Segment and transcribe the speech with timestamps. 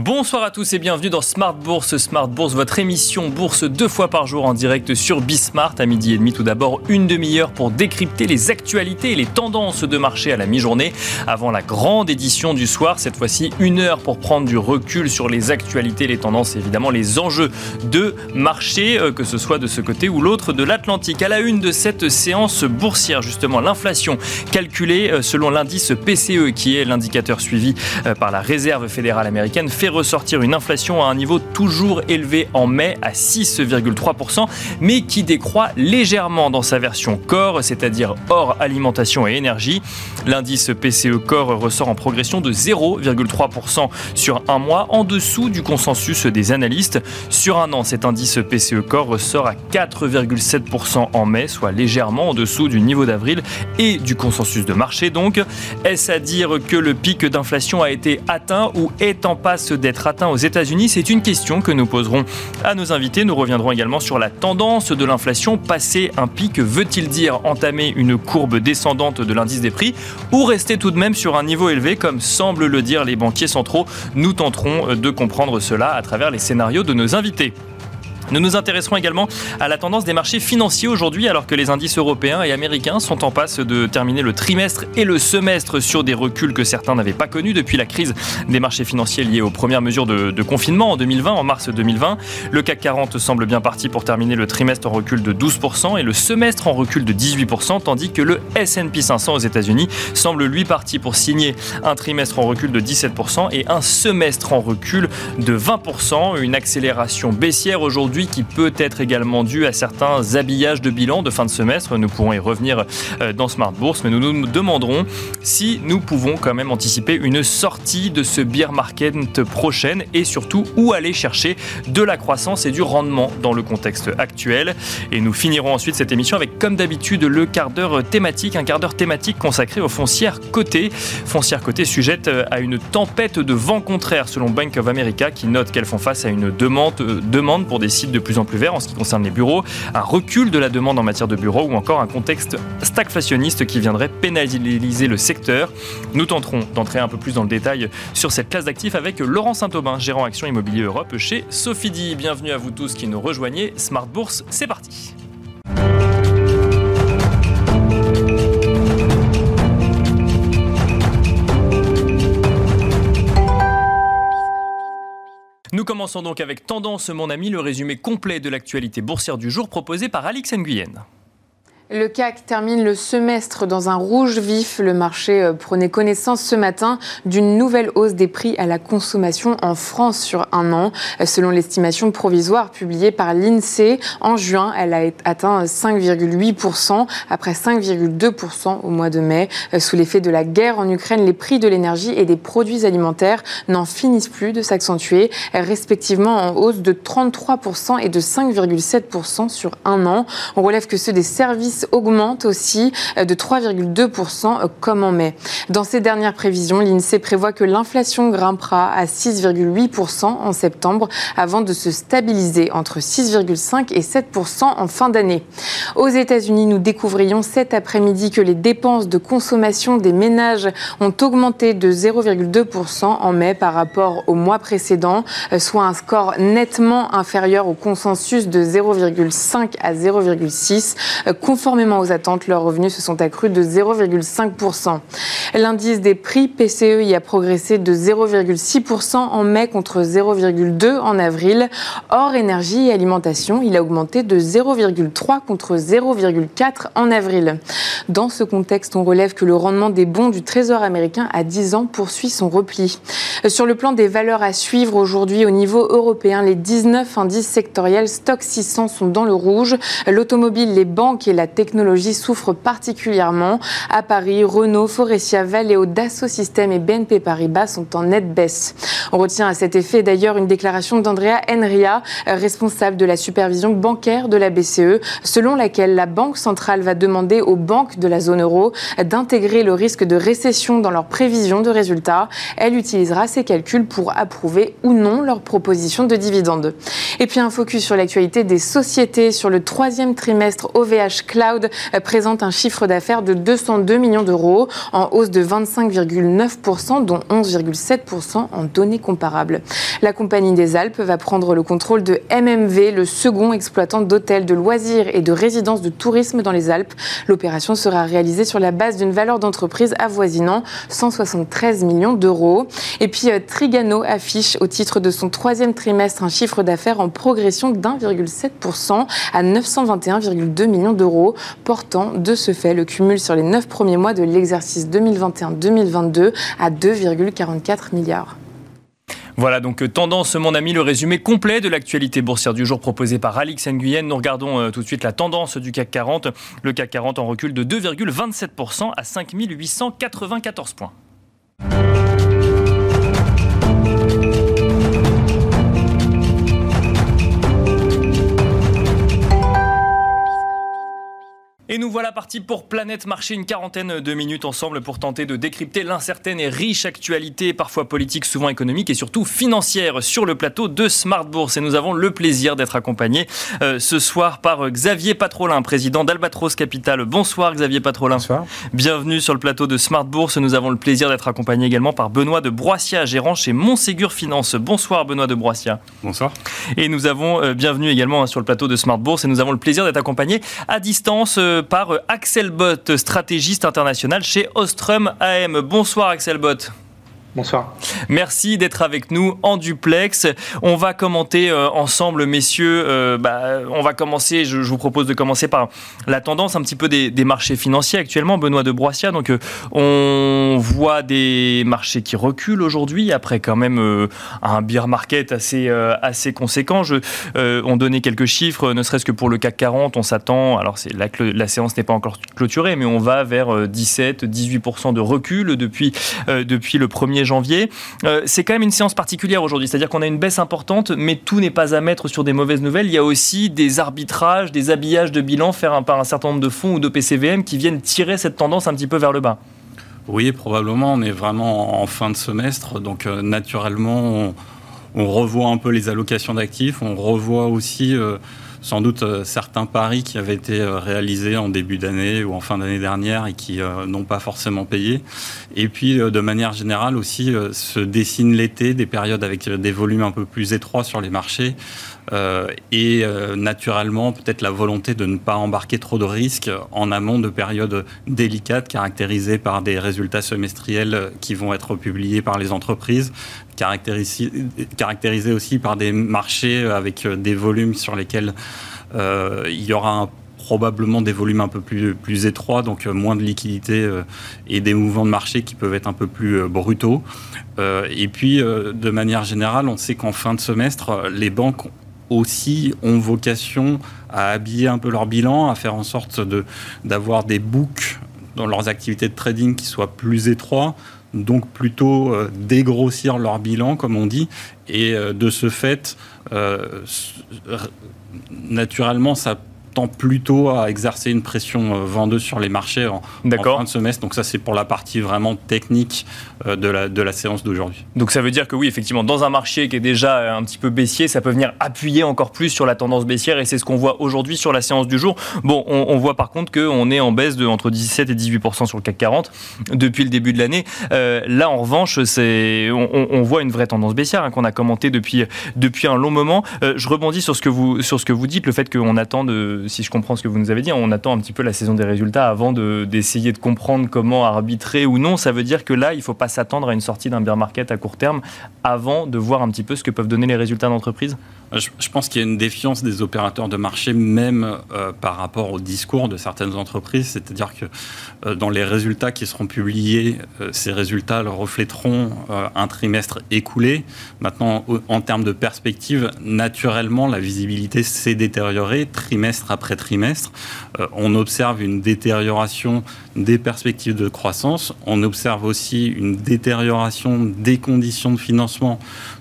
[0.00, 1.96] Bonsoir à tous et bienvenue dans Smart Bourse.
[1.96, 6.14] Smart Bourse, votre émission bourse deux fois par jour en direct sur Bismart à midi
[6.14, 6.32] et demi.
[6.32, 10.46] Tout d'abord, une demi-heure pour décrypter les actualités et les tendances de marché à la
[10.46, 10.92] mi-journée
[11.26, 13.00] avant la grande édition du soir.
[13.00, 16.90] Cette fois-ci, une heure pour prendre du recul sur les actualités, les tendances et évidemment
[16.90, 17.50] les enjeux
[17.90, 21.22] de marché, euh, que ce soit de ce côté ou l'autre de l'Atlantique.
[21.22, 24.16] À la une de cette séance boursière, justement, l'inflation
[24.52, 27.74] calculée euh, selon l'indice PCE, qui est l'indicateur suivi
[28.06, 32.66] euh, par la Réserve fédérale américaine, ressortir une inflation à un niveau toujours élevé en
[32.66, 34.46] mai à 6,3%,
[34.80, 39.82] mais qui décroît légèrement dans sa version corps, c'est-à-dire hors alimentation et énergie.
[40.26, 46.26] L'indice PCE corps ressort en progression de 0,3% sur un mois, en dessous du consensus
[46.26, 47.00] des analystes.
[47.30, 52.34] Sur un an, cet indice PCE corps ressort à 4,7% en mai, soit légèrement en
[52.34, 53.42] dessous du niveau d'avril
[53.78, 55.10] et du consensus de marché.
[55.10, 55.40] Donc,
[55.84, 60.06] est-ce à dire que le pic d'inflation a été atteint ou est en passe d'être
[60.06, 62.24] atteint aux États-Unis C'est une question que nous poserons
[62.64, 63.24] à nos invités.
[63.24, 65.58] Nous reviendrons également sur la tendance de l'inflation.
[65.58, 69.94] Passer un pic veut-il dire entamer une courbe descendante de l'indice des prix
[70.32, 73.48] ou rester tout de même sur un niveau élevé comme semblent le dire les banquiers
[73.48, 73.86] centraux?
[74.14, 77.52] Nous tenterons de comprendre cela à travers les scénarios de nos invités.
[78.30, 79.26] Nous nous intéresserons également
[79.58, 83.24] à la tendance des marchés financiers aujourd'hui, alors que les indices européens et américains sont
[83.24, 87.14] en passe de terminer le trimestre et le semestre sur des reculs que certains n'avaient
[87.14, 88.12] pas connus depuis la crise
[88.46, 92.18] des marchés financiers liés aux premières mesures de, de, confinement en 2020, en mars 2020.
[92.50, 96.02] Le CAC 40 semble bien parti pour terminer le trimestre en recul de 12% et
[96.02, 100.64] le semestre en recul de 18%, tandis que le S&P 500 aux États-Unis semble lui
[100.64, 105.58] parti pour signer un trimestre en recul de 17% et un semestre en recul de
[105.58, 106.42] 20%.
[106.42, 111.30] Une accélération baissière aujourd'hui qui peut être également dû à certains habillages de bilan de
[111.30, 111.96] fin de semestre.
[111.96, 112.84] Nous pourrons y revenir
[113.20, 115.06] euh, dans Smart Bourse, mais nous nous demanderons
[115.42, 120.64] si nous pouvons quand même anticiper une sortie de ce beer market prochaine et surtout
[120.76, 121.56] où aller chercher
[121.86, 124.74] de la croissance et du rendement dans le contexte actuel.
[125.12, 128.80] Et nous finirons ensuite cette émission avec, comme d'habitude, le quart d'heure thématique, un quart
[128.80, 130.90] d'heure thématique consacré aux foncières cotées.
[130.90, 135.70] Foncières cotées sujettes à une tempête de vent contraire selon Bank of America qui note
[135.70, 138.58] qu'elles font face à une demande, euh, demande pour des sites de plus en plus
[138.58, 139.64] vert en ce qui concerne les bureaux,
[139.94, 143.80] un recul de la demande en matière de bureaux ou encore un contexte stagflationniste qui
[143.80, 145.72] viendrait pénaliser le secteur.
[146.14, 149.54] Nous tenterons d'entrer un peu plus dans le détail sur cette classe d'actifs avec Laurent
[149.54, 152.16] Saint-Aubin, gérant Action Immobilier Europe chez Sophidi.
[152.16, 153.72] Bienvenue à vous tous qui nous rejoignez.
[153.76, 155.14] Smart Bourse, c'est parti.
[165.72, 169.68] Nous commençons donc avec Tendance, mon ami, le résumé complet de l'actualité boursière du jour
[169.68, 171.04] proposé par Alix Nguyen.
[171.90, 174.78] Le CAC termine le semestre dans un rouge vif.
[174.78, 179.56] Le marché euh, prenait connaissance ce matin d'une nouvelle hausse des prix à la consommation
[179.62, 180.92] en France sur un an.
[181.22, 188.80] Euh, selon l'estimation provisoire publiée par l'INSEE, en juin, elle a atteint 5,8% après 5,2%
[188.82, 189.48] au mois de mai.
[189.72, 192.84] Euh, sous l'effet de la guerre en Ukraine, les prix de l'énergie et des produits
[192.84, 199.70] alimentaires n'en finissent plus de s'accentuer, respectivement en hausse de 33% et de 5,7% sur
[199.86, 200.26] un an.
[200.54, 205.34] On relève que ceux des services augmente aussi euh, de 3,2% euh, comme en mai.
[205.68, 211.72] Dans ces dernières prévisions, l'INSEE prévoit que l'inflation grimpera à 6,8% en septembre avant de
[211.72, 215.44] se stabiliser entre 6,5 et 7% en fin d'année.
[215.96, 220.68] Aux États-Unis, nous découvrions cet après-midi que les dépenses de consommation des ménages
[221.00, 226.34] ont augmenté de 0,2% en mai par rapport au mois précédent, euh, soit un score
[226.38, 230.96] nettement inférieur au consensus de 0,5 à 0,6,
[231.68, 235.00] conformément aux attentes, leurs revenus se sont accrus de 0,5%.
[235.52, 241.68] L'indice des prix PCE y a progressé de 0,6% en mai contre 0,2% en avril.
[242.08, 247.58] Hors énergie et alimentation, il a augmenté de 0,3 contre 0,4 en avril.
[248.08, 251.74] Dans ce contexte, on relève que le rendement des bons du Trésor américain à 10
[251.74, 252.98] ans poursuit son repli.
[253.46, 258.08] Sur le plan des valeurs à suivre aujourd'hui au niveau européen, les 19 indices sectoriels
[258.08, 259.76] Stock 600 sont dans le rouge.
[260.06, 263.58] L'automobile, les banques et la technologie souffrent particulièrement.
[263.90, 268.76] À Paris, Renault, Forestia, Valeo, Dassault Systèmes et BNP Paribas sont en nette baisse.
[269.10, 274.28] On retient à cet effet d'ailleurs une déclaration d'Andrea Enria, responsable de la supervision bancaire
[274.28, 278.42] de la BCE, selon laquelle la Banque centrale va demander aux banques de la zone
[278.42, 278.72] euro
[279.02, 282.28] d'intégrer le risque de récession dans leurs prévisions de résultats.
[282.56, 286.74] Elle utilisera ces calculs pour approuver ou non leur proposition de dividendes.
[287.18, 291.47] Et puis un focus sur l'actualité des sociétés sur le troisième trimestre OVH Cloud
[292.04, 298.64] Présente un chiffre d'affaires de 202 millions d'euros, en hausse de 25,9%, dont 11,7% en
[298.64, 299.62] données comparables.
[300.02, 304.54] La Compagnie des Alpes va prendre le contrôle de MMV, le second exploitant d'hôtels, de
[304.54, 306.94] loisirs et de résidences de tourisme dans les Alpes.
[307.26, 312.66] L'opération sera réalisée sur la base d'une valeur d'entreprise avoisinant 173 millions d'euros.
[313.00, 317.08] Et puis euh, Trigano affiche au titre de son troisième trimestre un chiffre d'affaires en
[317.08, 323.68] progression d'1,7% à 921,2 millions d'euros, portant de ce fait le cumul sur les neuf
[323.68, 328.36] premiers mois de l'exercice 2021-2022 à 2,44 milliards.
[329.38, 333.20] Voilà donc euh, Tendance mon ami, le résumé complet de l'actualité boursière du jour proposé
[333.20, 334.02] par Alix Nguyen.
[334.02, 336.28] Nous regardons euh, tout de suite la tendance du CAC 40.
[336.64, 340.92] Le CAC 40 en recul de 2,27% à 5894 points.
[351.70, 355.36] Et nous voilà partis pour Planète Marché, une quarantaine de minutes ensemble pour tenter de
[355.36, 360.68] décrypter l'incertaine et riche actualité, parfois politique, souvent économique et surtout financière, sur le plateau
[360.68, 361.58] de Smart Bourse.
[361.58, 363.26] Et nous avons le plaisir d'être accompagnés
[363.60, 367.04] euh, ce soir par Xavier Patrolin, président d'Albatros Capital.
[367.04, 368.16] Bonsoir Xavier Patrolin.
[368.16, 368.46] Bonsoir.
[368.72, 370.38] Bienvenue sur le plateau de Smart Bourse.
[370.38, 374.54] Nous avons le plaisir d'être accompagnés également par Benoît de Broissia, gérant chez Montségur Finance.
[374.54, 375.80] Bonsoir Benoît de Broissia.
[376.02, 376.32] Bonsoir.
[376.78, 379.40] Et nous avons, euh, bienvenue également hein, sur le plateau de Smart Bourse, et nous
[379.40, 385.12] avons le plaisir d'être accompagnés à distance euh, par Axel Bott, stratégiste international chez Ostrom
[385.20, 385.60] AM.
[385.60, 386.70] Bonsoir Axel Bott.
[387.38, 387.72] Bonsoir.
[388.08, 390.26] Merci d'être avec nous en duplex.
[390.62, 392.82] On va commenter euh, ensemble, messieurs.
[392.84, 395.68] Euh, bah, on va commencer, je, vous propose de commencer par
[396.08, 399.12] la tendance un petit peu des, marchés financiers actuellement, Benoît de Broissia.
[399.12, 399.38] Donc, euh,
[399.70, 404.08] on voit des marchés qui reculent aujourd'hui, après quand même
[404.42, 406.82] un bear market assez, assez conséquent.
[407.36, 410.92] On donnait quelques chiffres, ne serait-ce que pour le CAC 40, on s'attend, alors c'est
[410.92, 415.92] la, la séance n'est pas encore clôturée, mais on va vers 17-18% de recul depuis,
[416.26, 417.70] depuis le 1er janvier.
[418.04, 421.16] Euh, c'est quand même une séance particulière aujourd'hui, c'est-à-dire qu'on a une baisse importante, mais
[421.16, 422.86] tout n'est pas à mettre sur des mauvaises nouvelles.
[422.86, 426.40] Il y a aussi des arbitrages, des habillages de bilan faits par un certain nombre
[426.40, 429.20] de fonds ou de PCVM qui viennent tirer cette tendance un petit peu vers le
[429.20, 429.38] bas.
[430.08, 430.94] Oui, probablement.
[430.94, 434.32] On est vraiment en fin de semestre, donc euh, naturellement,
[434.94, 437.94] on, revoit un peu les allocations d'actifs, on revoit aussi...
[437.94, 438.18] Euh,
[438.68, 442.40] sans doute euh, certains paris qui avaient été euh, réalisés en début d'année ou en
[442.40, 445.02] fin d'année dernière et qui euh, n'ont pas forcément payé.
[445.56, 450.10] Et puis, de manière générale aussi, se dessine l'été des périodes avec des volumes un
[450.10, 451.56] peu plus étroits sur les marchés.
[452.72, 453.04] Et
[453.36, 457.84] naturellement peut-être la volonté de ne pas embarquer trop de risques en amont de périodes
[458.06, 463.12] délicates caractérisées par des résultats semestriels qui vont être publiés par les entreprises,
[463.56, 468.34] caractérisé, aussi par des marchés avec euh, des volumes sur lesquels
[468.94, 473.22] euh, il y aura probablement des volumes un peu plus, étroits, donc euh, moins de
[473.22, 473.86] liquidités
[474.46, 477.02] et des mouvements de marché qui peuvent être un peu plus brutaux.
[477.58, 481.68] et puis, de manière générale, on sait qu'en fin de semestre, les banques
[482.10, 483.78] aussi ont vocation
[484.08, 486.20] à habiller un peu leur bilan, à faire en sorte
[486.84, 487.98] d'avoir des books
[488.36, 490.74] dans leurs activités de trading qui soient plus étroits,
[491.12, 494.28] donc plutôt euh, dégrossir leur bilan, comme on dit,
[494.68, 495.96] et euh, de ce fait,
[496.32, 496.82] euh,
[498.30, 499.38] naturellement, ça
[499.86, 504.00] plutôt à exercer une pression euh, vendeuse sur les marchés en, fin de semestre.
[504.02, 506.06] Donc ça, c'est pour la partie vraiment technique
[506.46, 507.84] euh, de la, de la séance d'aujourd'hui.
[507.96, 510.58] Donc ça veut dire que oui, effectivement, dans un marché qui est déjà un petit
[510.58, 513.64] peu baissier, ça peut venir appuyer encore plus sur la tendance baissière et c'est ce
[513.64, 515.16] qu'on voit aujourd'hui sur la séance du jour.
[515.44, 518.78] Bon, on, voit par contre qu'on est en baisse de entre 17 et 18% sur
[518.78, 519.30] le CAC 40
[519.72, 520.64] depuis le début de l'année.
[520.92, 524.90] Euh, là, en revanche, c'est, on, voit une vraie tendance baissière hein, qu'on a commenté
[524.90, 525.24] depuis,
[525.56, 526.42] depuis un long moment.
[526.62, 529.24] je rebondis sur ce que vous, sur ce que vous dites, le fait qu'on attend
[529.24, 531.42] de si je comprends ce que vous nous avez dit, on attend un petit peu
[531.42, 535.16] la saison des résultats avant d'essayer de, comprendre comment arbitrer ou non.
[535.16, 537.36] Ça veut dire que là, il ne faut pas s'attendre à une sortie d'un bear
[537.36, 538.20] market à court terme
[538.64, 541.16] avant de voir un petit peu ce que peuvent donner les résultats d'entreprise?
[541.52, 545.52] Je, pense qu'il y a une défiance des opérateurs de marché, même euh, par rapport
[545.52, 547.08] au discours de certaines entreprises.
[547.08, 547.66] C'est-à-dire que
[548.26, 552.10] euh, dans les résultats qui seront publiés, euh, ces résultats refléteront
[552.54, 553.84] un trimestre écoulé.
[554.20, 560.32] Maintenant, en termes de perspective, naturellement, la visibilité s'est détériorée trimestre après trimestre.
[560.92, 562.82] on observe une détérioration
[563.24, 564.72] des perspectives de croissance.
[564.86, 568.78] On observe aussi une détérioration des conditions de financement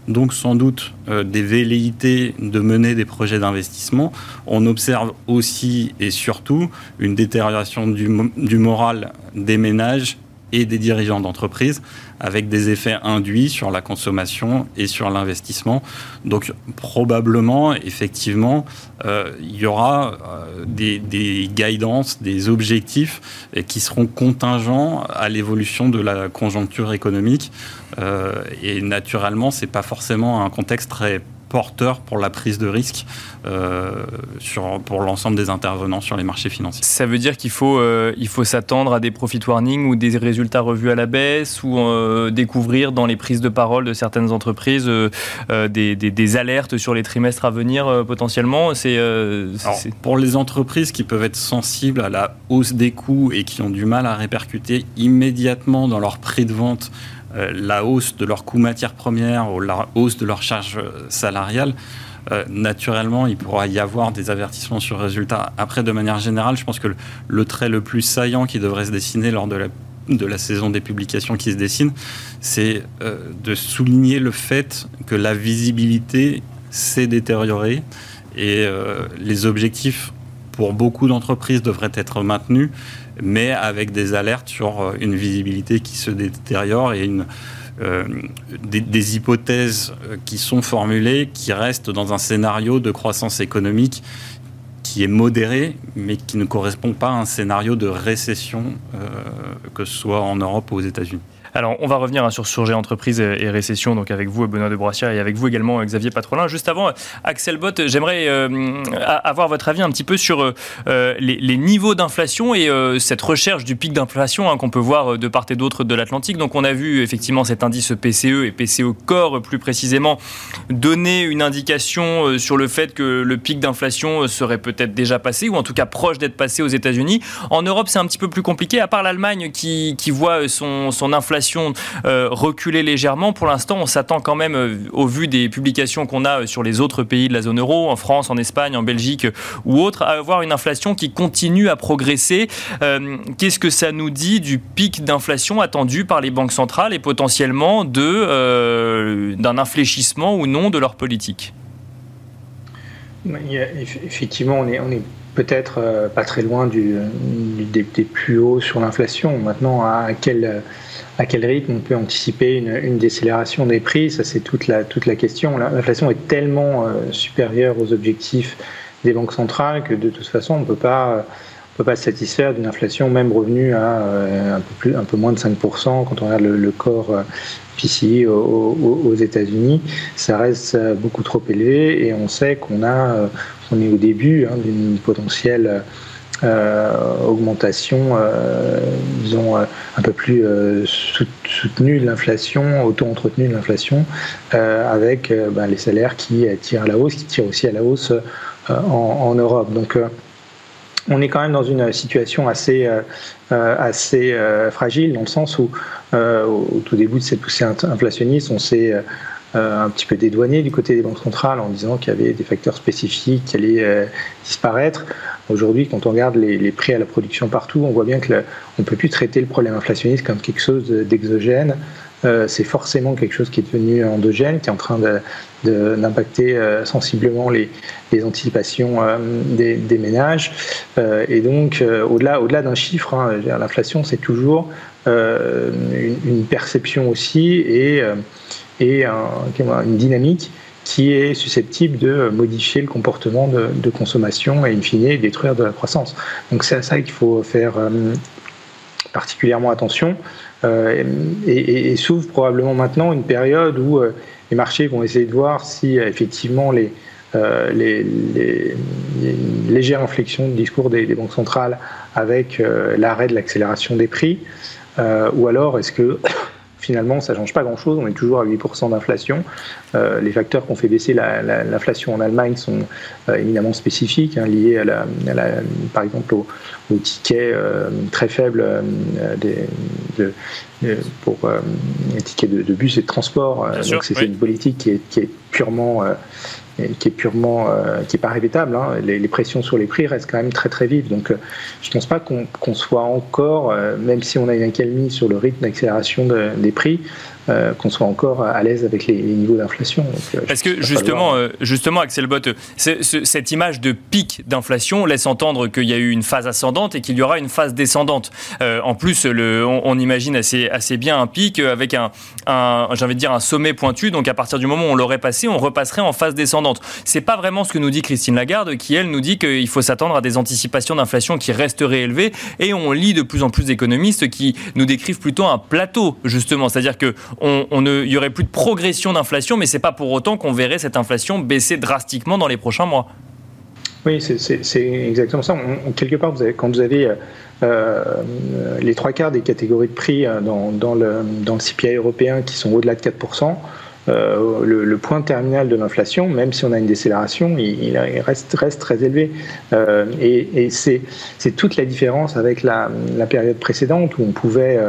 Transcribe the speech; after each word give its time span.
donc 0.07 0.33
sans 0.33 0.55
doute 0.55 0.93
euh, 1.09 1.23
des 1.23 1.41
velléités 1.41 2.33
de 2.39 2.59
mener 2.59 2.95
des 2.95 3.05
projets 3.05 3.39
d'investissement. 3.39 4.11
On 4.45 4.65
observe 4.65 5.13
aussi 5.27 5.93
et 5.99 6.11
surtout 6.11 6.69
une 6.99 7.15
détérioration 7.15 7.87
du, 7.87 8.09
du 8.37 8.57
moral 8.57 9.13
des 9.35 9.57
ménages 9.57 10.17
et 10.51 10.65
des 10.65 10.77
dirigeants 10.77 11.19
d'entreprise, 11.19 11.81
avec 12.19 12.49
des 12.49 12.69
effets 12.69 12.97
induits 13.03 13.49
sur 13.49 13.71
la 13.71 13.81
consommation 13.81 14.67
et 14.77 14.87
sur 14.87 15.09
l'investissement. 15.09 15.83
Donc 16.25 16.53
probablement, 16.75 17.73
effectivement, 17.73 18.65
euh, 19.05 19.31
il 19.39 19.55
y 19.55 19.65
aura 19.65 20.17
euh, 20.27 20.65
des, 20.65 21.49
guidances, 21.53 22.21
des 22.21 22.49
objectifs 22.49 23.47
qui 23.67 23.79
seront 23.79 24.07
contingents 24.07 25.03
à 25.03 25.29
l'évolution 25.29 25.89
de 25.89 25.99
la 25.99 26.29
conjoncture 26.29 26.93
économique. 26.93 27.51
et 28.61 28.81
naturellement, 28.81 29.49
ce 29.51 29.61
n'est 29.61 29.71
pas 29.71 29.81
forcément 29.81 30.45
un 30.45 30.49
contexte 30.49 30.89
très 30.89 31.21
porteur 31.49 31.99
pour 32.01 32.17
la 32.17 32.29
prise 32.29 32.57
de 32.57 32.67
risque 32.67 33.05
euh, 33.45 34.05
sur, 34.39 34.79
pour 34.81 35.01
l'ensemble 35.01 35.37
des 35.37 35.49
intervenants 35.49 36.01
sur 36.01 36.17
les 36.17 36.23
marchés 36.23 36.49
financiers. 36.49 36.83
Ça 36.83 37.05
veut 37.05 37.17
dire 37.17 37.37
qu'il 37.37 37.49
faut, 37.49 37.79
euh, 37.79 38.13
il 38.17 38.27
faut 38.27 38.43
s'attendre 38.43 38.93
à 38.93 38.99
des 38.99 39.11
profit 39.11 39.39
warnings 39.47 39.87
ou 39.87 39.95
des 39.95 40.17
résultats 40.17 40.61
revus 40.61 40.91
à 40.91 40.95
la 40.95 41.05
baisse 41.05 41.63
ou 41.63 41.77
euh, 41.77 42.31
découvrir 42.31 42.91
dans 42.91 43.05
les 43.05 43.15
prises 43.15 43.41
de 43.41 43.49
parole 43.49 43.85
de 43.85 43.93
certaines 43.93 44.31
entreprises 44.31 44.89
des, 45.49 45.95
des, 45.95 46.37
alertes 46.37 46.77
sur 46.77 46.93
les 46.93 47.03
trimestres 47.03 47.45
à 47.45 47.51
venir 47.51 48.03
potentiellement. 48.05 48.73
C'est, 48.73 48.99
pour 50.01 50.17
les 50.17 50.35
entreprises 50.35 50.91
qui 50.91 51.03
peuvent 51.03 51.23
être 51.23 51.35
sensibles 51.35 52.01
à 52.01 52.09
la 52.09 52.35
hausse 52.49 52.73
des 52.73 52.91
coûts 52.91 53.31
et 53.31 53.43
qui 53.43 53.61
ont 53.61 53.69
du 53.69 53.85
mal 53.85 54.05
à 54.05 54.15
répercuter 54.15 54.85
immédiatement 54.97 55.87
dans 55.87 55.99
leur 55.99 56.17
prix 56.17 56.45
de 56.45 56.53
vente 56.53 56.91
la 57.53 57.86
hausse 57.86 58.15
de 58.17 58.25
leurs 58.25 58.46
coûts 58.46 58.58
matières 58.58 58.94
premières 58.94 59.53
ou 59.53 59.60
la 59.60 59.88
hausse 59.96 60.17
de 60.17 60.25
leurs 60.25 60.41
charges 60.41 60.79
salariales, 61.10 61.74
euh, 62.32 62.44
naturellement, 62.50 63.25
il 63.27 63.38
pourra 63.38 63.67
y 63.67 63.79
avoir 63.79 64.12
des 64.12 64.29
avertissements 64.29 64.79
sur 64.79 65.00
résultats. 65.00 65.53
Après, 65.58 65.84
de 65.84 65.91
manière 65.91 66.20
générale, 66.20 66.58
je 66.58 66.65
pense 66.65 66.79
que 66.79 66.94
le, 67.27 67.46
trait 67.46 67.70
le 67.70 67.82
plus 67.82 68.01
saillant 68.01 68.46
qui 68.46 68.60
devrait 68.60 68.86
se 68.86 68.91
dessiner 68.91 69.32
lors 69.32 69.48
de 69.48 69.56
la, 69.56 69.67
de 70.10 70.25
la 70.25 70.38
saison 70.38 70.70
des 70.70 70.82
publications 70.82 71.38
qui 71.38 71.51
se 71.51 71.58
dessine, 71.58 71.91
c'est 72.41 72.84
euh, 73.01 73.17
de 73.44 73.56
souligner 73.56 74.20
le 74.20 74.32
fait 74.32 74.88
que 75.06 75.15
la 75.15 75.34
visibilité 75.34 76.44
s'est 76.70 77.08
détériorée 77.08 77.82
et 78.36 78.67
les 79.20 79.48
objectifs 79.48 80.13
pour 80.51 80.72
beaucoup 80.74 81.08
d'entreprises 81.08 81.63
devraient 81.63 81.91
être 81.96 82.22
maintenus, 82.22 82.70
mais 83.21 83.51
avec 83.51 83.91
des 83.91 84.13
alertes 84.13 84.50
sur 84.50 84.81
euh, 84.81 84.93
une 85.00 85.15
visibilité 85.15 85.79
qui 85.79 85.97
se 85.97 86.12
détériore 86.12 86.93
et 86.93 87.09
euh, 87.81 88.05
des, 88.63 89.15
hypothèses 89.15 89.93
euh, 90.05 90.17
qui 90.25 90.38
sont 90.38 90.62
formulées 90.62 91.29
qui 91.33 91.53
restent 91.53 91.89
dans 91.89 92.13
un 92.13 92.17
scénario 92.17 92.79
de 92.79 92.91
croissance 92.91 93.39
économique 93.39 94.03
qui 94.83 95.03
est 95.03 95.07
modéré, 95.07 95.75
mais 95.95 96.15
qui 96.15 96.38
ne 96.38 96.45
correspond 96.45 96.93
pas 96.93 97.09
à 97.09 97.13
un 97.13 97.25
scénario 97.25 97.75
de 97.75 97.88
récession, 97.88 98.63
que 99.74 99.83
ce 99.83 99.93
soit 99.93 100.21
en 100.21 100.38
Europe 100.38 100.71
ou 100.71 100.75
aux 100.75 100.81
États-Unis. 100.81 101.19
Alors, 101.57 101.75
on 101.79 101.87
va 101.87 101.95
revenir 101.95 102.23
hein, 102.23 102.29
sur 102.29 102.45
Surgé 102.45 102.75
Entreprise 102.75 103.19
et 103.19 103.49
Récession, 103.49 103.95
donc 103.95 104.11
avec 104.11 104.29
vous, 104.29 104.47
Benoît 104.47 104.69
de 104.69 104.75
Broissière, 104.75 105.09
et 105.09 105.19
avec 105.19 105.35
vous 105.37 105.47
également, 105.47 105.83
Xavier 105.83 106.11
Patrolin. 106.11 106.47
Juste 106.47 106.69
avant, 106.69 106.91
Axel 107.23 107.57
Bott, 107.57 107.87
j'aimerais 107.87 108.27
euh, 108.27 108.83
avoir 109.23 109.47
votre 109.47 109.67
avis 109.67 109.81
un 109.81 109.89
petit 109.89 110.03
peu 110.03 110.17
sur 110.17 110.53
euh, 110.87 111.15
les, 111.17 111.57
niveaux 111.57 111.95
d'inflation 111.95 112.53
et 112.53 112.69
euh, 112.69 112.99
cette 112.99 113.23
recherche 113.23 113.63
du 113.63 113.75
pic 113.75 113.91
d'inflation 113.91 114.51
hein, 114.51 114.57
qu'on 114.57 114.69
peut 114.69 114.77
voir 114.77 115.17
de 115.17 115.27
part 115.27 115.47
et 115.49 115.55
d'autre 115.55 115.83
de 115.83 115.95
l'Atlantique. 115.95 116.37
Donc, 116.37 116.53
on 116.53 116.63
a 116.63 116.73
vu 116.73 117.01
effectivement 117.01 117.43
cet 117.43 117.63
indice 117.63 117.91
PCE 117.99 118.45
et 118.45 118.51
PCE 118.51 118.93
Core 119.07 119.41
plus 119.41 119.57
précisément 119.57 120.19
donner 120.69 121.23
une 121.23 121.41
indication 121.41 122.37
sur 122.37 122.57
le 122.57 122.67
fait 122.67 122.93
que 122.93 123.23
le 123.25 123.37
pic 123.37 123.59
d'inflation 123.59 124.27
serait 124.27 124.59
peut-être 124.59 124.93
déjà 124.93 125.17
passé, 125.17 125.49
ou 125.49 125.55
en 125.55 125.63
tout 125.63 125.73
cas 125.73 125.87
proche 125.87 126.19
d'être 126.19 126.37
passé 126.37 126.61
aux 126.61 126.67
États-Unis. 126.67 127.19
En 127.49 127.63
Europe, 127.63 127.87
c'est 127.89 127.97
un 127.97 128.05
petit 128.05 128.19
peu 128.19 128.29
plus 128.29 128.43
compliqué, 128.43 128.79
à 128.79 128.87
part 128.87 129.01
l'Allemagne 129.01 129.49
qui, 129.51 129.95
voit 130.11 130.47
son 130.47 131.13
inflation 131.13 131.46
euh, 131.55 132.27
reculer 132.31 132.83
légèrement. 132.83 133.33
Pour 133.33 133.47
l'instant, 133.47 133.77
on 133.79 133.85
s'attend 133.85 134.19
quand 134.19 134.35
même, 134.35 134.55
euh, 134.55 134.77
au 134.91 135.07
vu 135.07 135.27
des 135.27 135.49
publications 135.49 136.05
qu'on 136.05 136.25
a 136.25 136.41
euh, 136.41 136.45
sur 136.45 136.63
les 136.63 136.81
autres 136.81 137.03
pays 137.03 137.27
de 137.27 137.33
la 137.33 137.41
zone 137.41 137.59
euro, 137.59 137.89
en 137.89 137.95
France, 137.95 138.29
en 138.29 138.37
Espagne, 138.37 138.75
en 138.75 138.83
Belgique 138.83 139.27
ou 139.65 139.79
autres, 139.79 140.01
à 140.01 140.11
avoir 140.11 140.41
une 140.41 140.51
inflation 140.51 140.95
qui 140.95 141.11
continue 141.11 141.69
à 141.69 141.75
progresser. 141.75 142.47
Qu'est-ce 143.37 143.59
que 143.59 143.69
ça 143.69 143.91
nous 143.91 144.09
dit 144.09 144.39
du 144.39 144.59
pic 144.59 145.03
d'inflation 145.03 145.61
attendu 145.61 146.05
par 146.05 146.21
les 146.21 146.31
banques 146.31 146.51
centrales 146.51 146.93
et 146.93 146.99
potentiellement 146.99 147.85
de, 147.85 149.35
d'un 149.35 149.57
infléchissement 149.57 150.35
ou 150.35 150.47
non 150.47 150.69
de 150.69 150.77
leur 150.77 150.95
politique? 150.95 151.53
Effectivement, 154.05 154.59
on 154.59 154.67
est, 154.67 154.79
on 154.79 154.91
est 154.91 155.01
peut-être 155.35 156.09
pas 156.13 156.23
très 156.23 156.41
loin 156.41 156.67
du, 156.67 156.95
des, 157.71 157.83
plus 157.83 158.39
hauts 158.39 158.61
sur 158.61 158.79
l'inflation. 158.79 159.37
Maintenant, 159.37 159.83
à 159.83 160.09
quel 160.19 160.63
à 161.17 161.25
quel 161.25 161.45
rythme 161.45 161.74
on 161.77 161.79
peut 161.79 161.95
anticiper 161.95 162.57
une, 162.57 162.97
décélération 162.97 163.65
des 163.65 163.79
prix 163.79 164.12
Ça, 164.12 164.24
c'est 164.24 164.39
toute 164.39 164.67
la, 164.67 164.83
toute 164.83 165.05
la 165.05 165.15
question. 165.15 165.57
L'inflation 165.57 166.12
est 166.12 166.27
tellement 166.27 166.86
euh, 166.86 167.12
supérieure 167.12 167.75
aux 167.81 167.91
objectifs 167.93 168.57
des 169.03 169.13
banques 169.13 169.33
centrales 169.33 169.83
que 169.83 169.93
de 169.93 170.09
toute 170.09 170.27
façon, 170.27 170.55
on 170.55 170.59
ne 170.59 170.65
peut 170.65 170.75
pas 170.75 171.25
peut 171.77 171.83
pas 171.83 171.95
se 171.95 172.05
satisfaire 172.05 172.55
d'une 172.55 172.65
inflation 172.65 173.07
même 173.07 173.31
revenue 173.31 173.75
à 173.75 174.00
euh, 174.01 174.57
un, 174.57 174.62
peu 174.62 174.74
plus, 174.79 174.95
un 174.95 175.03
peu 175.03 175.15
moins 175.15 175.31
de 175.31 175.38
5% 175.38 175.53
quand 175.83 176.21
on 176.24 176.25
regarde 176.25 176.41
le, 176.41 176.71
corps 176.71 177.12
euh, 177.12 177.21
PCI 177.77 178.25
aux, 178.25 179.13
États-Unis. 179.13 179.81
Ça 180.15 180.39
reste 180.39 180.75
beaucoup 180.95 181.21
trop 181.21 181.41
élevé 181.47 182.07
et 182.07 182.13
on 182.15 182.27
sait 182.27 182.55
qu'on 182.55 182.81
a, 182.81 183.29
on 183.71 183.81
est 183.81 183.88
au 183.88 183.97
début 183.97 184.45
hein, 184.45 184.55
d'une 184.63 184.97
potentielle 184.97 185.67
euh, 185.67 185.79
augmentation, 186.44 188.17
euh, 188.17 188.79
disons, 189.22 189.58
euh, 189.58 189.63
un 189.98 190.01
peu 190.01 190.12
plus 190.12 190.44
soutenue 190.86 192.00
de 192.00 192.06
l'inflation, 192.06 192.84
auto-entretenue 192.84 193.48
de 193.48 193.53
l'inflation, 193.53 194.06
avec 194.51 195.34
ben, 195.51 195.67
les 195.67 195.77
salaires 195.77 196.15
qui 196.15 196.46
tirent 196.62 196.84
à 196.84 196.88
la 196.88 196.98
hausse, 196.98 197.15
qui 197.15 197.25
tirent 197.25 197.48
aussi 197.48 197.67
à 197.67 197.72
la 197.72 197.84
hausse 197.84 198.13
en, 198.70 199.34
Europe. 199.36 199.74
Donc, 199.74 199.98
on 201.10 201.22
est 201.22 201.29
quand 201.29 201.41
même 201.41 201.53
dans 201.53 201.63
une 201.63 201.91
situation 201.91 202.48
assez, 202.48 202.89
assez 203.50 204.38
fragile, 204.72 205.13
dans 205.13 205.22
le 205.22 205.27
sens 205.27 205.58
où, 205.58 205.70
au 206.13 206.82
tout 206.86 206.96
début 206.96 207.20
de 207.20 207.24
cette 207.24 207.41
poussée 207.41 207.65
inflationniste, 207.65 208.51
on 208.51 208.60
s'est 208.60 208.94
un 209.53 209.89
petit 209.89 210.06
peu 210.06 210.17
dédouané 210.17 210.62
du 210.62 210.70
côté 210.70 210.96
des 210.96 211.01
banques 211.01 211.20
centrales 211.20 211.60
en 211.60 211.70
disant 211.70 211.98
qu'il 211.98 212.13
y 212.13 212.17
avait 212.17 212.34
des 212.34 212.44
facteurs 212.44 212.75
spécifiques 212.75 213.46
qui 213.46 213.56
allaient 213.58 214.08
disparaître. 214.44 215.06
Aujourd'hui, 215.49 215.87
quand 215.87 216.05
on 216.05 216.11
regarde 216.11 216.35
les, 216.35 216.71
prix 216.71 216.93
à 216.93 216.99
la 216.99 217.05
production 217.05 217.47
partout, 217.47 217.83
on 217.85 217.91
voit 217.91 218.03
bien 218.03 218.19
que 218.19 218.33
on 218.33 218.81
ne 218.81 218.83
peut 218.83 218.95
plus 218.95 219.09
traiter 219.09 219.39
le 219.39 219.47
problème 219.47 219.75
inflationniste 219.75 220.25
comme 220.25 220.37
quelque 220.37 220.61
chose 220.61 220.89
d'exogène. 220.89 221.75
Euh, 222.25 222.47
c'est 222.47 222.63
forcément 222.63 223.13
quelque 223.13 223.33
chose 223.33 223.49
qui 223.51 223.59
est 223.59 223.63
devenu 223.71 224.03
endogène, 224.03 224.59
qui 224.59 224.69
est 224.69 224.71
en 224.71 224.75
train 224.75 224.99
d'impacter 225.63 226.57
euh, 226.57 226.83
sensiblement 226.83 227.49
les, 227.49 227.69
anticipations 228.23 229.03
euh, 229.03 229.17
des, 229.55 229.97
ménages. 229.97 230.51
et 231.27 231.41
donc, 231.41 231.83
au-delà 232.09 232.41
au 232.41 232.47
d'un 232.47 232.75
chiffre, 232.75 233.13
hein, 233.13 233.33
l'inflation, 233.45 234.03
c'est 234.03 234.17
toujours 234.17 234.69
une, 235.05 236.45
perception 236.49 237.09
aussi 237.09 237.53
et 237.55 238.01
une 238.79 239.97
dynamique 239.97 240.51
qui 240.88 241.12
est 241.12 241.34
susceptible 241.34 241.98
de 241.98 242.29
modifier 242.29 242.79
le 242.79 242.88
comportement 242.88 243.50
de, 243.50 243.89
consommation 243.89 244.65
et 244.65 244.72
in 244.74 244.82
fine 244.82 245.17
détruire 245.17 245.53
de 245.53 245.65
la 245.65 245.72
croissance. 245.72 246.15
Donc 246.50 246.63
c'est 246.63 246.75
à 246.75 246.82
ça 246.82 247.01
qu'il 247.01 247.12
faut 247.12 247.44
faire 247.44 247.74
euh, 247.77 248.13
particulièrement 249.12 249.70
attention 249.70 250.15
euh, 250.63 251.03
et, 251.46 251.94
s'ouvre 251.98 252.29
probablement 252.29 252.74
maintenant 252.74 253.12
une 253.12 253.24
période 253.24 253.77
où 253.79 253.98
euh, 253.98 254.15
les 254.50 254.56
marchés 254.56 254.88
vont 254.88 255.03
essayer 255.03 255.25
de 255.25 255.34
voir 255.34 255.65
si 255.65 255.98
effectivement 255.98 256.72
les, 256.72 256.94
les, 257.74 258.06
légères 259.70 260.01
inflexions 260.01 260.48
de 260.48 260.53
discours 260.53 260.89
des 260.89 261.06
banques 261.15 261.34
centrales 261.34 261.79
avec 262.15 262.63
l'arrêt 262.98 263.27
de 263.27 263.36
l'accélération 263.36 263.98
des 263.98 264.08
prix, 264.08 264.39
ou 264.98 265.48
alors 265.48 265.77
est-ce 265.77 265.91
que 265.91 266.17
finalement, 266.88 267.20
ça 267.20 267.34
ne 267.34 267.38
change 267.38 267.53
pas 267.53 267.63
grand-chose. 267.63 268.00
On 268.01 268.08
est 268.08 268.13
toujours 268.13 268.39
à 268.39 268.46
8% 268.46 268.91
d'inflation. 268.91 269.44
Euh, 269.94 270.22
les 270.22 270.32
facteurs 270.32 270.65
qui 270.65 270.72
ont 270.72 270.75
fait 270.75 270.88
baisser 270.88 271.13
l'inflation 271.13 272.13
en 272.13 272.22
Allemagne 272.22 272.56
sont 272.56 272.79
euh, 273.27 273.36
éminemment 273.36 273.74
spécifiques, 273.74 274.38
hein, 274.38 274.48
liés 274.48 274.77
à 274.77 274.86
la, 274.86 275.06
par 275.94 276.03
exemple 276.03 276.34
au, 276.34 276.48
ticket 277.03 277.51
euh, 277.53 277.89
très 278.12 278.29
faible 278.29 278.63
de, 279.41 280.34
pour 281.24 281.38
les 282.15 282.22
tickets 282.22 282.50
de, 282.50 282.74
bus 282.74 282.98
et 282.98 283.01
de 283.01 283.06
transport. 283.06 283.70
donc 283.89 284.06
c'est 284.06 284.22
une 284.22 284.38
politique 284.38 284.77
qui 284.77 284.91
est, 284.91 285.01
qui 285.10 285.20
est 285.20 285.29
purement 285.51 286.03
qui 287.00 287.07
est 287.07 287.12
purement, 287.12 287.67
euh, 287.69 288.01
qui 288.07 288.17
est 288.17 288.19
pas 288.19 288.29
répétable. 288.29 288.75
Hein. 288.75 289.00
Les, 289.03 289.27
pressions 289.27 289.62
sur 289.62 289.77
les 289.77 289.88
prix 289.88 290.07
restent 290.07 290.29
quand 290.29 290.38
même 290.38 290.53
très 290.53 290.69
très 290.69 290.88
vives. 290.88 291.07
Donc, 291.07 291.31
euh, 291.31 291.38
je 291.81 291.91
pense 291.91 292.05
pas 292.05 292.19
qu'on 292.19 292.74
soit 292.74 293.03
encore, 293.03 293.72
euh, 293.72 293.98
même 293.98 294.24
si 294.24 294.38
on 294.38 294.48
a 294.48 294.55
une 294.55 294.63
accalmie 294.63 295.12
sur 295.12 295.27
le 295.27 295.38
rythme 295.38 295.62
d'accélération 295.62 296.27
des 296.57 296.72
prix, 296.72 297.00
qu'on 297.77 297.89
soit 297.89 298.07
encore 298.07 298.43
à 298.43 298.61
l'aise 298.63 298.83
avec 298.85 299.07
les, 299.07 299.15
niveaux 299.15 299.57
d'inflation. 299.57 300.05
Parce 300.47 300.61
que 300.61 300.81
justement, 300.81 301.33
justement, 301.61 302.01
Axel 302.01 302.27
Bott, 302.27 302.49
cette 302.75 303.51
image 303.51 303.81
de 303.81 303.91
pic 303.91 304.43
d'inflation 304.47 305.05
laisse 305.05 305.25
entendre 305.25 305.67
qu'il 305.67 305.85
y 305.85 305.93
a 305.93 305.97
eu 305.97 306.09
une 306.09 306.23
phase 306.23 306.47
ascendante 306.47 306.95
et 306.95 307.01
qu'il 307.01 307.17
y 307.17 307.21
aura 307.21 307.39
une 307.39 307.49
phase 307.49 307.73
descendante. 307.73 308.31
en 308.61 308.95
plus, 308.95 309.25
le, 309.25 309.65
on, 309.65 309.97
imagine 309.97 310.35
assez, 310.35 310.69
assez 310.69 310.97
bien 310.97 311.19
un 311.19 311.27
pic 311.27 311.59
avec 311.59 311.93
un, 311.93 312.11
un 312.45 312.87
j'ai 312.93 313.05
envie 313.05 313.15
de 313.15 313.19
dire, 313.19 313.31
un 313.31 313.39
sommet 313.39 313.73
pointu. 313.73 314.11
Donc 314.11 314.27
à 314.27 314.33
partir 314.33 314.59
du 314.59 314.67
moment 314.67 314.85
où 314.85 314.89
on 314.89 314.95
l'aurait 314.95 315.17
passé, 315.17 315.47
on 315.47 315.57
repasserait 315.57 316.01
en 316.01 316.13
phase 316.13 316.35
descendante. 316.35 316.81
C'est 317.05 317.21
pas 317.21 317.37
vraiment 317.37 317.63
ce 317.63 317.73
que 317.73 317.79
nous 317.79 317.89
dit 317.89 318.01
Christine 318.01 318.35
Lagarde, 318.35 318.75
qui 318.75 318.95
elle 318.95 319.09
nous 319.09 319.21
dit 319.21 319.37
qu'il 319.37 319.67
faut 319.67 319.81
s'attendre 319.81 320.15
à 320.15 320.21
des 320.21 320.37
anticipations 320.37 320.95
d'inflation 320.95 321.37
qui 321.37 321.51
resteraient 321.51 322.01
élevées. 322.01 322.31
Et 322.59 322.73
on 322.73 322.91
lit 322.91 323.13
de 323.13 323.21
plus 323.21 323.43
en 323.43 323.49
plus 323.49 323.65
d'économistes 323.65 324.29
qui 324.29 324.55
nous 324.75 324.85
décrivent 324.85 325.19
plutôt 325.19 325.45
un 325.45 325.57
plateau, 325.57 326.17
justement. 326.23 326.69
C'est-à-dire 326.69 326.97
qu'il 326.97 327.13
on, 327.41 327.82
ne, 327.82 328.03
y 328.06 328.17
aurait 328.17 328.29
plus 328.29 328.44
de 328.44 328.50
progression 328.50 329.13
d'inflation, 329.13 329.58
mais 329.58 329.65
c'est 329.65 329.79
pas 329.79 329.91
pour 329.91 330.12
autant 330.12 330.38
qu'on 330.38 330.53
verrait 330.53 330.79
cette 330.79 330.98
inflation 330.98 331.39
baisser 331.39 331.77
drastiquement 331.77 332.38
dans 332.38 332.48
les 332.48 332.58
prochains 332.58 332.86
mois. 332.86 333.08
Oui, 334.06 334.22
c'est 334.22 334.88
exactement 334.88 335.44
ça. 335.44 335.58
quelque 335.96 336.15
part, 336.15 336.34
quand 336.56 336.70
vous 336.70 336.79
avez 336.79 337.08
euh, 337.08 337.15
euh, 337.63 338.77
les 338.82 338.94
trois 338.94 339.13
quarts 339.13 339.32
des 339.32 339.41
catégories 339.41 339.88
de 339.88 339.94
prix 339.94 340.25
euh, 340.25 340.41
dans, 340.41 340.96
le, 340.96 341.24
CPI 341.58 341.96
européen 341.96 342.41
qui 342.44 342.56
sont 342.56 342.72
au-delà 342.74 342.94
de 342.94 343.01
4%, 343.01 343.56
euh, 344.10 344.63
le, 344.63 344.98
point 344.98 345.22
terminal 345.22 345.67
de 345.67 345.75
l'inflation, 345.75 346.29
même 346.29 346.53
si 346.53 346.65
on 346.65 346.72
a 346.72 346.77
une 346.77 346.86
décélération, 346.86 347.58
il, 347.58 347.98
reste, 347.98 348.79
très 348.79 349.03
élevé. 349.03 349.32
Et, 350.22 350.70
c'est 350.70 351.51
toute 351.56 351.75
la 351.77 351.86
différence 351.86 352.38
avec 352.38 352.63
la, 352.63 352.89
période 353.27 353.58
précédente 353.58 354.17
où 354.17 354.24
on 354.24 354.32
pouvait 354.32 354.79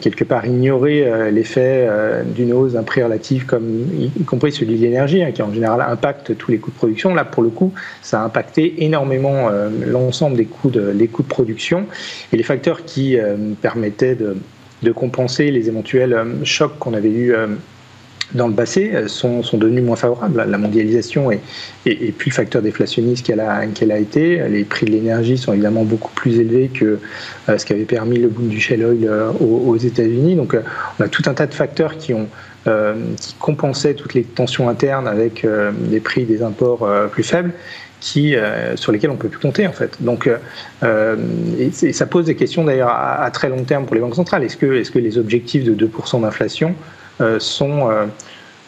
quelque 0.00 0.24
part 0.24 0.46
ignorer 0.46 1.30
l'effet 1.30 1.88
d'une 2.34 2.52
hausse 2.52 2.72
d'un 2.72 2.82
prix 2.82 3.02
relatif, 3.02 3.46
comme, 3.46 3.86
y 3.98 4.24
compris 4.24 4.52
celui 4.52 4.76
de 4.76 4.82
l'énergie, 4.82 5.22
hein, 5.22 5.32
qui 5.32 5.42
en 5.42 5.52
général 5.52 5.80
impacte 5.80 6.36
tous 6.36 6.50
les 6.50 6.58
coûts 6.58 6.70
de 6.70 6.76
production. 6.76 7.14
Là, 7.14 7.24
pour 7.24 7.42
le 7.42 7.48
coup, 7.48 7.72
ça 8.02 8.20
a 8.20 8.24
impacté 8.24 8.84
énormément 8.84 9.48
l'ensemble 9.86 10.36
des 10.36 10.44
coûts 10.44 10.70
de, 10.70 10.92
coûts 11.06 11.22
de 11.22 11.28
production 11.28 11.86
et 12.32 12.36
les 12.36 12.42
facteurs 12.42 12.84
qui 12.84 13.16
permettaient 13.62 14.14
de, 14.14 14.36
de, 14.82 14.92
compenser 14.92 15.50
les 15.50 15.68
éventuels 15.68 16.14
chocs 16.44 16.78
qu'on 16.78 16.92
avait 16.92 17.10
eus 17.10 17.34
dans 18.34 18.48
le 18.48 18.54
passé 18.54 18.92
euh, 18.94 19.08
sont, 19.08 19.42
sont 19.42 19.58
devenus 19.58 19.82
moins 19.82 19.96
favorables. 19.96 20.44
La 20.46 20.58
mondialisation 20.58 21.30
est, 21.30 21.40
et 21.86 22.12
puis 22.16 22.30
le 22.30 22.34
facteur 22.34 22.62
déflationniste 22.62 23.26
qu'elle 23.26 23.40
a, 23.40 23.66
qu'elle 23.66 23.92
a 23.92 23.98
été. 23.98 24.48
Les 24.48 24.64
prix 24.64 24.86
de 24.86 24.92
l'énergie 24.92 25.38
sont 25.38 25.52
évidemment 25.52 25.84
beaucoup 25.84 26.12
plus 26.14 26.38
élevés 26.38 26.68
que 26.68 26.98
euh, 27.48 27.58
ce 27.58 27.64
qui 27.64 27.72
avait 27.72 27.84
permis 27.84 28.18
le 28.18 28.28
boom 28.28 28.48
du 28.48 28.60
shale 28.60 28.84
oil 28.84 29.04
euh, 29.04 29.30
aux, 29.40 29.76
États-Unis. 29.76 30.36
Donc 30.36 30.56
on 30.98 31.04
a 31.04 31.08
tout 31.08 31.22
un 31.26 31.34
tas 31.34 31.46
de 31.46 31.54
facteurs 31.54 31.96
qui 31.96 32.14
ont 32.14 32.28
qui 33.16 33.34
compensaient 33.40 33.94
toutes 33.94 34.12
les 34.12 34.22
tensions 34.22 34.68
internes 34.68 35.08
avec 35.08 35.46
des 35.88 36.00
prix 36.00 36.24
des 36.24 36.42
imports 36.42 36.86
plus 37.10 37.22
faibles 37.22 37.52
qui, 38.00 38.34
sur 38.74 38.92
lesquels 38.92 39.08
on 39.08 39.16
peut 39.16 39.30
plus 39.30 39.40
compter 39.40 39.66
en 39.66 39.72
fait. 39.72 39.96
Donc, 40.00 40.28
et, 40.82 41.70
ça 41.70 42.04
pose 42.04 42.26
des 42.26 42.34
questions 42.34 42.62
d'ailleurs 42.62 42.90
à, 42.90 43.24
à, 43.24 43.30
très 43.30 43.48
long 43.48 43.64
terme 43.64 43.86
pour 43.86 43.94
les 43.94 44.02
banques 44.02 44.14
centrales. 44.14 44.44
Est-ce 44.44 44.58
que, 44.58 44.74
est-ce 44.74 44.90
que 44.90 44.98
les 44.98 45.16
objectifs 45.16 45.64
de 45.64 45.74
2% 45.74 46.20
d'inflation 46.20 46.74
sont, 47.38 47.90
euh, 47.90 48.06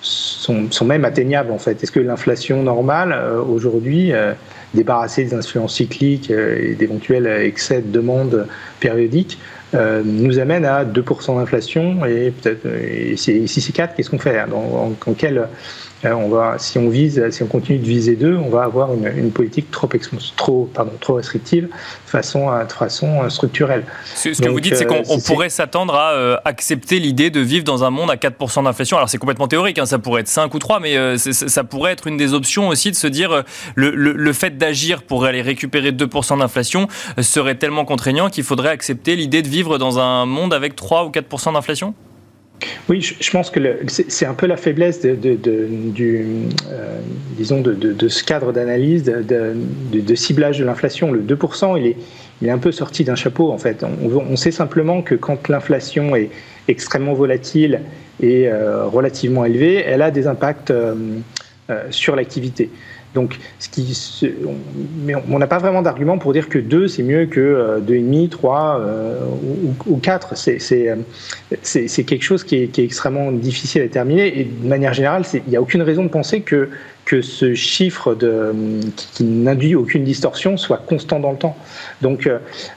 sont, 0.00 0.71
sont, 0.71 0.85
même 0.85 1.04
atteignables 1.04 1.52
en 1.52 1.59
fait. 1.59 1.82
Est-ce 1.82 1.92
que 1.92 2.00
l'inflation 2.00 2.62
normale 2.62 3.12
euh, 3.12 3.40
aujourd'hui, 3.40 4.12
débarrassée 4.75 5.25
des 5.25 5.35
influences 5.35 5.76
cycliques 5.76 6.30
et 6.30 6.75
d'éventuels 6.75 7.26
excès 7.26 7.82
de 7.82 7.90
demande 7.90 8.47
périodiques, 8.80 9.38
nous 10.04 10.38
amène 10.38 10.66
à 10.66 10.85
2% 10.85 11.38
d'inflation 11.38 12.04
et 12.04 12.30
peut-être 12.30 12.66
et 12.66 13.16
si, 13.16 13.49
c'est 13.49 13.73
4, 13.73 13.94
qu'est-ce 13.94 14.11
qu'on 14.11 14.18
fait 14.18 14.38
hein, 14.38 14.47
dans, 14.50 14.59
en, 14.59 14.92
euh, 15.06 15.44
on 16.04 16.28
va, 16.28 16.59
si 16.59 16.78
on 16.78 16.88
vise, 16.88 17.30
si 17.30 17.42
on 17.42 17.47
continue 17.47 17.78
de 17.78 17.85
viser 17.85 18.16
deux, 18.16 18.37
on 18.37 18.49
va 18.49 18.64
avoir 18.64 18.90
une, 18.92 19.30
politique 19.30 19.71
trop, 19.71 19.88
trop, 20.37 20.68
pardon, 20.73 20.92
trop 21.00 21.14
restrictive 21.14 21.64
de 21.64 22.11
façon, 22.11 22.50
de 22.50 22.73
façon 22.73 23.23
euh, 23.23 23.28
structurelle. 23.28 23.85
Ce, 24.14 24.28
que 24.30 24.49
vous 24.49 24.61
dites, 24.61 24.76
c'est 24.76 24.87
qu'on 24.87 25.02
euh, 25.02 25.21
pourrait 25.26 25.49
s'attendre 25.49 25.94
à 25.94 26.40
accepter 26.44 26.99
l'idée 26.99 27.30
de 27.30 27.40
vivre 27.40 27.64
dans 27.64 27.85
un 27.85 27.90
monde 27.90 28.11
à 28.11 28.16
4% 28.16 28.64
d'inflation. 28.64 28.97
Alors 28.97 29.09
c'est 29.09 29.18
complètement 29.18 29.49
théorique, 29.49 29.78
hein, 29.78 29.87
ça 29.87 29.99
pourrait 29.99 30.23
être 30.23 30.28
5 30.28 30.52
ou 30.54 30.59
3, 30.59 30.80
mais 30.80 31.18
ça 31.18 31.64
pourrait 31.64 31.92
être 31.92 32.06
une 32.06 32.16
des 32.16 32.35
options 32.35 32.68
aussi 32.68 32.90
de 32.90 32.97
se 32.97 33.06
dire 33.06 33.44
le, 33.75 33.90
le 33.90 34.32
fait 34.32 34.59
d'agir 34.59 35.02
pour 35.02 35.25
aller 35.25 35.42
récupérer 35.42 35.92
2% 35.92 36.38
d'inflation 36.38 36.88
serait 37.21 37.54
tellement 37.54 37.85
contraignant 37.85 38.28
qu'il 38.28 38.44
faudrait 38.44 38.71
accepter 38.71 39.16
l'idée 39.16 39.42
de 39.42 39.49
vivre 39.49 39.78
dans 39.78 39.99
un 39.99 40.26
monde 40.26 40.54
avec 40.54 40.76
3 40.76 41.04
ou 41.04 41.11
4% 41.11 41.54
d'inflation? 41.54 41.94
Oui, 42.88 43.01
je, 43.01 43.31
pense 43.31 43.51
que 43.51 43.61
c'est 43.87 44.27
un 44.27 44.35
peu 44.35 44.46
la 44.46 44.57
faiblesse 44.57 45.01
de, 45.03 45.14
du, 45.14 46.27
euh, 46.70 46.98
disons 47.37 47.61
de, 47.61 48.09
ce 48.09 48.25
cadre 48.25 48.53
d'analyse, 48.53 49.05
de, 49.05 50.14
ciblage 50.14 50.59
de 50.59 50.64
l'inflation. 50.64 51.12
Le 51.12 51.20
2%, 51.22 51.79
il 51.79 51.87
est, 51.87 51.96
il 52.40 52.48
est 52.48 52.51
un 52.51 52.59
peu 52.59 52.72
sorti 52.72 53.05
d'un 53.05 53.14
chapeau 53.14 53.51
en 53.53 53.59
fait. 53.59 53.85
On, 53.85 54.37
sait 54.37 54.51
simplement 54.51 55.03
que 55.03 55.14
quand 55.14 55.48
l'inflation 55.48 56.16
est 56.16 56.31
extrêmement 56.68 57.14
volatile 57.14 57.83
et 58.20 58.48
euh, 58.48 58.87
relativement 58.87 59.44
élevée, 59.44 59.77
elle 59.77 60.03
a 60.03 60.11
des 60.11 60.27
impacts 60.27 60.70
euh, 60.70 60.94
sur 61.90 62.16
l'activité. 62.16 62.70
Donc, 63.14 63.38
ce 63.59 63.68
qui, 63.68 63.94
on 65.29 65.38
n'a 65.38 65.46
pas 65.46 65.59
vraiment 65.59 65.83
d'argument 65.83 66.16
pour 66.16 66.33
dire 66.33 66.48
que 66.48 66.59
2, 66.59 66.88
c'est 66.88 67.03
mieux 67.03 67.27
que 67.27 67.81
2,5, 67.87 68.29
3 68.31 68.81
euh, 68.81 69.20
ou, 69.87 69.92
ou 69.94 69.96
4. 69.98 70.33
Euh, 70.33 70.96
c'est 71.62 72.05
quelque 72.05 72.22
chose 72.22 72.42
qui 72.42 72.57
est, 72.57 72.79
extrêmement 72.79 73.31
difficile 73.31 73.83
à 73.83 73.85
déterminer. 73.85 74.40
Et 74.40 74.44
de 74.44 74.66
manière 74.66 74.94
générale, 74.94 75.25
il 75.35 75.42
n'y 75.46 75.57
a 75.57 75.61
aucune 75.61 75.83
raison 75.83 76.05
de 76.05 76.09
penser 76.09 76.40
que, 76.40 76.70
ce 77.20 77.53
chiffre 77.53 78.16
qui, 78.96 79.25
n'induit 79.25 79.75
aucune 79.75 80.03
distorsion 80.03 80.57
soit 80.57 80.79
constant 80.79 81.20
dans 81.20 81.33
le 81.33 81.37
temps. 81.37 81.55
Donc, 82.01 82.27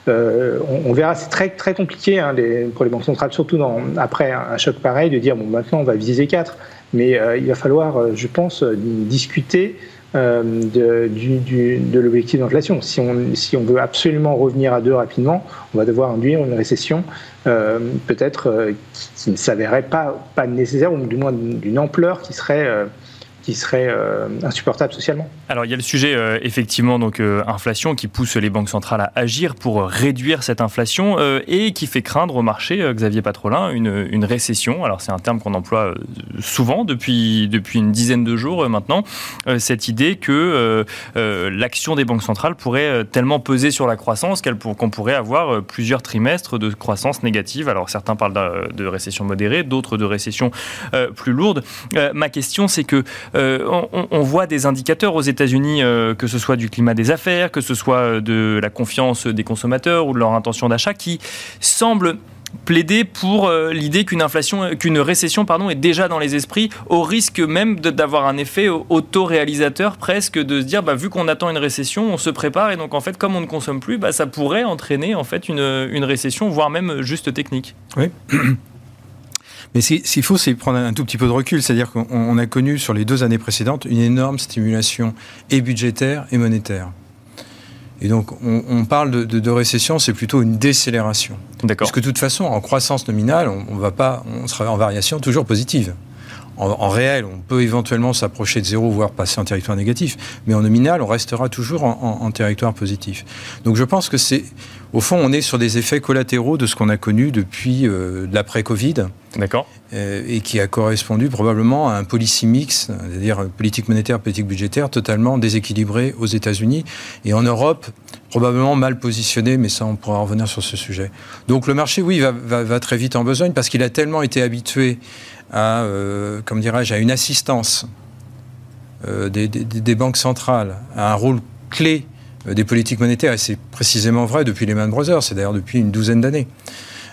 euh, 0.08 0.58
on, 0.84 0.92
verra, 0.92 1.14
c'est 1.14 1.30
très, 1.30 1.72
compliqué 1.72 2.18
hein, 2.18 2.34
pour 2.74 2.84
les 2.84 2.90
banques 2.90 3.04
centrales, 3.04 3.32
surtout 3.32 3.58
après 3.96 4.32
un 4.32 4.58
choc 4.58 4.76
pareil, 4.76 5.08
de 5.08 5.18
dire, 5.18 5.36
bon, 5.36 5.46
maintenant, 5.46 5.78
on 5.78 5.84
va 5.84 5.94
viser 5.94 6.26
4. 6.26 6.58
Mais 6.92 7.18
il 7.38 7.46
va 7.46 7.54
falloir, 7.54 8.14
je 8.14 8.26
pense, 8.26 8.62
discuter 8.62 9.76
euh, 10.16 10.42
de, 10.42 12.00
l'objectif 12.00 12.40
d'inflation. 12.40 12.80
Si 12.80 13.00
on, 13.00 13.34
si 13.34 13.56
on 13.56 13.62
veut 13.62 13.80
absolument 13.80 14.34
revenir 14.34 14.72
à 14.72 14.80
deux 14.80 14.94
rapidement, 14.94 15.44
on 15.74 15.78
va 15.78 15.84
devoir 15.84 16.10
induire 16.10 16.40
une 16.40 16.54
récession 16.54 17.04
euh, 17.46 17.78
peut-être 18.06 18.48
euh, 18.48 18.72
qui, 19.16 19.30
ne 19.30 19.36
s'avérait 19.36 19.82
pas, 19.82 20.26
pas 20.34 20.46
nécessaire, 20.46 20.92
ou 20.92 20.98
du 21.06 21.16
moins 21.16 21.32
d'une 21.32 21.78
ampleur 21.78 22.22
qui 22.22 22.32
serait 22.32 22.66
qui 23.46 23.54
serait 23.54 23.86
euh, 23.88 24.26
insupportable 24.42 24.92
socialement. 24.92 25.30
Alors 25.48 25.64
il 25.64 25.70
y 25.70 25.72
a 25.72 25.76
le 25.76 25.82
sujet 25.82 26.16
euh, 26.16 26.36
effectivement 26.42 26.98
donc 26.98 27.20
euh, 27.20 27.44
inflation 27.46 27.94
qui 27.94 28.08
pousse 28.08 28.34
les 28.34 28.50
banques 28.50 28.68
centrales 28.68 29.00
à 29.00 29.12
agir 29.14 29.54
pour 29.54 29.84
réduire 29.84 30.42
cette 30.42 30.60
inflation 30.60 31.16
et 31.46 31.72
qui 31.72 31.86
fait 31.86 32.02
craindre 32.02 32.34
au 32.34 32.42
marché 32.42 32.82
Xavier 32.92 33.22
Patrolin 33.22 33.70
une, 33.70 34.24
récession. 34.24 34.84
Alors 34.84 35.00
c'est 35.00 35.12
un 35.12 35.20
terme 35.20 35.38
qu'on 35.38 35.54
emploie 35.54 35.94
souvent 36.40 36.84
depuis 36.84 37.46
depuis 37.46 37.78
une 37.78 37.92
dizaine 37.92 38.24
de 38.24 38.36
jours 38.36 38.68
maintenant 38.68 39.04
cette 39.58 39.86
idée 39.86 40.16
que 40.16 40.84
l'action 41.14 41.94
des 41.94 42.04
banques 42.04 42.24
centrales 42.24 42.56
pourrait 42.56 43.04
tellement 43.04 43.38
peser 43.38 43.70
sur 43.70 43.86
la 43.86 43.94
croissance 43.94 44.42
qu'on 44.42 44.90
pourrait 44.90 45.14
avoir 45.14 45.62
plusieurs 45.62 46.02
trimestres 46.02 46.58
de 46.58 46.70
croissance 46.70 47.22
négative. 47.22 47.68
Alors 47.68 47.88
certains 47.90 48.16
parlent 48.16 48.72
de 48.74 48.86
récession 48.86 49.24
modérée, 49.24 49.62
d'autres 49.62 49.96
de 49.96 50.04
récession 50.04 50.50
plus 51.14 51.32
lourde. 51.32 51.62
ma 52.12 52.28
question 52.28 52.66
c'est 52.66 52.84
que 52.84 53.04
euh, 53.36 53.82
on, 54.10 54.20
voit 54.20 54.46
des 54.46 54.66
indicateurs 54.66 55.14
aux 55.14 55.22
États-Unis, 55.22 55.82
euh, 55.82 56.14
que 56.14 56.26
ce 56.26 56.38
soit 56.38 56.56
du 56.56 56.70
climat 56.70 56.94
des 56.94 57.10
affaires, 57.10 57.50
que 57.50 57.60
ce 57.60 57.74
soit 57.74 57.98
euh, 57.98 58.20
de 58.20 58.58
la 58.62 58.70
confiance 58.70 59.26
des 59.26 59.44
consommateurs 59.44 60.06
ou 60.06 60.14
de 60.14 60.18
leur 60.18 60.32
intention 60.32 60.68
d'achat, 60.68 60.94
qui 60.94 61.20
semblent 61.60 62.16
plaider 62.64 63.04
pour 63.04 63.50
l'idée 63.50 64.04
qu'une 64.04 64.22
inflation, 64.22 64.76
qu'une 64.76 64.98
récession 64.98 65.44
pardon, 65.44 65.68
est 65.68 65.74
déjà 65.74 66.08
dans 66.08 66.18
les 66.18 66.36
esprits, 66.36 66.70
au 66.88 67.02
risque 67.02 67.40
même 67.40 67.80
d'avoir 67.80 68.26
un 68.26 68.36
effet 68.38 68.68
auto-réalisateur 68.68 69.98
presque, 69.98 70.38
de 70.38 70.60
se 70.60 70.64
dire 70.64 70.82
bah, 70.82 70.94
vu 70.94 71.10
qu'on 71.10 71.28
attend 71.28 71.50
une 71.50 71.58
récession, 71.58 72.14
on 72.14 72.16
se 72.16 72.30
prépare 72.30 72.70
et 72.70 72.76
donc 72.76 72.94
en 72.94 73.00
fait 73.00 73.18
comme 73.18 73.36
on 73.36 73.40
ne 73.40 73.46
consomme 73.46 73.80
plus, 73.80 73.98
bah, 73.98 74.12
ça 74.12 74.26
pourrait 74.26 74.64
entraîner 74.64 75.14
en 75.14 75.24
fait 75.24 75.48
une, 75.48 75.58
une 75.58 76.04
récession, 76.04 76.48
voire 76.48 76.70
même 76.70 77.02
juste 77.02 77.34
technique. 77.34 77.74
Oui. 77.96 78.10
Mais 79.76 79.82
ce 79.82 79.96
qu'il 79.96 80.22
faut, 80.22 80.38
c'est 80.38 80.54
prendre 80.54 80.78
un 80.78 80.94
tout 80.94 81.04
petit 81.04 81.18
peu 81.18 81.26
de 81.26 81.32
recul. 81.32 81.62
C'est-à-dire 81.62 81.92
qu'on 81.92 82.38
a 82.38 82.46
connu 82.46 82.78
sur 82.78 82.94
les 82.94 83.04
deux 83.04 83.22
années 83.22 83.36
précédentes 83.36 83.84
une 83.84 83.98
énorme 83.98 84.38
stimulation 84.38 85.12
et 85.50 85.60
budgétaire 85.60 86.26
et 86.32 86.38
monétaire. 86.38 86.92
Et 88.00 88.08
donc, 88.08 88.30
on, 88.42 88.86
parle 88.86 89.26
de, 89.26 89.50
récession, 89.50 89.98
c'est 89.98 90.14
plutôt 90.14 90.40
une 90.40 90.56
décélération. 90.56 91.36
D'accord. 91.62 91.88
Parce 91.88 91.92
que 91.92 92.00
de 92.00 92.06
toute 92.06 92.16
façon, 92.18 92.44
en 92.44 92.58
croissance 92.62 93.06
nominale, 93.06 93.50
on, 93.50 93.76
va 93.76 93.90
pas, 93.90 94.24
on 94.42 94.46
sera 94.46 94.70
en 94.70 94.78
variation 94.78 95.20
toujours 95.20 95.44
positive. 95.44 95.92
En, 96.58 96.88
réel, 96.88 97.24
on 97.24 97.38
peut 97.38 97.62
éventuellement 97.62 98.12
s'approcher 98.12 98.60
de 98.60 98.66
zéro, 98.66 98.90
voire 98.90 99.10
passer 99.10 99.40
en 99.40 99.44
territoire 99.44 99.76
négatif, 99.76 100.16
mais 100.46 100.54
en 100.54 100.62
nominal, 100.62 101.02
on 101.02 101.06
restera 101.06 101.48
toujours 101.48 101.84
en, 101.84 102.30
territoire 102.30 102.74
positif. 102.74 103.24
Donc 103.64 103.76
je 103.76 103.84
pense 103.84 104.08
que 104.08 104.16
c'est, 104.16 104.44
au 104.92 105.00
fond, 105.00 105.18
on 105.20 105.32
est 105.32 105.40
sur 105.40 105.58
des 105.58 105.78
effets 105.78 106.00
collatéraux 106.00 106.56
de 106.56 106.66
ce 106.66 106.74
qu'on 106.74 106.88
a 106.88 106.96
connu 106.96 107.30
depuis 107.30 107.86
euh, 107.86 108.26
l'après-Covid. 108.32 109.06
D'accord. 109.36 109.66
Euh, 109.92 110.24
et 110.26 110.40
qui 110.40 110.58
a 110.60 110.66
correspondu 110.66 111.28
probablement 111.28 111.88
à 111.90 111.94
un 111.94 112.04
policy 112.04 112.46
mix, 112.46 112.90
c'est-à-dire 113.10 113.46
politique 113.56 113.88
monétaire, 113.88 114.18
politique 114.18 114.46
budgétaire, 114.46 114.90
totalement 114.90 115.38
déséquilibré 115.38 116.14
aux 116.18 116.26
États-Unis 116.26 116.84
et 117.24 117.34
en 117.34 117.42
Europe, 117.42 117.86
probablement 118.30 118.74
mal 118.74 118.98
positionné, 118.98 119.58
mais 119.58 119.68
ça, 119.68 119.84
on 119.84 119.94
pourra 119.94 120.18
revenir 120.18 120.48
sur 120.48 120.62
ce 120.62 120.76
sujet. 120.76 121.10
Donc 121.48 121.66
le 121.66 121.74
marché, 121.74 122.02
oui, 122.02 122.18
va, 122.18 122.32
va 122.32 122.80
très 122.80 122.96
vite 122.96 123.14
en 123.14 123.24
besogne 123.24 123.52
parce 123.52 123.68
qu'il 123.68 123.82
a 123.82 123.90
tellement 123.90 124.22
été 124.22 124.42
habitué 124.42 124.98
à, 125.52 125.82
euh, 125.82 126.40
comme 126.44 126.60
dirais-je, 126.60 126.94
à 126.94 126.98
une 126.98 127.10
assistance 127.10 127.86
euh, 129.06 129.28
des, 129.28 129.94
banques 129.94 130.16
centrales, 130.16 130.76
à 130.96 131.12
un 131.12 131.14
rôle 131.14 131.40
clé 131.70 132.06
euh, 132.48 132.54
des 132.54 132.64
politiques 132.64 133.00
monétaires, 133.00 133.32
et 133.32 133.38
c'est 133.38 133.58
précisément 133.70 134.24
vrai 134.24 134.44
depuis 134.44 134.66
les 134.66 134.74
Man 134.74 134.90
Brothers, 134.90 135.22
c'est 135.22 135.34
d'ailleurs 135.34 135.52
depuis 135.52 135.78
une 135.78 135.90
douzaine 135.90 136.20
d'années, 136.20 136.48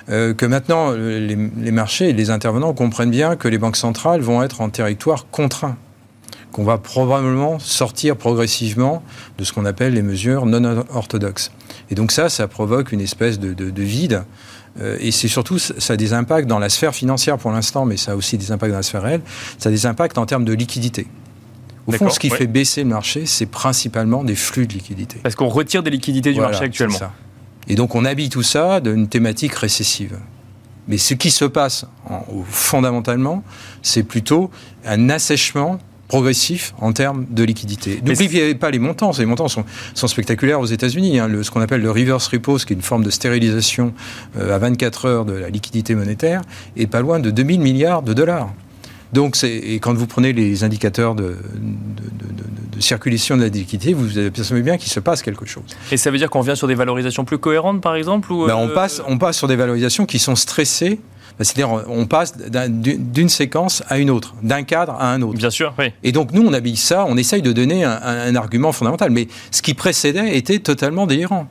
que 0.10 0.46
maintenant 0.46 0.92
les, 0.92 1.36
marchés 1.72 2.10
et 2.10 2.14
les 2.14 2.30
intervenants 2.30 2.74
comprennent 2.74 3.10
bien 3.10 3.38
que 3.38 3.48
les 3.48 3.58
banques 3.58 3.78
centrales 3.78 4.20
vont 4.20 4.44
être 4.44 4.60
en 4.60 4.70
territoire 4.70 5.28
contraint, 5.32 5.78
qu'on 6.52 6.66
va 6.66 6.78
probablement 6.78 7.58
sortir 7.58 8.18
progressivement 8.18 9.02
de 9.38 9.46
ce 9.46 9.54
qu'on 9.54 9.64
appelle 9.64 9.94
les 9.94 10.02
mesures 10.02 10.46
non 10.46 10.84
orthodoxes. 10.94 11.54
Et 11.90 11.96
donc 11.96 12.12
ça, 12.12 12.28
ça 12.28 12.50
provoque 12.50 12.92
une 12.92 13.00
espèce 13.00 13.40
de, 13.40 13.54
de 13.54 13.82
vide 13.82 14.26
et 14.82 15.12
c'est 15.12 15.28
surtout, 15.28 15.60
ça 15.60 15.94
a 15.94 15.98
des 15.98 16.14
impacts 16.14 16.48
dans 16.48 16.60
la 16.60 16.70
sphère 16.70 16.96
financière 16.96 17.38
pour 17.38 17.52
l'instant, 17.52 17.86
mais 17.86 17.98
ça 17.98 18.14
a 18.14 18.16
aussi 18.16 18.38
des 18.38 18.52
impacts 18.52 18.72
dans 18.72 18.78
la 18.78 18.84
sphère 18.84 19.04
réelle. 19.04 19.22
Ça 19.58 19.70
a 19.70 19.72
des 19.72 19.86
impacts 19.86 20.18
en 20.18 20.26
termes 20.26 20.46
de 20.46 20.54
liquidité. 20.54 21.08
Au 21.86 21.92
fond, 21.92 22.10
ce 22.10 22.20
qui 22.20 22.30
fait 22.30 22.48
baisser 22.48 22.84
le 22.84 22.90
marché, 22.90 23.26
c'est 23.26 23.46
principalement 23.46 24.24
des 24.24 24.36
flux 24.36 24.68
de 24.68 24.74
liquidité. 24.74 25.20
Parce 25.22 25.36
qu'on 25.36 25.50
retire 25.50 25.84
des 25.84 25.92
liquidités 25.92 26.34
du 26.34 26.40
marché 26.40 26.64
actuellement. 26.64 26.98
Ça. 26.98 27.14
Et 27.68 27.76
donc 27.76 27.96
on 27.96 28.06
habille 28.06 28.30
tout 28.30 28.44
ça 28.44 28.80
d'une 28.80 29.08
thématique 29.08 29.54
récessive. 29.54 30.18
Mais 30.88 30.98
ce 30.98 31.14
qui 31.14 31.32
se 31.32 31.46
passe 31.46 31.86
fondamentalement, 32.50 33.44
c'est 33.82 34.04
plutôt 34.04 34.52
un 34.86 35.10
assèchement 35.10 35.80
progressif 36.14 36.76
en 36.80 36.94
termes 36.94 37.26
de 37.32 37.44
liquidité. 37.44 38.00
N'oubliez 38.06 38.54
pas 38.54 38.70
les 38.70 38.78
montants. 38.78 39.14
Ces 39.14 39.26
montants 39.26 39.48
sont, 39.48 39.66
sont 39.96 40.08
spectaculaires 40.08 40.60
aux 40.60 40.68
États-Unis. 40.68 41.18
Hein. 41.18 41.28
ce 41.42 41.50
qu'on 41.50 41.60
appelle 41.60 41.82
le 41.82 41.90
reverse 41.90 42.28
repo, 42.28 42.58
qui 42.58 42.74
est 42.74 42.76
une 42.76 42.84
forme 42.84 43.04
de 43.04 43.10
stérilisation 43.10 43.96
euh, 44.38 44.54
à 44.54 44.60
24 44.60 45.06
heures 45.06 45.26
de 45.26 45.34
la 45.34 45.50
liquidité 45.50 45.96
monétaire, 45.96 46.42
est 46.78 46.86
pas 46.86 47.02
loin 47.02 47.20
de 47.20 47.32
2000 47.32 47.60
milliards 47.62 48.04
de 48.04 48.14
dollars. 48.14 48.54
Donc, 49.12 49.44
et 49.44 49.80
quand 49.80 49.96
vous 49.96 50.06
prenez 50.06 50.34
les 50.34 50.64
indicateurs 50.64 51.16
de, 51.16 51.36
de, 52.76 52.82
circulation 52.82 53.36
de 53.36 53.42
la 53.42 53.48
liquidité, 53.48 53.94
vous 53.94 54.08
percevez 54.30 54.62
bien 54.62 54.78
qu'il 54.78 54.92
se 54.92 55.00
passe 55.00 55.24
quelque 55.24 55.46
chose. 55.46 55.64
Et 55.92 55.98
ça 55.98 56.12
veut 56.12 56.18
dire 56.20 56.30
qu'on 56.30 56.42
vient 56.42 56.56
sur 56.56 56.68
des 56.68 56.76
valorisations 56.76 57.26
plus 57.26 57.40
cohérentes, 57.40 57.82
par 57.82 57.96
exemple 57.96 58.32
ou 58.32 58.46
ben, 58.46 58.56
on, 58.56 58.70
euh, 58.70 58.74
passe, 58.74 59.02
on 59.08 59.18
passe 59.18 59.38
sur 59.38 59.48
des 59.48 59.56
valorisations 59.56 60.06
qui 60.06 60.20
sont 60.20 60.36
stressées 60.36 61.00
c'est-à-dire, 61.40 61.84
on 61.88 62.06
passe 62.06 62.36
d'une 62.38 63.30
séquence 63.30 63.84
à 63.90 63.98
une 63.98 64.10
autre, 64.10 64.36
d'un 64.42 64.64
cadre 64.64 64.94
à 64.94 65.12
un 65.12 65.22
autre. 65.22 65.38
Bien 65.38 65.50
sûr, 65.50 65.74
oui. 65.80 65.92
Et 66.04 66.12
donc, 66.12 66.32
nous, 66.32 66.46
on 66.46 66.54
habille 66.54 66.78
ça, 66.78 67.06
on 67.08 67.18
essaye 67.18 67.42
de 67.42 67.52
donner 67.52 67.84
un 67.84 68.36
argument 68.36 68.72
fondamental. 68.72 69.10
Mais 69.12 69.28
ce 69.52 69.62
qui 69.62 69.74
précédait 69.74 70.38
était 70.38 70.60
totalement 70.60 71.08
délirant. 71.08 71.48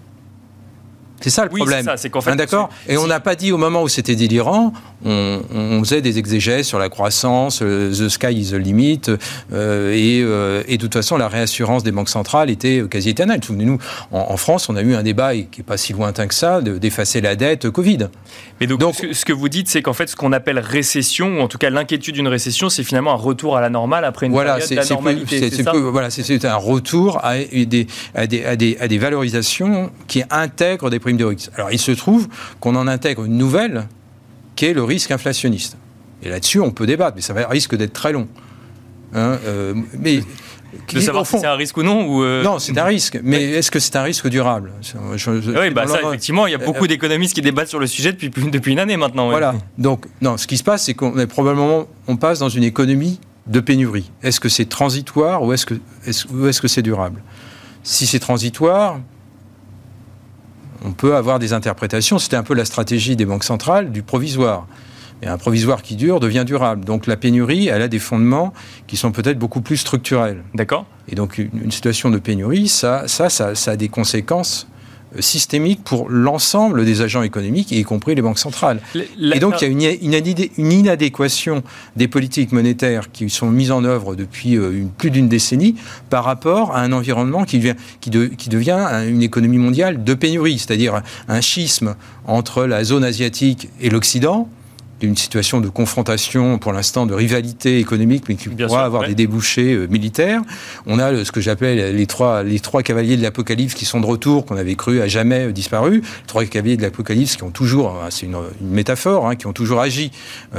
C'est 1.23 1.31
ça 1.31 1.45
le 1.45 1.51
problème. 1.51 1.91
C'est 1.97 2.11
qu'en 2.11 2.21
fait, 2.21 2.35
d'accord. 2.37 2.71
Et 2.89 2.97
on 2.97 3.07
n'a 3.07 3.21
pas 3.21 3.35
dit 3.35 3.53
au 3.53 3.59
moment 3.59 3.83
où 3.83 3.89
c'était 3.89 4.17
délirant, 4.17 4.73
on, 5.05 5.81
faisait 5.83 6.01
des 6.01 6.19
exégèses 6.19 6.67
sur 6.67 6.79
la 6.79 6.89
croissance, 6.89 7.61
euh, 7.63 7.91
the 7.91 8.09
sky 8.09 8.33
is 8.33 8.51
the 8.51 8.55
limit, 8.55 9.03
euh, 9.09 9.17
euh, 9.53 10.63
et, 10.67 10.77
de 10.77 10.83
toute 10.83 10.95
façon 10.95 11.17
la 11.17 11.29
réassurance 11.29 11.83
des 11.83 11.91
banques 11.91 12.09
centrales 12.09 12.51
était 12.51 12.83
quasi 12.89 13.11
éternelle. 13.11 13.41
Souvenez-nous, 13.43 13.79
en, 14.13 14.37
France, 14.37 14.69
on 14.69 14.77
a 14.77 14.83
eu 14.83 14.95
un 14.95 15.03
débat 15.03 15.35
qui 15.35 15.49
n'est 15.59 15.65
pas 15.65 15.77
si 15.77 15.93
lointain 15.93 16.27
que 16.27 16.35
ça 16.35 16.61
d'effacer 16.61 17.21
la 17.21 17.37
dette 17.37 17.71
Covid. 17.71 18.09
Mais 18.61 18.67
donc, 18.67 18.95
ce, 18.95 19.25
que 19.25 19.33
vous 19.33 19.49
dites, 19.49 19.69
c'est 19.69 19.83
qu'en 19.83 19.93
fait, 19.93 20.09
ce 20.09 20.17
qu'on 20.17 20.33
appelle 20.33 20.59
récession, 20.59 21.39
ou 21.39 21.41
en 21.41 21.49
tout 21.49 21.59
cas 21.59 21.71
l'inquiétude 21.71 22.15
d'une 22.15 22.29
récession, 22.29 22.69
c'est 22.69 22.85
finalement 22.85 23.13
un 23.13 23.17
retour 23.17 23.57
à 23.57 23.61
la 23.61 23.71
normale 23.71 24.05
après 24.05 24.27
une 24.27 24.33
voilà, 24.33 24.57
période 24.57 24.89
d'anormalité. 24.89 25.51
Voilà, 25.91 26.11
c'est 26.11 26.45
un 26.45 26.57
retour 26.57 27.19
à 27.25 27.37
des, 27.39 27.87
à 28.15 28.27
des, 28.27 28.45
à 28.45 28.57
des, 28.57 28.77
à 28.81 28.89
des 28.89 28.99
valorisations 28.99 29.91
qui 30.07 30.23
intègrent 30.31 30.91
des 30.91 31.01
prix 31.17 31.49
alors 31.57 31.71
il 31.71 31.79
se 31.79 31.93
trouve 31.93 32.29
qu'on 32.61 32.77
en 32.77 32.87
intègre 32.89 33.25
une 33.25 33.37
nouvelle 33.37 33.87
qui 34.57 34.67
est 34.67 34.75
le 34.75 34.85
risque 34.85 35.11
inflationniste. 35.11 35.77
Et 36.23 36.29
là-dessus, 36.29 36.61
on 36.61 36.71
peut 36.71 36.87
débattre, 36.87 37.17
mais 37.17 37.23
ça 37.23 37.33
va, 37.33 37.49
risque 37.49 37.75
d'être 37.75 37.93
très 37.93 38.13
long. 38.13 38.29
Hein, 39.15 39.39
euh, 39.45 39.75
mais 39.99 40.23
de 40.93 41.01
savoir 41.01 41.27
si 41.27 41.39
c'est 41.39 41.47
un 41.47 41.55
risque 41.55 41.77
ou 41.77 41.83
non 41.83 42.07
ou 42.07 42.23
euh, 42.23 42.43
Non, 42.43 42.59
c'est 42.59 42.77
un 42.79 42.85
risque. 42.85 43.19
Mais 43.23 43.43
est-ce 43.43 43.71
que 43.71 43.79
c'est 43.79 43.97
un 43.97 44.03
risque 44.03 44.29
durable? 44.29 44.73
Oui, 45.17 45.71
bah 45.71 45.87
ça, 45.87 46.01
effectivement, 46.03 46.47
il 46.47 46.53
y 46.53 46.55
a 46.55 46.59
beaucoup 46.59 46.85
euh, 46.85 46.89
d'économistes 46.89 47.35
qui 47.35 47.43
débattent 47.43 47.69
sur 47.69 47.79
le 47.79 47.87
sujet 47.87 48.13
depuis, 48.13 48.31
depuis 48.31 48.73
une 48.73 48.79
année 48.79 48.97
maintenant. 48.97 49.29
Voilà. 49.29 49.55
Donc, 49.79 50.07
non, 50.21 50.37
ce 50.37 50.47
qui 50.47 50.57
se 50.57 50.65
passe, 50.65 50.85
c'est 50.85 50.95
qu'on 50.95 51.19
est 51.19 51.27
probablement, 51.27 51.87
on 52.07 52.17
passe 52.17 52.39
dans 52.39 52.49
une 52.49 52.65
économie 52.65 53.21
de 53.47 53.61
pénurie. 53.61 54.11
Est-ce 54.23 54.41
que 54.41 54.49
c'est 54.49 54.69
transitoire 54.69 55.43
ou 55.43 55.53
est-ce 55.53 55.67
que 55.67 55.75
est-ce 56.07 56.61
que 56.61 56.69
c'est 56.69 56.83
durable? 56.83 57.23
Si 57.83 58.07
c'est 58.07 58.21
transitoire, 58.21 59.01
on 60.85 60.93
peut 60.93 61.17
avoir 61.17 61.39
des 61.39 61.53
interprétations. 61.53 62.19
C'était 62.19 62.37
un 62.37 62.43
peu 62.43 62.55
la 62.55 62.65
stratégie 62.65 63.17
des 63.17 63.25
banques 63.25 63.45
centrales 63.45 63.93
du 63.93 64.03
provisoire. 64.03 64.67
Et 65.23 65.29
un 65.29 65.39
provisoire 65.39 65.83
qui 65.83 65.95
dure 65.95 66.19
devient 66.19 66.45
durable. 66.45 66.85
Donc 66.85 67.07
la 67.07 67.17
pénurie, 67.17 67.69
elle 67.69 67.83
a 67.83 67.89
des 67.89 68.01
fondements 68.01 68.53
qui 68.89 68.97
sont 68.97 69.13
peut-être 69.13 69.39
beaucoup 69.39 69.61
plus 69.61 69.77
structurels. 69.77 70.43
D'accord. 70.55 70.85
Et 71.09 71.15
donc 71.15 71.39
une, 71.39 71.71
situation 71.71 72.11
de 72.11 72.19
pénurie, 72.19 72.67
ça, 72.67 73.07
ça, 73.07 73.31
ça, 73.31 73.55
ça 73.55 73.73
a 73.73 73.77
des 73.77 73.89
conséquences 73.89 74.67
systémique 75.21 75.83
pour 75.85 76.09
l'ensemble 76.09 76.85
des 76.85 77.01
agents 77.01 77.23
économiques, 77.23 77.73
y 77.73 77.83
compris 77.85 78.15
les 78.15 78.23
banques 78.23 78.39
centrales. 78.39 78.81
et 78.95 79.39
donc 79.39 79.61
il 79.61 79.83
y 79.83 79.87
a 79.87 79.91
une, 79.91 80.49
une, 80.59 80.73
inadéquation 80.73 81.63
des 81.97 82.09
politiques 82.09 82.53
monétaires 82.53 83.11
qui 83.13 83.29
sont 83.31 83.51
mises 83.51 83.71
en 83.71 83.85
œuvre 83.85 84.15
depuis 84.15 84.57
euh, 84.57 84.73
une, 84.73 84.89
plus 84.89 85.11
d'une 85.11 85.29
décennie 85.29 85.77
par 86.11 86.25
rapport 86.25 86.75
à 86.75 86.81
un 86.81 86.93
environnement 86.93 87.45
qui 87.45 87.59
devient, 87.59 87.75
qui, 88.01 88.11
qui 88.11 88.49
devient 88.49 89.05
une 89.09 89.23
économie 89.23 89.59
mondiale 89.59 90.03
de 90.03 90.15
pénurie, 90.15 90.59
c'est-à-dire 90.59 91.03
un 91.29 91.41
schisme 91.41 91.95
entre 92.27 92.65
la 92.65 92.85
zone 92.85 93.05
asiatique 93.05 93.69
et 93.81 93.91
l'Occident 93.91 94.49
d'une 95.03 95.17
situation 95.17 95.61
de 95.61 95.69
confrontation, 95.69 96.59
pour 96.59 96.73
l'instant, 96.73 97.07
de 97.07 97.15
rivalité 97.15 97.81
économique, 97.81 98.25
mais 98.29 98.37
qui 98.37 98.49
pourra 98.49 98.85
avoir 98.85 99.07
des 99.07 99.17
débouchés 99.17 99.75
euh, 99.75 99.87
militaires. 99.89 100.43
On 100.87 101.01
a 101.01 101.13
euh, 101.13 101.25
ce 101.25 101.33
que 101.33 101.41
j'appelle 101.41 101.97
les 101.97 102.07
trois, 102.07 102.45
les 102.45 102.61
trois 102.61 102.85
cavaliers 102.85 103.17
de 103.17 103.23
l'Apocalypse 103.23 103.75
qui 103.75 103.85
sont 103.85 104.01
de 104.01 104.07
retour, 104.07 104.47
qu'on 104.47 104.57
avait 104.57 104.77
cru 104.77 105.01
à 105.01 105.09
jamais 105.09 105.49
euh, 105.49 105.53
disparu. 105.53 106.03
Les 106.03 106.27
trois 106.29 106.45
cavaliers 106.45 106.77
de 106.77 106.83
l'Apocalypse 106.83 107.35
qui 107.35 107.43
ont 107.43 107.51
toujours, 107.51 107.99
c'est 108.11 108.27
une, 108.27 108.39
métaphore, 108.61 109.27
hein, 109.27 109.35
qui 109.35 109.49
ont 109.49 109.53
toujours 109.53 109.81
agi 109.81 110.13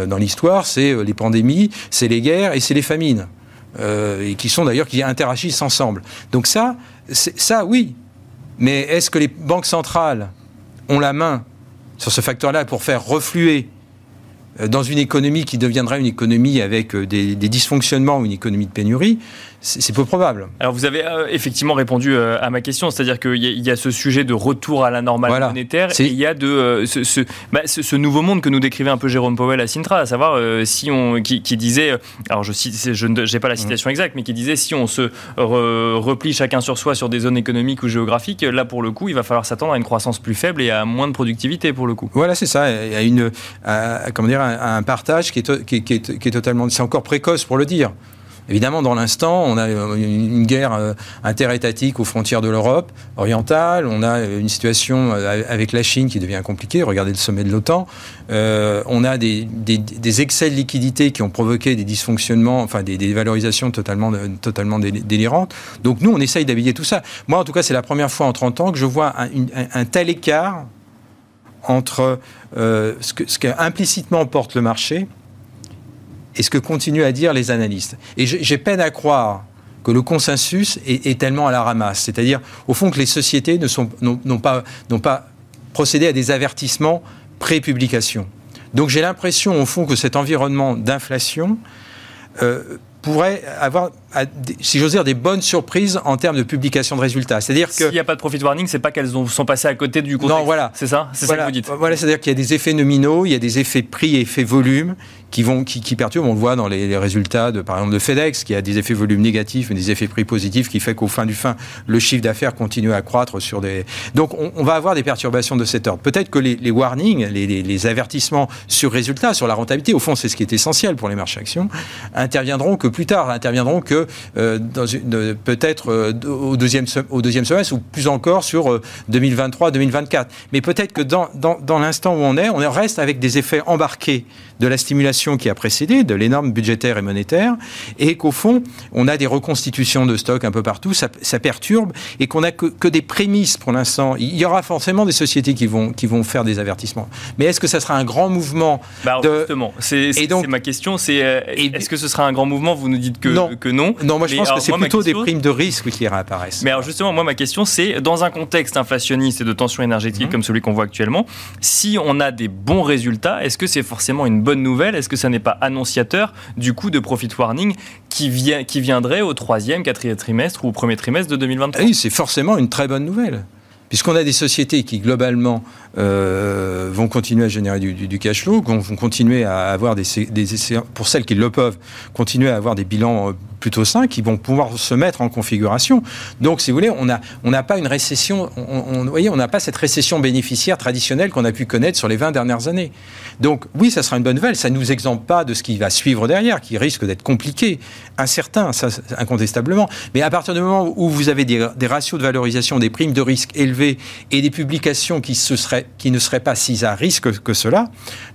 dans 0.07 0.17
l'histoire, 0.17 0.65
c'est 0.65 0.93
les 1.03 1.13
pandémies, 1.13 1.69
c'est 1.89 2.09
les 2.09 2.21
guerres 2.21 2.53
et 2.53 2.59
c'est 2.59 2.73
les 2.73 2.81
famines. 2.81 3.27
et 3.79 4.35
qui 4.35 4.49
sont 4.49 4.65
d'ailleurs, 4.65 4.87
qui 4.87 5.01
interagissent 5.01 5.61
ensemble. 5.61 6.01
Donc 6.31 6.47
ça, 6.47 6.75
ça, 7.09 7.65
oui. 7.65 7.95
Mais 8.59 8.81
est-ce 8.81 9.09
que 9.09 9.19
les 9.19 9.27
banques 9.27 9.65
centrales 9.65 10.29
ont 10.89 10.99
la 10.99 11.13
main 11.13 11.43
sur 11.97 12.11
ce 12.11 12.21
facteur-là 12.21 12.65
pour 12.65 12.83
faire 12.83 13.05
refluer 13.05 13.67
euh, 13.67 13.72
dans 14.59 14.83
une 14.83 14.99
économie 14.99 15.45
qui 15.45 15.57
deviendra 15.57 15.97
une 15.97 16.05
économie 16.05 16.61
avec 16.61 16.95
euh, 16.95 17.05
des, 17.05 17.35
dysfonctionnements 17.35 18.19
ou 18.19 18.25
une 18.25 18.31
économie 18.31 18.67
de 18.67 18.71
pénurie, 18.71 19.19
c'est 19.61 19.95
peu 19.95 20.03
probable. 20.03 20.49
Alors 20.59 20.73
vous 20.73 20.83
avez 20.83 21.05
euh, 21.05 21.27
effectivement 21.29 21.73
répondu 21.73 22.17
à 22.17 22.49
ma 22.49 22.59
question, 22.59 22.91
c'est-à-dire 22.91 23.17
qu'il 23.17 23.37
y, 23.37 23.71
a 23.71 23.75
ce 23.77 23.91
sujet 23.91 24.25
de 24.25 24.33
retour 24.33 24.83
à 24.83 24.91
la 24.91 25.01
normale 25.01 25.39
monétaire 25.39 25.89
et 26.01 26.07
il 26.07 26.15
y 26.15 26.25
a 26.25 26.33
de 26.33 26.83
bah, 27.53 27.61
ce, 27.65 27.81
ce, 27.81 27.95
nouveau 27.95 28.21
monde 28.21 28.41
que 28.41 28.49
nous 28.49 28.59
décrivait 28.59 28.89
un 28.89 28.97
peu 28.97 29.07
Jérôme 29.07 29.37
Powell 29.37 29.61
à 29.61 29.67
Sintra, 29.67 29.99
à 29.99 30.05
savoir 30.05 30.37
si 30.65 30.91
on 30.91 31.21
qui, 31.21 31.39
disait, 31.55 31.97
alors 32.29 32.43
je 32.43 32.51
je 32.51 33.07
n'ai 33.07 33.39
pas 33.39 33.47
la 33.47 33.55
citation 33.55 33.89
mmh. 33.89 33.91
exacte, 33.91 34.15
mais 34.17 34.23
qui 34.23 34.33
disait 34.33 34.57
si 34.57 34.75
on 34.75 34.85
se 34.85 35.09
replie 35.37 36.33
chacun 36.33 36.59
sur 36.59 36.77
soi 36.77 36.93
sur 36.93 37.07
des 37.07 37.21
zones 37.21 37.37
économiques 37.37 37.83
ou 37.83 37.87
géographiques, 37.87 38.41
là 38.41 38.65
pour 38.65 38.81
le 38.81 38.91
coup, 38.91 39.07
il 39.07 39.15
va 39.15 39.23
falloir 39.23 39.45
s'attendre 39.45 39.71
à 39.71 39.77
une 39.77 39.85
croissance 39.85 40.19
plus 40.19 40.35
faible 40.35 40.61
et 40.61 40.71
à 40.71 40.83
moins 40.83 41.07
de 41.07 41.13
productivité 41.13 41.71
pour 41.71 41.87
le 41.87 41.95
coup. 41.95 42.09
Voilà, 42.13 42.35
c'est 42.35 42.47
ça. 42.47 42.63
A 42.63 43.01
une, 43.01 43.31
comment 44.13 44.27
dire, 44.27 44.42
un, 44.43 44.83
partage 44.83 45.31
qui 45.31 45.39
est, 45.39 46.31
totalement, 46.31 46.69
c'est 46.69 46.81
encore 46.81 47.03
précoce 47.03 47.43
pour 47.43 47.57
le 47.57 47.65
dire. 47.65 47.91
Évidemment, 48.49 48.81
dans 48.81 48.93
l'instant, 48.93 49.45
on 49.45 49.57
a 49.57 49.69
une 49.69 50.45
guerre 50.45 50.73
euh, 50.73 50.93
interétatique 51.23 51.99
aux 51.99 52.03
frontières 52.03 52.41
de 52.41 52.49
l'Europe 52.49 52.91
orientale, 53.15 53.87
on 53.87 54.03
a 54.03 54.19
une 54.19 54.49
situation 54.49 55.13
euh, 55.13 55.43
avec 55.47 55.71
la 55.71 55.81
Chine 55.81 56.09
qui 56.09 56.19
devient 56.19 56.41
compliquée, 56.43 56.83
regardez 56.83 57.11
le 57.11 57.17
sommet 57.17 57.45
de 57.45 57.51
l'OTAN, 57.51 57.87
euh, 58.31 58.83
on 58.87 59.05
a 59.05 59.17
des, 59.17 59.47
excès 60.19 60.49
de 60.49 60.55
liquidité 60.55 61.11
qui 61.11 61.21
ont 61.21 61.29
provoqué 61.29 61.77
des 61.77 61.85
dysfonctionnements, 61.85 62.61
enfin 62.61 62.83
des, 62.83 62.97
des 62.97 63.13
valorisations 63.13 63.71
totalement, 63.71 64.11
totalement 64.41 64.77
délirantes. 64.77 65.55
Donc 65.81 66.01
nous, 66.01 66.11
on 66.11 66.19
essaye 66.19 66.43
d'habiller 66.43 66.73
tout 66.73 66.83
ça. 66.83 67.01
Moi, 67.27 67.39
en 67.39 67.45
tout 67.45 67.53
cas, 67.53 67.63
c'est 67.63 67.73
la 67.73 67.81
première 67.81 68.11
fois 68.11 68.25
en 68.25 68.33
30 68.33 68.59
ans 68.59 68.71
que 68.73 68.77
je 68.77 68.85
vois 68.85 69.15
un 69.73 69.85
tel 69.85 70.09
écart 70.09 70.65
entre 71.63 72.19
euh, 72.57 72.95
ce, 72.99 73.13
que, 73.13 73.23
ce 73.27 73.39
qu'implicitement 73.39 74.25
porte 74.25 74.55
le 74.55 74.61
marché 74.61 75.07
et 76.35 76.43
ce 76.43 76.49
que 76.49 76.57
continuent 76.57 77.03
à 77.03 77.11
dire 77.11 77.33
les 77.33 77.51
analystes. 77.51 77.97
Et 78.17 78.25
j'ai 78.25 78.57
peine 78.57 78.79
à 78.79 78.89
croire 78.89 79.45
que 79.83 79.91
le 79.91 80.01
consensus 80.01 80.79
est, 80.85 81.19
tellement 81.19 81.47
à 81.47 81.51
la 81.51 81.61
ramasse. 81.61 81.99
C'est-à-dire, 81.99 82.39
au 82.67 82.73
fond, 82.73 82.89
que 82.89 82.97
les 82.97 83.05
sociétés 83.05 83.59
n'ont 84.01 84.39
pas, 84.39 84.63
pas 85.01 85.27
procédé 85.73 86.07
à 86.07 86.13
des 86.13 86.31
avertissements 86.31 87.03
pré-publication. 87.39 88.27
Donc 88.73 88.89
j'ai 88.89 89.01
l'impression, 89.01 89.61
au 89.61 89.65
fond, 89.65 89.85
que 89.85 89.95
cet 89.95 90.15
environnement 90.15 90.75
d'inflation 90.75 91.57
euh, 92.41 92.77
pourrait 93.03 93.43
avoir, 93.59 93.91
si 94.61 94.79
j'ose 94.79 94.91
dire, 94.91 95.03
des 95.03 95.13
bonnes 95.13 95.41
surprises 95.41 95.99
en 96.05 96.17
termes 96.17 96.37
de 96.37 96.43
publication 96.43 96.95
de 96.95 97.01
résultats. 97.01 97.41
C'est-à-dire 97.41 97.67
que 97.67 97.73
s'il 97.73 97.91
n'y 97.91 97.99
a 97.99 98.03
pas 98.03 98.15
de 98.15 98.19
profit 98.19 98.41
warning, 98.41 98.65
c'est 98.65 98.79
pas 98.79 98.91
qu'elles 98.91 99.11
sont 99.11 99.45
passées 99.45 99.67
à 99.67 99.75
côté 99.75 100.01
du 100.01 100.17
contexte. 100.17 100.39
Non, 100.39 100.45
voilà, 100.45 100.71
c'est 100.73 100.87
ça, 100.87 101.09
c'est 101.13 101.27
ça 101.27 101.37
que 101.37 101.43
vous 101.43 101.51
dites. 101.51 101.69
Voilà, 101.69 101.95
c'est-à-dire 101.95 102.19
qu'il 102.19 102.31
y 102.31 102.35
a 102.35 102.37
des 102.37 102.53
effets 102.53 102.73
nominaux, 102.73 103.25
il 103.25 103.31
y 103.31 103.35
a 103.35 103.39
des 103.39 103.59
effets 103.59 103.83
prix 103.83 104.15
et 104.15 104.21
effets 104.21 104.43
volume 104.43 104.95
qui 105.33 105.41
vont 105.41 105.63
qui, 105.63 105.81
qui, 105.81 105.95
perturbent. 105.95 106.27
On 106.27 106.33
le 106.33 106.39
voit 106.39 106.55
dans 106.55 106.67
les, 106.67 106.95
résultats 106.95 107.51
de 107.51 107.61
par 107.61 107.77
exemple 107.77 107.93
de 107.93 107.99
FedEx, 107.99 108.43
qui 108.43 108.53
a 108.53 108.61
des 108.61 108.77
effets 108.77 108.93
volume 108.93 109.19
négatifs 109.19 109.71
et 109.71 109.73
des 109.73 109.89
effets 109.89 110.07
prix 110.07 110.25
positifs, 110.25 110.69
qui 110.69 110.79
fait 110.79 110.93
qu'au 110.93 111.07
fin 111.07 111.25
du 111.25 111.33
fin, 111.33 111.55
le 111.87 111.99
chiffre 111.99 112.21
d'affaires 112.21 112.53
continue 112.53 112.93
à 112.93 113.01
croître 113.01 113.41
sur 113.41 113.59
des. 113.59 113.83
Donc 114.13 114.35
on, 114.37 114.63
va 114.63 114.75
avoir 114.75 114.93
des 114.93 115.01
perturbations 115.01 115.55
de 115.55 115.65
cet 115.65 115.87
ordre. 115.87 116.01
Peut-être 116.01 116.29
que 116.29 116.37
les, 116.37 116.71
warnings, 116.71 117.27
les, 117.27 117.47
les, 117.47 117.87
avertissements 117.87 118.47
sur 118.67 118.91
résultats, 118.91 119.33
sur 119.33 119.47
la 119.47 119.55
rentabilité, 119.55 119.93
au 119.93 119.99
fond 119.99 120.15
c'est 120.15 120.29
ce 120.29 120.35
qui 120.35 120.43
est 120.43 120.53
essentiel 120.53 120.95
pour 120.95 121.09
les 121.09 121.15
marchés 121.15 121.39
actions, 121.39 121.67
interviendront 122.13 122.77
que 122.77 122.87
plus 122.87 123.07
tard, 123.07 123.31
interviendront 123.31 123.81
que 123.81 124.05
euh, 124.37 124.59
peut-être 125.43 125.91
euh, 125.91 126.13
au 126.27 126.57
deuxième 126.57 126.85
au 127.09 127.23
deuxième 127.23 127.45
semestre 127.45 127.73
ou 127.73 127.79
plus 127.79 128.07
encore 128.07 128.43
sur 128.43 128.79
2023-2024. 129.11 130.15
Euh, 130.15 130.23
Mais 130.51 130.61
peut-être 130.61 130.93
que 130.93 131.01
dans, 131.01 131.29
dans, 131.33 131.57
dans 131.59 131.79
l'instant 131.79 132.13
où 132.13 132.19
on 132.19 132.37
est, 132.37 132.49
on 132.49 132.57
reste 132.69 132.99
avec 132.99 133.17
des 133.17 133.39
effets 133.39 133.61
embarqués 133.65 134.25
de 134.59 134.67
la 134.67 134.77
stimulation 134.77 135.37
qui 135.37 135.49
a 135.49 135.55
précédé, 135.55 136.03
de 136.03 136.15
l'énorme 136.15 136.51
budgétaire 136.51 136.97
et 136.97 137.01
monétaire, 137.01 137.55
et 137.99 138.17
qu'au 138.17 138.31
fond, 138.31 138.63
on 138.91 139.07
a 139.07 139.17
des 139.17 139.27
reconstitutions 139.27 140.05
de 140.05 140.17
stocks 140.17 140.43
un 140.43 140.51
peu 140.51 140.63
partout, 140.63 140.93
ça, 140.93 141.09
perturbe, 141.39 141.91
et 142.19 142.27
qu'on 142.27 142.41
n'a 142.41 142.51
que, 142.51 142.87
des 142.87 143.01
prémices 143.01 143.57
pour 143.57 143.71
l'instant. 143.71 144.15
Il 144.17 144.35
y 144.35 144.45
aura 144.45 144.61
forcément 144.61 145.05
des 145.05 145.11
sociétés 145.11 145.53
qui 145.53 145.67
vont, 145.67 145.91
qui 145.91 146.05
vont 146.05 146.23
faire 146.23 146.43
des 146.43 146.59
avertissements. 146.59 147.09
Mais 147.37 147.45
est-ce 147.45 147.59
que 147.59 147.67
ça 147.67 147.79
sera 147.79 147.95
un 147.95 148.03
grand 148.03 148.29
mouvement 148.29 148.81
bah, 149.03 149.19
Justement, 149.23 149.73
c'est 149.79 150.11
ma 150.47 150.59
question, 150.59 150.97
c'est 150.97 151.23
euh, 151.23 151.41
est-ce 151.47 151.89
que 151.89 151.97
ce 151.97 152.07
sera 152.07 152.25
un 152.25 152.33
grand 152.33 152.45
mouvement? 152.45 152.75
Vous 152.75 152.89
nous 152.89 152.97
dites 152.97 153.19
que 153.19 153.29
non. 153.29 153.55
Que 153.55 153.69
non, 153.69 153.95
non 154.03 154.19
moi 154.19 154.27
je 154.27 154.35
pense 154.35 154.51
que 154.51 154.59
c'est 154.59 154.71
plutôt 154.73 155.03
des 155.03 155.13
primes 155.13 155.41
de 155.41 155.49
risque 155.49 155.89
qui 155.89 156.07
réapparaissent. 156.07 156.63
Mais 156.63 156.71
alors 156.71 156.83
justement, 156.83 157.13
moi 157.13 157.23
ma 157.23 157.33
question 157.33 157.65
c'est, 157.65 158.01
dans 158.01 158.23
un 158.23 158.29
contexte 158.29 158.77
inflationniste 158.77 159.41
et 159.41 159.43
de 159.43 159.53
tension 159.53 159.83
énergétique 159.83 160.25
mhm. 160.25 160.31
comme 160.31 160.43
celui 160.43 160.61
qu'on 160.61 160.73
voit 160.73 160.85
actuellement, 160.85 161.25
si 161.61 161.97
on 162.03 162.19
a 162.19 162.31
des 162.31 162.47
bons 162.47 162.83
résultats, 162.83 163.43
est-ce 163.43 163.57
que 163.57 163.67
c'est 163.67 163.83
forcément 163.83 164.25
une 164.25 164.41
bonne 164.43 164.61
nouvelle. 164.61 164.95
Est-ce 164.95 165.09
que 165.09 165.15
ça 165.15 165.29
n'est 165.29 165.39
pas 165.39 165.57
annonciateur 165.61 166.33
du 166.57 166.73
coup 166.73 166.89
de 166.89 166.99
profit 166.99 167.29
warning 167.37 167.75
qui, 168.09 168.31
qui 168.67 168.81
viendrait 168.81 169.21
au 169.21 169.33
troisième, 169.33 169.83
quatrième 169.83 170.15
trimestre 170.15 170.65
ou 170.65 170.69
au 170.69 170.71
premier 170.71 170.95
trimestre 170.95 171.31
de 171.31 171.37
2023 171.37 171.83
Oui, 171.83 171.95
c'est 171.95 172.09
forcément 172.09 172.57
une 172.57 172.69
très 172.69 172.87
bonne 172.87 173.05
nouvelle 173.05 173.45
puisqu'on 173.93 174.15
a 174.15 174.23
des 174.23 174.31
sociétés 174.31 174.81
qui 174.81 174.97
globalement 174.97 175.63
euh, 175.97 176.89
vont 176.91 177.07
continuer 177.07 177.45
à 177.45 177.47
générer 177.47 177.79
du, 177.79 178.19
cash 178.19 178.43
flow, 178.43 178.61
vont, 178.61 178.81
continuer 178.95 179.43
à 179.43 179.69
avoir 179.69 179.95
des, 179.95 180.03
pour 180.93 181.07
celles 181.07 181.25
qui 181.25 181.35
le 181.35 181.49
peuvent, 181.49 181.77
continuer 182.13 182.49
à 182.49 182.55
avoir 182.55 182.75
des 182.75 182.83
bilans 182.83 183.29
euh, 183.29 183.33
plutôt 183.59 183.85
sains, 183.85 184.07
qui 184.07 184.21
vont 184.21 184.37
pouvoir 184.37 184.77
se 184.77 184.93
mettre 184.93 185.21
en 185.21 185.29
configuration. 185.29 186.03
Donc, 186.41 186.61
si 186.61 186.71
vous 186.71 186.77
voulez, 186.77 186.89
on 186.89 187.05
n'a 187.05 187.63
pas 187.63 187.77
une 187.77 187.87
récession, 187.87 188.49
on, 188.57 189.05
voyez, 189.05 189.29
on 189.29 189.37
n'a 189.37 189.47
pas 189.47 189.61
cette 189.61 189.77
récession 189.77 190.19
bénéficiaire 190.19 190.77
traditionnelle 190.77 191.29
qu'on 191.29 191.45
a 191.45 191.51
pu 191.51 191.65
connaître 191.65 191.97
sur 191.97 192.09
les 192.09 192.17
20 192.17 192.31
dernières 192.31 192.67
années. 192.67 192.91
Donc, 193.39 193.65
oui, 193.79 193.89
ça 193.89 194.03
sera 194.03 194.17
une 194.17 194.23
bonne 194.23 194.35
nouvelle. 194.35 194.55
Ça 194.55 194.69
ne 194.69 194.77
nous 194.77 194.91
exempte 194.91 195.25
pas 195.25 195.45
de 195.45 195.53
ce 195.53 195.63
qui 195.63 195.77
va 195.77 195.89
suivre 195.89 196.27
derrière, 196.27 196.59
qui 196.59 196.77
risque 196.77 197.05
d'être 197.05 197.23
compliqué, 197.23 197.79
incertain, 198.17 198.71
incontestablement. 199.17 199.87
Mais 200.13 200.21
à 200.21 200.29
partir 200.29 200.53
du 200.53 200.59
moment 200.59 200.93
où 200.97 201.07
vous 201.09 201.29
avez 201.29 201.45
des, 201.45 201.87
ratios 201.87 202.19
de 202.19 202.25
valorisation 202.25 202.79
des 202.79 202.89
primes 202.89 203.13
de 203.13 203.21
risque 203.21 203.51
élevés 203.55 203.97
et 204.31 204.41
des 204.41 204.51
publications 204.51 205.21
qui 205.21 205.35
se 205.35 205.55
seraient 205.55 205.82
qui 205.97 206.11
ne 206.11 206.19
seraient 206.19 206.39
pas 206.39 206.55
si 206.55 206.83
à 206.85 206.95
risque 206.95 207.39
que 207.41 207.53
cela, 207.53 207.89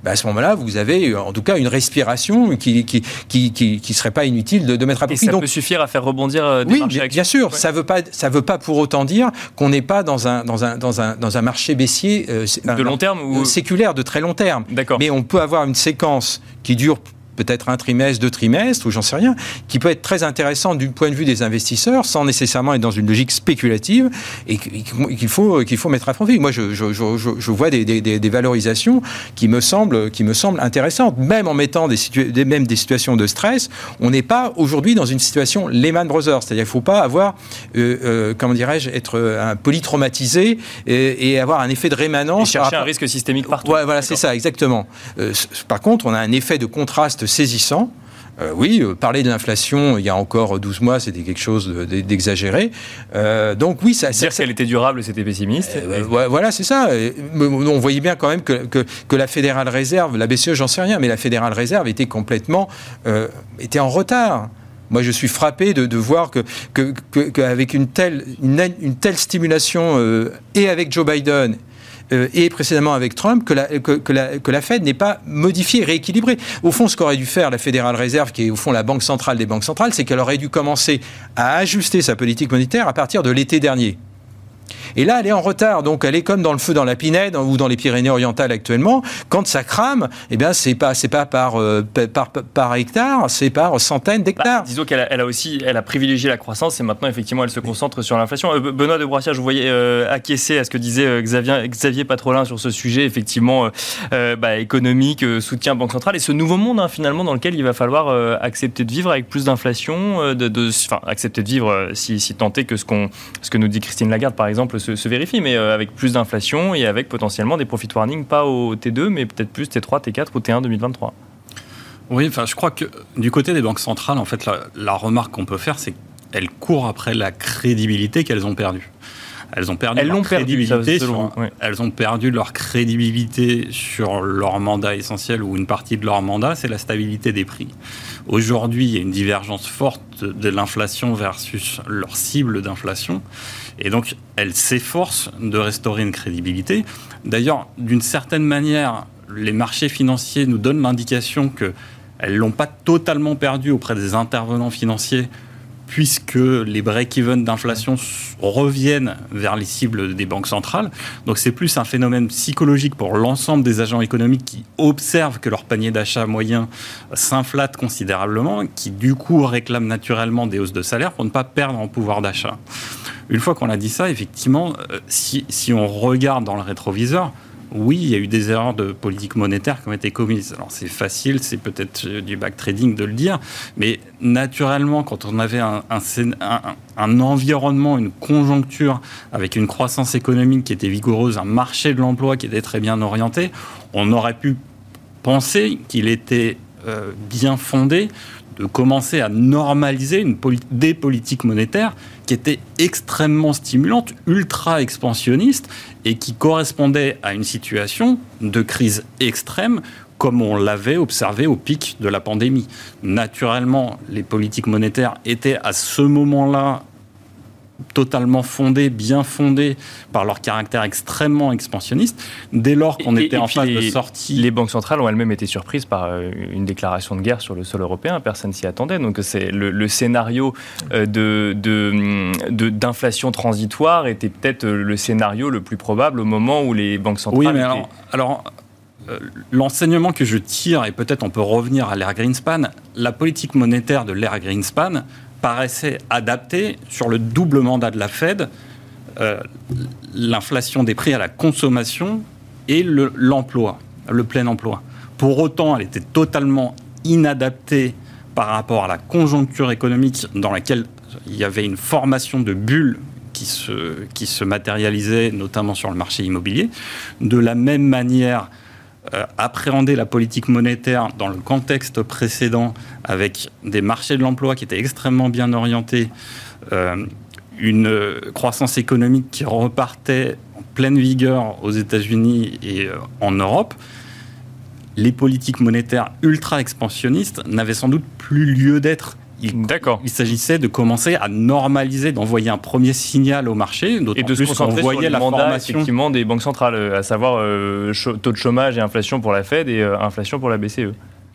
ben 0.04 0.12
à 0.12 0.16
ce 0.16 0.26
moment-là, 0.28 0.54
vous 0.54 0.76
avez 0.76 1.14
en 1.14 1.32
tout 1.32 1.42
cas 1.42 1.56
une 1.56 1.68
respiration 1.68 2.56
qui 2.56 2.84
qui 2.84 3.02
qui, 3.28 3.52
qui, 3.52 3.94
serait 3.94 4.10
pas 4.10 4.24
inutile 4.24 4.66
de, 4.66 4.84
mettre 4.84 5.02
à 5.02 5.06
profit. 5.06 5.24
Et 5.26 5.30
ça 5.30 5.38
peut 5.38 5.46
suffire 5.46 5.80
à 5.80 5.86
faire 5.86 6.04
rebondir 6.04 6.44
euh, 6.44 6.64
des 6.64 6.74
oui, 6.74 6.80
marchés 6.80 7.08
bien, 7.08 7.24
sûr. 7.24 7.54
Ça 7.54 7.72
veut 7.72 7.84
pas 7.84 8.00
ça 8.10 8.28
veut 8.28 8.42
pas 8.42 8.58
pour 8.58 8.78
autant 8.78 9.04
dire 9.04 9.30
qu'on 9.56 9.68
n'est 9.68 9.82
pas 9.82 10.02
dans 10.02 10.28
un 10.28 10.44
dans 10.44 10.64
un 10.64 10.78
dans 10.78 11.00
un 11.00 11.16
dans 11.16 11.36
un 11.36 11.42
marché 11.42 11.74
baissier 11.74 12.26
euh, 12.28 12.46
de 12.64 12.82
long 12.82 12.96
terme 12.96 13.20
ou 13.22 13.44
séculaire 13.44 13.94
de 13.94 14.02
très 14.02 14.20
long 14.20 14.34
terme. 14.34 14.64
D'accord. 14.70 14.98
Mais 14.98 15.10
on 15.10 15.22
peut 15.22 15.40
avoir 15.40 15.64
une 15.64 15.74
séquence 15.74 16.40
qui 16.62 16.76
dure 16.76 16.98
peut-être 17.38 17.68
un 17.68 17.76
trimestre, 17.76 18.20
deux 18.20 18.30
trimestres, 18.30 18.86
ou 18.86 18.90
j'en 18.90 19.02
sais 19.02 19.16
rien, 19.16 19.36
qui 19.68 19.78
peut 19.78 19.90
être 19.90 20.02
très 20.02 20.22
intéressant 20.22 20.74
du 20.74 20.90
point 20.90 21.10
de 21.10 21.14
vue 21.14 21.24
des 21.24 21.42
investisseurs, 21.42 22.04
sans 22.04 22.24
nécessairement 22.24 22.74
être 22.74 22.80
dans 22.80 22.90
une 22.90 23.06
logique 23.06 23.30
spéculative, 23.30 24.10
et 24.46 24.58
qu'il 24.58 25.28
faut, 25.28 25.64
qu'il 25.64 25.76
faut 25.76 25.88
mettre 25.88 26.08
à 26.08 26.14
profit. 26.14 26.38
Moi, 26.38 26.50
je, 26.50 26.74
je, 26.74 26.92
je, 26.92 27.30
je 27.38 27.50
vois 27.50 27.70
des, 27.70 27.84
des, 27.84 28.00
des, 28.00 28.28
valorisations 28.30 29.02
qui 29.36 29.48
me 29.48 29.60
semblent, 29.60 30.10
qui 30.10 30.24
me 30.24 30.32
semblent 30.32 30.60
intéressantes, 30.60 31.16
même 31.18 31.46
en 31.48 31.54
mettant 31.54 31.88
des, 31.88 32.44
même 32.44 32.66
des 32.66 32.76
situations 32.76 33.16
de 33.16 33.26
stress. 33.26 33.70
On 34.00 34.10
n'est 34.10 34.22
pas 34.22 34.52
aujourd'hui 34.56 34.94
dans 34.94 35.06
une 35.06 35.18
situation 35.18 35.68
Lehman 35.68 36.08
Brothers, 36.08 36.42
c'est-à-dire 36.42 36.64
qu'il 36.64 36.70
ne 36.70 36.72
faut 36.72 36.80
pas 36.80 37.00
avoir, 37.00 37.34
euh, 37.76 37.98
euh, 38.02 38.34
comment 38.36 38.54
dirais-je, 38.54 38.90
être 38.90 39.18
un 39.18 39.56
polytraumatisé 39.56 40.58
et, 40.86 41.30
et, 41.30 41.38
avoir 41.38 41.60
un 41.60 41.68
effet 41.68 41.88
de 41.88 41.94
rémanence. 41.94 42.48
Et 42.48 42.52
chercher 42.52 42.76
un 42.76 42.82
risque 42.82 43.08
systémique 43.08 43.48
partout. 43.48 43.72
Ouais, 43.72 43.84
voilà, 43.84 44.02
c'est 44.02 44.16
ça, 44.16 44.34
exactement. 44.34 44.86
Euh, 45.18 45.32
par 45.68 45.80
contre, 45.80 46.06
on 46.06 46.14
a 46.14 46.18
un 46.18 46.32
effet 46.32 46.58
de 46.58 46.66
contraste 46.66 47.26
saisissant. 47.28 47.92
Euh, 48.40 48.52
oui, 48.54 48.80
euh, 48.82 48.94
parler 48.94 49.24
de 49.24 49.28
l'inflation 49.28 49.98
il 49.98 50.04
y 50.04 50.08
a 50.08 50.14
encore 50.14 50.60
12 50.60 50.80
mois, 50.80 51.00
c'était 51.00 51.22
quelque 51.22 51.40
chose 51.40 51.68
d'exagéré. 51.68 52.70
Euh, 53.14 53.56
donc 53.56 53.80
oui, 53.82 53.94
ça... 53.94 54.10
Dire 54.10 54.32
qu'elle 54.32 54.50
était 54.50 54.64
durable, 54.64 55.02
c'était 55.02 55.24
pessimiste. 55.24 55.76
voilà, 56.08 56.52
c'est 56.52 56.62
ça. 56.62 56.88
on 57.34 57.78
voyait 57.78 58.00
bien 58.00 58.14
quand 58.14 58.28
même 58.28 58.42
que, 58.42 58.64
que, 58.64 59.16
la 59.16 59.26
Fédérale 59.26 59.68
Réserve, 59.68 60.16
la 60.16 60.28
BCE, 60.28 60.54
j'en 60.54 60.68
sais 60.68 60.82
rien, 60.82 61.00
mais 61.00 61.08
la 61.08 61.16
Fédérale 61.16 61.52
Réserve 61.52 61.88
était 61.88 62.06
complètement... 62.06 62.68
était 63.58 63.80
en 63.80 63.88
retard. 63.88 64.48
Moi, 64.90 65.02
je 65.02 65.10
suis 65.10 65.28
frappé 65.28 65.74
de, 65.74 65.96
voir 65.96 66.30
que, 66.30 66.94
qu'avec 67.30 67.74
une 67.74 67.88
telle, 67.88 68.24
une, 68.42 68.94
telle 68.96 69.16
stimulation, 69.16 69.98
et 70.54 70.68
avec 70.68 70.92
Joe 70.92 71.04
Biden, 71.04 71.56
euh, 72.12 72.28
et 72.34 72.48
précédemment 72.48 72.94
avec 72.94 73.14
Trump 73.14 73.44
que 73.44 73.54
la, 73.54 73.66
que, 73.66 74.12
la, 74.12 74.38
que 74.38 74.50
la 74.50 74.60
Fed 74.60 74.82
n'est 74.82 74.94
pas 74.94 75.20
modifiée, 75.26 75.84
rééquilibrée. 75.84 76.38
Au 76.62 76.72
fond, 76.72 76.88
ce 76.88 76.96
qu'aurait 76.96 77.16
dû 77.16 77.26
faire 77.26 77.50
la 77.50 77.58
Fédérale 77.58 77.96
Réserve, 77.96 78.32
qui 78.32 78.46
est 78.46 78.50
au 78.50 78.56
fond 78.56 78.72
la 78.72 78.82
banque 78.82 79.02
centrale 79.02 79.38
des 79.38 79.46
banques 79.46 79.64
centrales, 79.64 79.92
c'est 79.94 80.04
qu'elle 80.04 80.20
aurait 80.20 80.38
dû 80.38 80.48
commencer 80.48 81.00
à 81.36 81.56
ajuster 81.56 82.02
sa 82.02 82.16
politique 82.16 82.50
monétaire 82.50 82.88
à 82.88 82.92
partir 82.92 83.22
de 83.22 83.30
l'été 83.30 83.60
dernier. 83.60 83.98
Et 84.96 85.04
là, 85.04 85.20
elle 85.20 85.26
est 85.26 85.32
en 85.32 85.40
retard. 85.40 85.82
Donc, 85.82 86.04
elle 86.04 86.14
est 86.14 86.22
comme 86.22 86.42
dans 86.42 86.52
le 86.52 86.58
feu 86.58 86.74
dans 86.74 86.84
la 86.84 86.96
Pinède 86.96 87.36
ou 87.36 87.56
dans 87.56 87.68
les 87.68 87.76
Pyrénées-Orientales 87.76 88.52
actuellement. 88.52 89.02
Quand 89.28 89.46
ça 89.46 89.64
crame, 89.64 90.08
eh 90.30 90.36
bien, 90.36 90.52
c'est 90.52 90.74
pas, 90.74 90.94
c'est 90.94 91.08
pas 91.08 91.26
par, 91.26 91.60
euh, 91.60 91.86
par, 92.12 92.30
par, 92.30 92.74
hectare, 92.74 93.30
c'est 93.30 93.50
par 93.50 93.80
centaines 93.80 94.22
d'hectares. 94.22 94.62
Bah, 94.62 94.66
disons 94.66 94.84
qu'elle 94.84 95.00
a, 95.00 95.12
elle 95.12 95.20
a, 95.20 95.26
aussi, 95.26 95.62
elle 95.64 95.76
a 95.76 95.82
privilégié 95.82 96.28
la 96.28 96.36
croissance 96.36 96.80
et 96.80 96.82
maintenant, 96.82 97.08
effectivement, 97.08 97.44
elle 97.44 97.50
se 97.50 97.60
concentre 97.60 98.02
sur 98.02 98.16
l'inflation. 98.16 98.52
Euh, 98.54 98.72
Benoît 98.72 98.98
de 98.98 99.04
Broissiat, 99.04 99.32
je 99.32 99.38
vous 99.38 99.44
voyais 99.44 99.68
euh, 99.68 100.12
acquiescer 100.12 100.58
à 100.58 100.64
ce 100.64 100.70
que 100.70 100.78
disait 100.78 101.22
Xavier, 101.22 101.68
Xavier 101.68 102.04
Patrolin 102.04 102.44
sur 102.44 102.58
ce 102.58 102.70
sujet, 102.70 103.04
effectivement, 103.04 103.70
bah, 104.10 104.58
économique, 104.58 105.24
soutien 105.40 105.74
Banque 105.74 105.92
centrale 105.92 106.16
et 106.16 106.20
ce 106.20 106.32
nouveau 106.32 106.56
monde, 106.56 106.80
hein, 106.80 106.88
finalement, 106.88 107.24
dans 107.24 107.34
lequel 107.34 107.54
il 107.54 107.62
va 107.62 107.72
falloir 107.72 108.08
accepter 108.42 108.84
de 108.84 108.92
vivre 108.92 109.10
avec 109.10 109.28
plus 109.28 109.44
d'inflation, 109.44 110.34
de, 110.34 110.48
de, 110.48 110.68
enfin, 110.68 111.00
accepter 111.06 111.42
de 111.42 111.48
vivre 111.48 111.90
si, 111.94 112.20
si 112.20 112.34
tant 112.34 112.52
est 112.52 112.64
que 112.64 112.76
ce, 112.76 112.84
qu'on, 112.84 113.10
ce 113.42 113.50
que 113.50 113.58
nous 113.58 113.68
dit 113.68 113.80
Christine 113.80 114.10
Lagarde, 114.10 114.34
par 114.34 114.46
exemple, 114.46 114.57
se, 114.78 115.08
vérifie, 115.08 115.40
mais 115.40 115.56
euh, 115.56 115.74
avec 115.74 115.94
plus 115.94 116.14
d'inflation 116.14 116.74
et 116.74 116.86
avec 116.86 117.08
potentiellement 117.08 117.56
des 117.56 117.64
profit 117.64 117.88
warnings, 117.94 118.24
pas 118.24 118.44
au 118.44 118.74
T2, 118.74 119.08
mais 119.08 119.26
peut-être 119.26 119.50
plus 119.50 119.68
T3, 119.68 120.02
T4 120.02 120.26
ou 120.34 120.40
T1 120.40 120.62
2023. 120.62 121.14
Oui, 122.10 122.26
enfin, 122.28 122.46
je 122.46 122.54
crois 122.54 122.70
que 122.70 122.86
du 123.16 123.30
côté 123.30 123.52
des 123.52 123.62
banques 123.62 123.80
centrales, 123.80 124.18
en 124.18 124.24
fait, 124.24 124.48
la, 124.74 124.94
remarque 124.94 125.32
qu'on 125.32 125.44
peut 125.44 125.58
faire, 125.58 125.78
c'est 125.78 125.94
qu'elles 126.32 126.48
courent 126.48 126.86
après 126.86 127.14
la 127.14 127.30
crédibilité 127.30 128.24
qu'elles 128.24 128.46
ont 128.46 128.54
perdue. 128.54 128.90
Elles 129.52 129.70
ont 129.70 129.76
perdu 129.76 130.00
elles 130.00 130.08
leur 130.08 130.20
crédibilité. 130.20 130.98
Elles 131.60 131.82
ont 131.82 131.90
perdu 131.90 132.30
leur 132.30 132.52
crédibilité 132.52 133.68
sur 133.70 134.20
leur 134.20 134.60
mandat 134.60 134.94
essentiel 134.94 135.42
ou 135.42 135.56
une 135.56 135.66
partie 135.66 135.96
de 135.96 136.04
leur 136.04 136.20
mandat, 136.20 136.54
c'est 136.54 136.68
la 136.68 136.76
stabilité 136.76 137.32
des 137.32 137.46
prix. 137.46 137.68
Aujourd'hui, 138.26 138.84
il 138.84 138.90
y 138.90 138.98
a 138.98 139.00
une 139.00 139.10
divergence 139.10 139.66
forte 139.66 140.22
de 140.22 140.48
l'inflation 140.50 141.14
versus 141.14 141.80
leur 141.86 142.14
cible 142.16 142.60
d'inflation. 142.60 143.22
Et 143.80 143.90
donc, 143.90 144.16
elles 144.36 144.54
s'efforcent 144.54 145.30
de 145.40 145.58
restaurer 145.58 146.02
une 146.02 146.12
crédibilité. 146.12 146.84
D'ailleurs, 147.24 147.68
d'une 147.78 148.02
certaine 148.02 148.42
manière, 148.42 149.06
les 149.34 149.52
marchés 149.52 149.88
financiers 149.88 150.46
nous 150.46 150.58
donnent 150.58 150.82
l'indication 150.82 151.48
qu'elles 151.48 151.74
ne 152.32 152.36
l'ont 152.36 152.50
pas 152.50 152.66
totalement 152.66 153.36
perdu 153.36 153.70
auprès 153.70 153.94
des 153.94 154.14
intervenants 154.14 154.70
financiers 154.70 155.28
puisque 155.88 156.34
les 156.34 156.82
break-even 156.82 157.44
d'inflation 157.44 157.96
reviennent 158.40 159.16
vers 159.32 159.56
les 159.56 159.64
cibles 159.64 160.14
des 160.14 160.26
banques 160.26 160.46
centrales. 160.46 160.90
Donc 161.26 161.38
c'est 161.38 161.52
plus 161.52 161.76
un 161.78 161.84
phénomène 161.84 162.28
psychologique 162.28 162.94
pour 162.94 163.16
l'ensemble 163.16 163.64
des 163.64 163.80
agents 163.80 164.00
économiques 164.00 164.44
qui 164.44 164.64
observent 164.76 165.40
que 165.40 165.48
leur 165.48 165.64
panier 165.64 165.90
d'achat 165.90 166.26
moyen 166.26 166.68
s'inflate 167.14 167.76
considérablement, 167.76 168.64
qui 168.66 168.90
du 168.90 169.14
coup 169.14 169.44
réclament 169.44 169.86
naturellement 169.86 170.46
des 170.46 170.58
hausses 170.58 170.72
de 170.72 170.82
salaire 170.82 171.12
pour 171.12 171.24
ne 171.24 171.30
pas 171.30 171.44
perdre 171.44 171.78
en 171.78 171.88
pouvoir 171.88 172.22
d'achat. 172.22 172.58
Une 173.30 173.40
fois 173.40 173.54
qu'on 173.54 173.68
a 173.68 173.76
dit 173.76 173.90
ça, 173.90 174.10
effectivement, 174.10 174.74
euh, 174.90 175.00
si, 175.06 175.44
si 175.48 175.72
on 175.72 175.86
regarde 175.86 176.44
dans 176.44 176.54
le 176.54 176.62
rétroviseur, 176.62 177.32
oui, 177.72 177.98
il 178.00 178.08
y 178.08 178.14
a 178.14 178.18
eu 178.18 178.26
des 178.26 178.50
erreurs 178.50 178.74
de 178.74 178.92
politique 178.92 179.36
monétaire 179.36 179.82
qui 179.82 179.88
ont 179.88 179.92
été 179.92 180.10
commises. 180.10 180.54
Alors 180.54 180.70
c'est 180.70 180.88
facile, 180.88 181.42
c'est 181.42 181.56
peut-être 181.56 182.06
du 182.20 182.36
backtrading 182.36 182.94
de 182.94 183.04
le 183.04 183.12
dire, 183.12 183.38
mais 183.76 184.00
naturellement, 184.20 185.02
quand 185.02 185.24
on 185.24 185.38
avait 185.38 185.58
un, 185.58 185.82
un, 185.90 187.20
environnement, 187.20 187.98
une 187.98 188.10
conjoncture 188.10 189.00
avec 189.32 189.56
une 189.56 189.66
croissance 189.66 190.14
économique 190.14 190.64
qui 190.64 190.72
était 190.72 190.88
vigoureuse, 190.88 191.38
un 191.38 191.44
marché 191.44 191.94
de 191.94 192.00
l'emploi 192.00 192.36
qui 192.36 192.46
était 192.46 192.62
très 192.62 192.80
bien 192.80 193.00
orienté, 193.02 193.50
on 193.92 194.12
aurait 194.12 194.34
pu 194.34 194.56
penser 195.22 195.78
qu'il 195.88 196.08
était 196.08 196.56
euh, 196.86 197.10
bien 197.28 197.56
fondé 197.56 198.08
de 198.58 198.66
commencer 198.66 199.20
à 199.20 199.28
normaliser 199.28 200.20
une 200.20 200.36
des 200.70 200.94
politiques 200.94 201.44
monétaires 201.44 201.94
qui 202.26 202.34
étaient 202.34 202.58
extrêmement 202.78 203.52
stimulantes, 203.52 204.14
ultra 204.26 204.82
expansionnistes 204.82 205.68
et 206.04 206.16
qui 206.16 206.34
correspondaient 206.34 207.18
à 207.22 207.34
une 207.34 207.44
situation 207.44 208.18
de 208.40 208.62
crise 208.62 209.04
extrême 209.20 209.80
comme 210.18 210.42
on 210.42 210.56
l'avait 210.56 210.96
observé 210.96 211.46
au 211.46 211.56
pic 211.56 211.96
de 212.00 212.08
la 212.08 212.20
pandémie. 212.20 212.66
Naturellement, 213.04 213.98
les 214.08 214.24
politiques 214.24 214.66
monétaires 214.66 215.14
étaient 215.24 215.58
à 215.62 215.72
ce 215.72 216.02
moment-là 216.02 216.82
totalement 217.94 218.42
fondés, 218.42 218.90
bien 218.90 219.22
fondés 219.22 219.76
par 220.12 220.24
leur 220.24 220.40
caractère 220.40 220.82
extrêmement 220.82 221.52
expansionniste. 221.52 222.22
Dès 222.52 222.74
lors 222.74 222.98
qu'on 222.98 223.16
était 223.16 223.36
en 223.36 223.46
phase 223.46 223.68
de 223.68 223.80
sortie. 223.80 224.34
Les 224.34 224.50
banques 224.50 224.70
centrales 224.70 225.00
ont 225.00 225.08
elles-mêmes 225.08 225.32
été 225.32 225.46
surprises 225.46 225.84
par 225.84 226.04
euh, 226.04 226.30
une 226.52 226.64
déclaration 226.64 227.14
de 227.16 227.20
guerre 227.20 227.40
sur 227.40 227.54
le 227.54 227.64
sol 227.64 227.80
européen. 227.80 228.20
Personne 228.20 228.52
s'y 228.52 228.66
attendait. 228.66 228.98
Donc 228.98 229.18
c'est 229.22 229.50
le, 229.50 229.88
scénario 229.88 230.54
euh, 230.92 231.06
de, 231.06 231.54
d'inflation 232.70 233.30
transitoire 233.30 234.06
était 234.06 234.28
peut-être 234.28 234.64
euh, 234.64 234.82
le 234.82 234.96
scénario 234.96 235.50
le 235.50 235.60
plus 235.60 235.76
probable 235.76 236.20
au 236.20 236.24
moment 236.24 236.62
où 236.62 236.74
les 236.74 236.98
banques 236.98 237.20
centrales. 237.20 237.46
Oui, 237.46 237.52
mais 237.52 237.62
alors, 238.12 238.44
l'enseignement 239.50 240.12
que 240.12 240.24
je 240.24 240.36
tire, 240.36 240.84
et 240.84 240.92
peut-être 240.92 241.22
on 241.22 241.30
peut 241.30 241.40
revenir 241.40 241.88
à 241.88 241.96
l'ère 241.96 242.12
Greenspan, 242.14 242.68
la 242.94 243.12
politique 243.12 243.54
monétaire 243.54 244.04
de 244.04 244.12
l'ère 244.12 244.38
Greenspan 244.40 245.04
paraissait 245.40 245.98
adapter 246.10 246.76
sur 246.88 247.08
le 247.08 247.18
double 247.18 247.60
mandat 247.60 247.90
de 247.90 247.98
la 247.98 248.08
Fed 248.08 248.48
euh, 249.20 249.40
l'inflation 250.14 250.84
des 250.84 250.94
prix 250.94 251.12
à 251.12 251.18
la 251.18 251.28
consommation 251.28 252.22
et 252.68 252.82
l'emploi, 252.84 253.78
le, 254.08 254.24
plein 254.24 254.46
emploi. 254.46 254.82
Pour 255.16 255.38
autant, 255.38 255.76
elle 255.76 255.86
était 255.86 256.00
totalement 256.00 256.76
inadaptée 257.04 257.94
par 258.34 258.48
rapport 258.48 258.84
à 258.84 258.88
la 258.88 258.98
conjoncture 258.98 259.70
économique 259.70 260.26
dans 260.34 260.52
laquelle 260.52 260.84
il 261.26 261.36
y 261.36 261.44
avait 261.44 261.64
une 261.64 261.76
formation 261.76 262.40
de 262.40 262.54
bulles 262.54 262.98
qui 263.32 263.44
se, 263.44 264.04
qui 264.14 264.26
se 264.26 264.44
matérialisait 264.44 265.32
notamment 265.32 265.74
sur 265.74 265.90
le 265.90 265.96
marché 265.96 266.22
immobilier. 266.22 266.70
De 267.20 267.38
la 267.38 267.54
même 267.54 267.82
manière, 267.82 268.50
euh, 269.14 269.24
appréhender 269.38 269.96
la 269.96 270.04
politique 270.04 270.48
monétaire 270.48 271.08
dans 271.16 271.28
le 271.28 271.36
contexte 271.36 272.02
précédent 272.02 272.74
avec 273.04 273.50
des 273.64 273.80
marchés 273.80 274.16
de 274.16 274.22
l'emploi 274.22 274.54
qui 274.54 274.64
étaient 274.64 274.78
extrêmement 274.78 275.30
bien 275.30 275.52
orientés, 275.52 276.10
euh, 276.72 277.06
une 277.58 278.20
croissance 278.34 278.76
économique 278.76 279.30
qui 279.30 279.44
repartait 279.44 280.36
en 280.56 280.62
pleine 280.74 280.98
vigueur 280.98 281.62
aux 281.64 281.70
États-Unis 281.70 282.58
et 282.62 282.86
euh, 282.86 282.96
en 283.20 283.32
Europe, 283.32 283.74
les 284.96 285.12
politiques 285.12 285.60
monétaires 285.60 286.10
ultra 286.22 286.60
expansionnistes 286.60 287.46
n'avaient 287.46 287.74
sans 287.74 287.88
doute 287.88 288.04
plus 288.18 288.44
lieu 288.44 288.80
d'être 288.80 289.16
D'accord. 289.40 290.00
Il 290.04 290.10
s'agissait 290.10 290.58
de 290.58 290.66
commencer 290.66 291.14
à 291.14 291.28
normaliser, 291.28 292.12
d'envoyer 292.12 292.50
un 292.50 292.58
premier 292.58 292.92
signal 292.92 293.48
au 293.48 293.54
marché, 293.54 294.00
et 294.16 294.22
de 294.22 294.34
se 294.34 294.44
concentrer 294.44 294.82
sur 294.82 295.00
la 295.00 295.18
mandat 295.18 295.38
formation 295.38 295.74
effectivement 295.74 296.10
des 296.10 296.24
banques 296.24 296.42
centrales, 296.42 296.94
à 296.94 297.02
savoir 297.02 297.36
euh, 297.38 297.92
taux 298.22 298.32
de 298.32 298.36
chômage 298.36 298.78
et 298.78 298.80
inflation 298.80 299.20
pour 299.20 299.32
la 299.32 299.42
Fed 299.42 299.68
et 299.68 299.80
euh, 299.80 299.98
inflation 299.98 300.38
pour 300.40 300.48
la 300.48 300.58
BCE. 300.58 300.92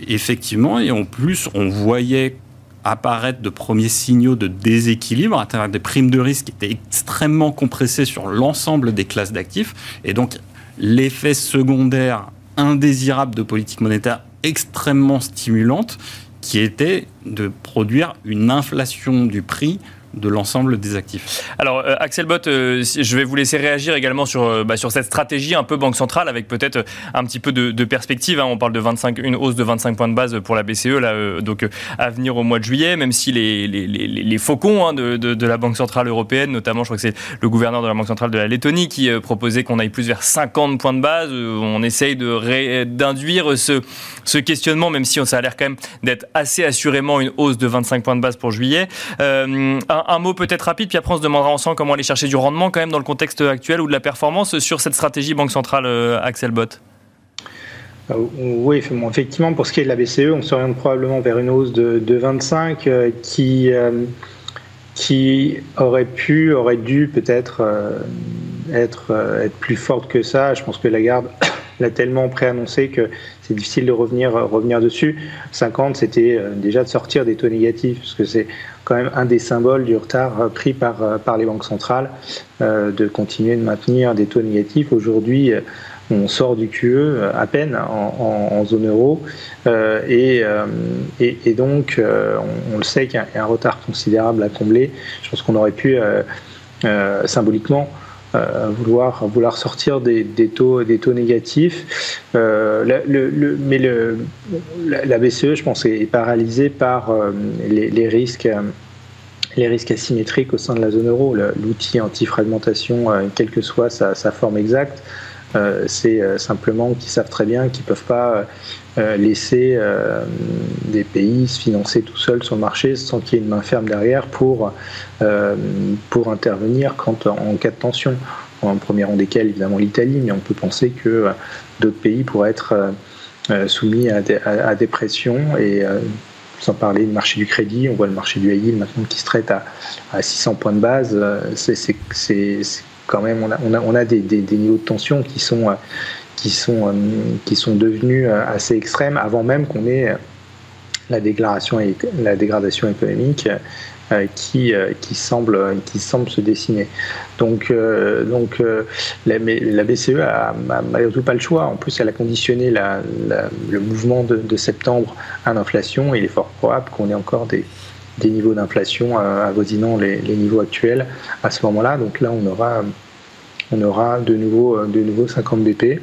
Effectivement, 0.08 0.80
et 0.80 0.92
en 0.92 1.06
plus, 1.06 1.50
on 1.54 1.70
voyait 1.70 2.36
apparaître 2.84 3.42
de 3.42 3.50
premiers 3.50 3.90
signaux 3.90 4.36
de 4.36 4.48
déséquilibre 4.48 5.40
à 5.40 5.46
travers 5.46 5.70
des 5.70 5.80
primes 5.80 6.12
de 6.12 6.20
risque 6.20 6.46
qui 6.46 6.52
étaient 6.52 6.72
extrêmement 6.74 7.52
compressées 7.52 8.06
sur 8.06 8.28
l'ensemble 8.28 8.94
des 8.94 9.06
classes 9.06 9.32
d'actifs. 9.32 9.74
Et 10.04 10.14
donc, 10.14 10.38
l'effet 10.78 11.34
secondaire 11.34 12.28
indésirable 12.58 13.36
de 13.36 13.44
politique 13.44 13.82
monétaire 13.82 14.22
extrêmement 14.44 15.22
stimulante 15.22 15.98
qui 16.44 16.60
était 16.60 17.08
de 17.26 17.50
produire 17.64 18.16
une 18.26 18.52
inflation 18.52 19.26
du 19.26 19.42
prix 19.42 19.80
de 20.14 20.30
l'ensemble 20.30 20.80
des 20.80 20.96
actifs. 20.96 21.54
Alors, 21.58 21.80
euh, 21.80 21.96
Axel 22.00 22.26
Bott, 22.26 22.48
euh, 22.48 22.84
je 22.84 23.18
vais 23.18 23.24
vous 23.24 23.36
laisser 23.36 23.58
réagir 23.58 23.96
également 23.96 24.26
sur, 24.26 24.44
euh, 24.44 24.64
bah, 24.64 24.78
sur 24.78 24.92
cette 24.92 25.06
stratégie 25.06 25.56
un 25.56 25.64
peu 25.64 25.76
banque 25.76 25.96
centrale 25.96 26.30
avec 26.30 26.48
peut-être 26.48 26.86
un 27.14 27.24
petit 27.26 27.40
peu 27.40 27.52
de, 27.52 27.84
perspective. 27.84 28.40
Hein. 28.40 28.46
On 28.46 28.58
parle 28.58 28.74
de 28.74 28.80
25, 28.80 29.18
une 29.20 29.36
hausse 29.36 29.56
de 29.56 29.64
25 29.64 29.98
points 29.98 30.08
de 30.08 30.14
base 30.14 30.40
pour 30.40 30.56
la 30.56 30.64
BCE, 30.64 30.86
là, 30.86 31.42
donc 31.42 31.68
à 31.98 32.10
venir 32.10 32.38
au 32.38 32.44
mois 32.44 32.60
de 32.60 32.64
juillet, 32.64 32.96
même 32.96 33.12
si 33.12 33.32
les, 33.32 33.68
les, 33.68 33.88
les, 33.88 34.38
faucons 34.38 34.88
hein, 34.88 34.94
de, 34.94 35.18
de, 35.18 35.48
la 35.48 35.58
Banque 35.58 35.76
Centrale 35.76 36.08
Européenne, 36.08 36.52
notamment, 36.52 36.84
je 36.84 36.88
crois 36.88 36.98
que 36.98 37.02
c'est 37.02 37.16
le 37.42 37.50
gouverneur 37.50 37.82
de 37.82 37.88
la 37.88 37.94
Banque 37.94 38.08
Centrale 38.08 38.32
de 38.32 38.38
la 38.38 38.48
Lettonie 38.48 38.88
qui 38.88 39.10
proposait 39.22 39.64
qu'on 39.64 39.80
aille 39.80 39.90
plus 39.90 40.08
vers 40.08 40.24
50 40.24 40.80
points 40.80 40.94
de 40.94 41.02
base. 41.02 41.30
on 41.32 41.84
essaye 41.84 42.16
d'induire 42.16 43.58
ce, 43.58 43.82
ce 44.24 44.38
questionnement, 44.38 44.90
même 44.90 45.06
si 45.06 45.24
ça 45.26 45.38
a 45.38 45.42
l'air 45.42 45.58
quand 45.58 45.66
même 45.66 45.78
d'être 46.04 46.26
assez 46.34 46.64
assurément 46.64 47.20
une 47.20 47.32
hausse 47.38 47.58
de 47.58 47.68
25 47.68 48.04
points 48.04 48.16
de 48.16 48.22
base 48.22 48.38
pour 48.38 48.52
juillet. 48.52 48.88
Un, 50.08 50.20
mot 50.20 50.34
peut-être 50.34 50.64
rapide, 50.64 50.90
puis 50.90 50.98
après 50.98 51.14
on 51.14 51.18
se 51.18 51.22
demandera 51.22 51.50
ensemble 51.50 51.76
comment 51.76 51.94
aller 51.94 52.04
chercher 52.04 52.28
du 52.28 52.36
rendement 52.36 52.72
quand 52.72 52.80
même 52.80 52.92
dans 52.92 52.98
le 52.98 53.04
contexte 53.04 53.42
actuel 53.42 53.82
ou 53.82 53.88
de 53.88 53.92
la 53.92 54.00
performance 54.00 54.60
sur 54.60 54.82
cette 54.82 54.94
stratégie 54.94 55.34
Banque 55.34 55.52
Centrale 55.52 55.86
euh, 55.86 56.20
Axel 56.22 56.52
Bott. 56.52 56.82
Euh, 58.12 58.16
oui, 58.38 58.78
effectivement, 59.10 59.54
pour 59.54 59.66
ce 59.66 59.74
qui 59.74 59.80
est 59.80 59.84
de 59.84 59.90
la 59.90 59.96
BCE, 59.96 60.32
on 60.34 60.42
s'oriente 60.42 60.76
probablement 60.76 61.20
vers 61.22 61.38
une 61.38 61.50
hausse 61.50 61.72
de, 61.72 62.18
25 62.18 62.88
euh, 62.88 63.12
qui, 63.22 63.72
qui 64.96 65.58
aurait 65.78 66.06
pu, 66.06 66.54
aurait 66.54 66.78
dû 66.78 67.10
peut-être 67.14 67.62
être, 68.74 69.12
être 69.44 69.56
plus 69.56 69.78
forte 69.78 70.10
que 70.10 70.22
ça. 70.22 70.54
Je 70.54 70.64
pense 70.64 70.78
que 70.78 70.88
la 70.88 71.02
garde 71.02 71.28
l'a 71.84 71.92
tellement 71.92 72.30
préannoncé 72.30 72.90
que 72.90 73.10
c'est 73.42 73.54
difficile 73.54 73.86
de 73.86 73.92
revenir, 73.92 74.32
revenir 74.32 74.82
dessus. 74.82 75.18
50, 75.52 75.98
c'était 75.98 76.40
déjà 76.56 76.84
de 76.84 76.90
sortir 76.90 77.26
des 77.26 77.36
taux 77.36 77.50
négatifs, 77.50 78.00
parce 78.00 78.14
que 78.16 78.26
c'est 78.26 78.48
quand 78.84 78.96
même 78.96 79.12
un 79.16 79.26
des 79.26 79.40
symboles 79.40 79.86
du 79.86 79.96
retard 79.96 80.42
euh, 80.42 80.48
pris 80.50 80.74
par, 80.74 81.02
euh, 81.02 81.18
par 81.18 81.38
les 81.38 81.46
banques 81.46 81.64
centrales 81.64 82.10
euh, 82.62 82.92
de 82.92 83.08
continuer 83.08 83.56
de 83.56 83.64
maintenir 83.64 84.14
des 84.14 84.26
taux 84.26 84.42
négatifs. 84.42 84.92
Aujourd'hui, 84.92 85.54
on 86.12 86.28
sort 86.28 86.56
du 86.56 86.68
QE 86.68 87.22
à 87.34 87.48
peine 87.48 87.76
en, 87.76 88.64
zone 88.66 88.88
euro 88.88 89.22
et, 89.66 90.44
et, 91.20 91.54
donc 91.54 92.00
on, 92.00 92.78
le 92.78 92.84
sait 92.84 93.08
qu'il 93.08 93.24
y 93.34 93.38
a 93.38 93.44
un 93.44 93.46
retard 93.46 93.80
considérable 93.86 94.44
à 94.44 94.50
combler. 94.50 94.92
Je 95.24 95.30
pense 95.30 95.42
qu'on 95.42 95.56
aurait 95.56 95.72
pu 95.72 95.98
symboliquement 97.26 97.90
vouloir, 98.34 99.28
vouloir 99.28 99.58
sortir 99.58 100.02
des, 100.02 100.26
taux, 100.54 100.84
des 100.84 100.98
taux 100.98 101.14
négatifs. 101.14 102.22
le, 102.34 103.58
mais 103.60 103.78
le, 103.78 104.20
la, 104.86 105.18
BCE, 105.18 105.56
je 105.56 105.64
pense, 105.64 105.86
est 105.86 106.10
paralysée 106.10 106.70
par 106.70 107.14
les, 107.70 108.08
risques 108.08 108.50
les 109.56 109.68
risques 109.68 109.92
asymétriques 109.92 110.54
au 110.54 110.58
sein 110.58 110.74
de 110.74 110.82
la 110.82 110.92
zone 110.92 111.08
euro. 111.08 111.36
L'outil 111.36 112.02
anti-fragmentation, 112.02 113.06
quelle 113.36 113.50
que 113.50 113.62
soit 113.62 113.90
sa, 113.90 114.32
forme 114.32 114.58
exacte, 114.58 115.04
c'est 115.88 116.38
simplement 116.40 116.94
qu'ils 116.94 117.10
savent 117.10 117.30
très 117.30 117.46
bien 117.46 117.70
qu'ils 117.70 117.84
ne 117.84 117.88
peuvent 117.88 118.04
pas 118.04 118.46
laisser 118.98 119.78
des 120.86 121.04
pays 121.04 121.48
se 121.48 121.60
financer 121.60 122.02
tout 122.02 122.18
seuls 122.18 122.44
sur 122.44 122.56
le 122.56 122.62
marché 122.62 122.96
sans 122.96 123.20
qu'il 123.20 123.40
y 123.40 123.42
ait 123.42 123.44
une 123.44 123.50
main 123.50 123.62
ferme 123.62 123.88
derrière 123.88 124.26
pour, 124.28 124.74
pour 126.10 126.32
intervenir 126.32 126.96
quand, 126.98 127.28
en 127.28 127.56
cas 127.56 127.72
de 127.72 127.76
tension. 127.76 128.16
En 128.62 128.78
premier 128.78 129.04
rang 129.04 129.16
desquels, 129.16 129.48
évidemment, 129.48 129.78
l'Italie, 129.78 130.22
mais 130.24 130.32
on 130.32 130.40
peut 130.40 130.54
penser 130.54 130.90
que 130.90 131.28
d'autres 131.82 132.00
pays 132.00 132.24
pourraient 132.24 132.52
être 132.52 132.94
soumis 133.68 134.10
à 134.10 134.22
des, 134.22 134.88
pressions 134.88 135.58
et 135.58 135.84
sans 136.64 136.74
parler 136.74 137.06
du 137.06 137.12
marché 137.12 137.40
du 137.40 137.46
crédit, 137.46 137.90
on 137.90 137.94
voit 137.94 138.08
le 138.08 138.14
marché 138.14 138.40
du 138.40 138.54
high 138.54 138.74
maintenant 138.78 139.04
qui 139.08 139.20
se 139.20 139.26
traite 139.26 139.52
à, 139.52 140.22
600 140.22 140.56
points 140.56 140.72
de 140.72 140.80
base. 140.80 141.18
C'est 141.56 141.76
quand 143.14 143.22
même, 143.22 143.44
on 143.44 143.94
a, 143.94 144.00
a, 144.00 144.06
des, 144.06 144.42
niveaux 144.52 144.78
de 144.78 144.86
tension 144.86 145.22
qui 145.22 145.40
sont, 145.40 145.68
qui 146.36 146.50
sont, 146.50 146.92
qui 147.46 147.56
sont 147.56 147.76
devenus 147.76 148.28
assez 148.28 148.76
extrêmes 148.76 149.18
avant 149.18 149.44
même 149.44 149.68
qu'on 149.68 149.86
ait 149.86 150.16
la, 151.12 151.20
dégradation, 151.20 151.80
la 152.24 152.36
dégradation 152.36 152.90
économique 152.90 153.48
qui, 154.34 154.74
qui, 155.00 155.14
semble, 155.14 155.76
qui 155.86 156.00
semble 156.00 156.28
se 156.32 156.42
dessiner. 156.42 156.88
Donc, 157.38 157.72
donc 158.26 158.60
la, 159.28 159.38
BCE 159.38 160.20
a, 160.20 160.56
tout 161.14 161.22
pas 161.22 161.34
le 161.36 161.40
choix. 161.40 161.66
En 161.66 161.76
plus, 161.76 162.00
elle 162.00 162.10
a 162.10 162.14
conditionné 162.14 162.72
le 162.72 163.80
mouvement 163.80 164.24
de, 164.24 164.38
de, 164.38 164.58
septembre 164.58 165.16
à 165.46 165.54
l'inflation. 165.54 166.16
Il 166.16 166.24
est 166.24 166.30
fort 166.30 166.48
probable 166.58 166.90
qu'on 166.90 167.12
ait 167.12 167.16
encore 167.16 167.46
des, 167.46 167.64
des 168.18 168.30
niveaux 168.30 168.54
d'inflation 168.54 169.18
avoisinant 169.20 169.98
les, 169.98 170.18
les, 170.22 170.36
niveaux 170.36 170.62
actuels 170.62 171.06
à 171.44 171.50
ce 171.50 171.66
moment-là. 171.66 171.98
Donc 171.98 172.20
là, 172.22 172.32
on 172.32 172.46
aura, 172.46 172.84
on 173.72 173.82
aura 173.82 174.20
de 174.20 174.36
nouveau, 174.36 174.86
de 174.86 175.00
nouveau 175.00 175.28
50 175.28 175.64
BP. 175.64 176.02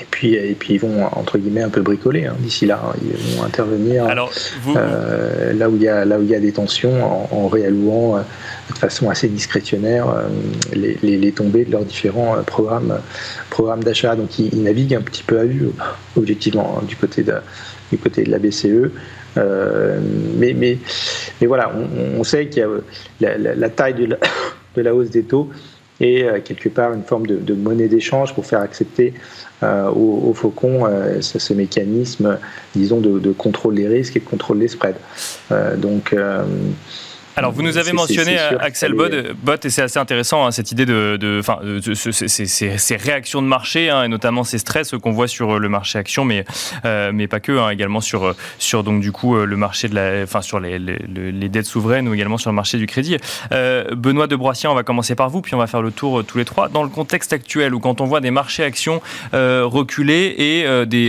Et 0.00 0.06
puis, 0.08 0.34
et 0.34 0.54
puis 0.54 0.74
ils 0.74 0.80
vont 0.80 1.04
entre 1.12 1.36
guillemets 1.36 1.62
un 1.62 1.68
peu 1.68 1.82
bricoler 1.82 2.26
hein, 2.26 2.36
d'ici 2.38 2.64
là. 2.64 2.80
Hein. 2.82 2.96
Ils 3.02 3.36
vont 3.36 3.44
intervenir 3.44 4.04
Alors, 4.04 4.32
euh, 4.76 5.52
là 5.52 5.68
où 5.68 5.76
il 5.76 5.82
y 5.82 5.88
a 5.88 6.04
là 6.04 6.18
où 6.18 6.22
il 6.22 6.30
y 6.30 6.34
a 6.34 6.40
des 6.40 6.52
tensions 6.52 7.26
en, 7.34 7.48
réallouant 7.48 8.16
euh, 8.16 8.20
de 8.72 8.78
façon 8.78 9.10
assez 9.10 9.28
discrétionnaire 9.28 10.08
euh, 10.08 10.28
les, 10.72 10.96
les, 11.02 11.32
tombées 11.32 11.64
de 11.64 11.72
leurs 11.72 11.84
différents 11.84 12.36
programmes 12.46 13.00
programmes 13.50 13.82
d'achat. 13.82 14.14
Donc 14.14 14.38
ils, 14.38 14.62
naviguent 14.62 14.94
un 14.94 15.02
petit 15.02 15.24
peu 15.24 15.38
à 15.40 15.44
vue 15.44 15.70
objectivement 16.16 16.78
hein, 16.78 16.84
du 16.86 16.96
côté 16.96 17.22
de 17.22 17.34
du 17.90 17.98
côté 17.98 18.22
de 18.22 18.30
la 18.30 18.38
BCE. 18.38 18.92
mais, 19.36 20.54
mais, 20.54 20.78
mais 21.40 21.46
voilà, 21.46 21.72
on, 22.16 22.22
sait 22.22 22.46
qu'il 22.46 22.64
y 23.20 23.26
a 23.26 23.36
la, 23.36 23.68
taille 23.68 23.94
de 23.94 24.04
la, 24.06 24.16
de 24.76 24.82
la, 24.82 24.94
hausse 24.94 25.10
des 25.10 25.24
taux 25.24 25.50
et 26.00 26.26
quelque 26.44 26.68
part 26.68 26.92
une 26.94 27.02
forme 27.02 27.26
de, 27.26 27.36
de 27.36 27.54
monnaie 27.54 27.88
d'échange 27.88 28.34
pour 28.34 28.46
faire 28.46 28.60
accepter 28.60 29.12
euh, 29.62 29.90
au, 29.90 30.32
faucon 30.32 30.86
euh, 30.86 31.20
ce 31.20 31.52
mécanisme, 31.52 32.38
disons, 32.74 32.98
de, 33.00 33.18
de, 33.18 33.30
contrôle 33.30 33.74
des 33.74 33.86
risques 33.86 34.16
et 34.16 34.20
de 34.20 34.24
contrôle 34.24 34.58
des 34.58 34.68
spreads. 34.68 34.96
Euh, 35.52 35.76
donc 35.76 36.14
alors, 37.40 37.52
vous 37.52 37.62
nous 37.62 37.78
avez 37.78 37.94
mentionné 37.94 38.36
Axel 38.38 38.92
Bot, 38.92 39.56
et 39.64 39.70
c'est 39.70 39.80
assez 39.80 39.98
intéressant 39.98 40.46
hein, 40.46 40.50
cette 40.50 40.72
idée 40.72 40.84
de, 40.84 41.16
de, 41.16 41.40
ces, 41.94 42.96
réactions 42.96 43.40
de 43.40 43.46
marché 43.46 43.88
hein, 43.88 44.04
et 44.04 44.08
notamment 44.08 44.44
ces 44.44 44.58
stress 44.58 44.90
qu'on 45.02 45.12
voit 45.12 45.26
sur 45.26 45.58
le 45.58 45.68
marché 45.70 45.98
action, 45.98 46.26
mais 46.26 46.44
euh, 46.84 47.12
mais 47.14 47.28
pas 47.28 47.40
que, 47.40 47.52
hein, 47.52 47.70
également 47.70 48.02
sur 48.02 48.34
sur 48.58 48.84
donc 48.84 49.00
du 49.00 49.10
coup 49.10 49.36
le 49.36 49.56
marché 49.56 49.88
de 49.88 49.94
la, 49.94 50.22
enfin 50.22 50.42
sur 50.42 50.60
les, 50.60 50.78
les, 50.78 51.48
dettes 51.48 51.64
souveraines 51.64 52.08
ou 52.08 52.14
également 52.14 52.36
sur 52.36 52.50
le 52.50 52.54
marché 52.54 52.76
du 52.76 52.86
crédit. 52.86 53.16
Euh, 53.52 53.84
Benoît 53.94 54.26
de 54.26 54.36
Broissien, 54.36 54.70
on 54.70 54.74
va 54.74 54.82
commencer 54.82 55.14
par 55.14 55.30
vous, 55.30 55.40
puis 55.40 55.54
on 55.54 55.58
va 55.58 55.66
faire 55.66 55.80
le 55.80 55.92
tour 55.92 56.20
euh, 56.20 56.22
tous 56.22 56.36
les 56.36 56.44
trois. 56.44 56.68
Dans 56.68 56.82
le 56.82 56.90
contexte 56.90 57.32
actuel 57.32 57.74
où 57.74 57.80
quand 57.80 58.02
on 58.02 58.04
voit 58.04 58.20
des 58.20 58.30
marchés 58.30 58.64
actions 58.64 59.00
reculer 59.32 60.34
et 60.36 60.86
des 60.86 61.08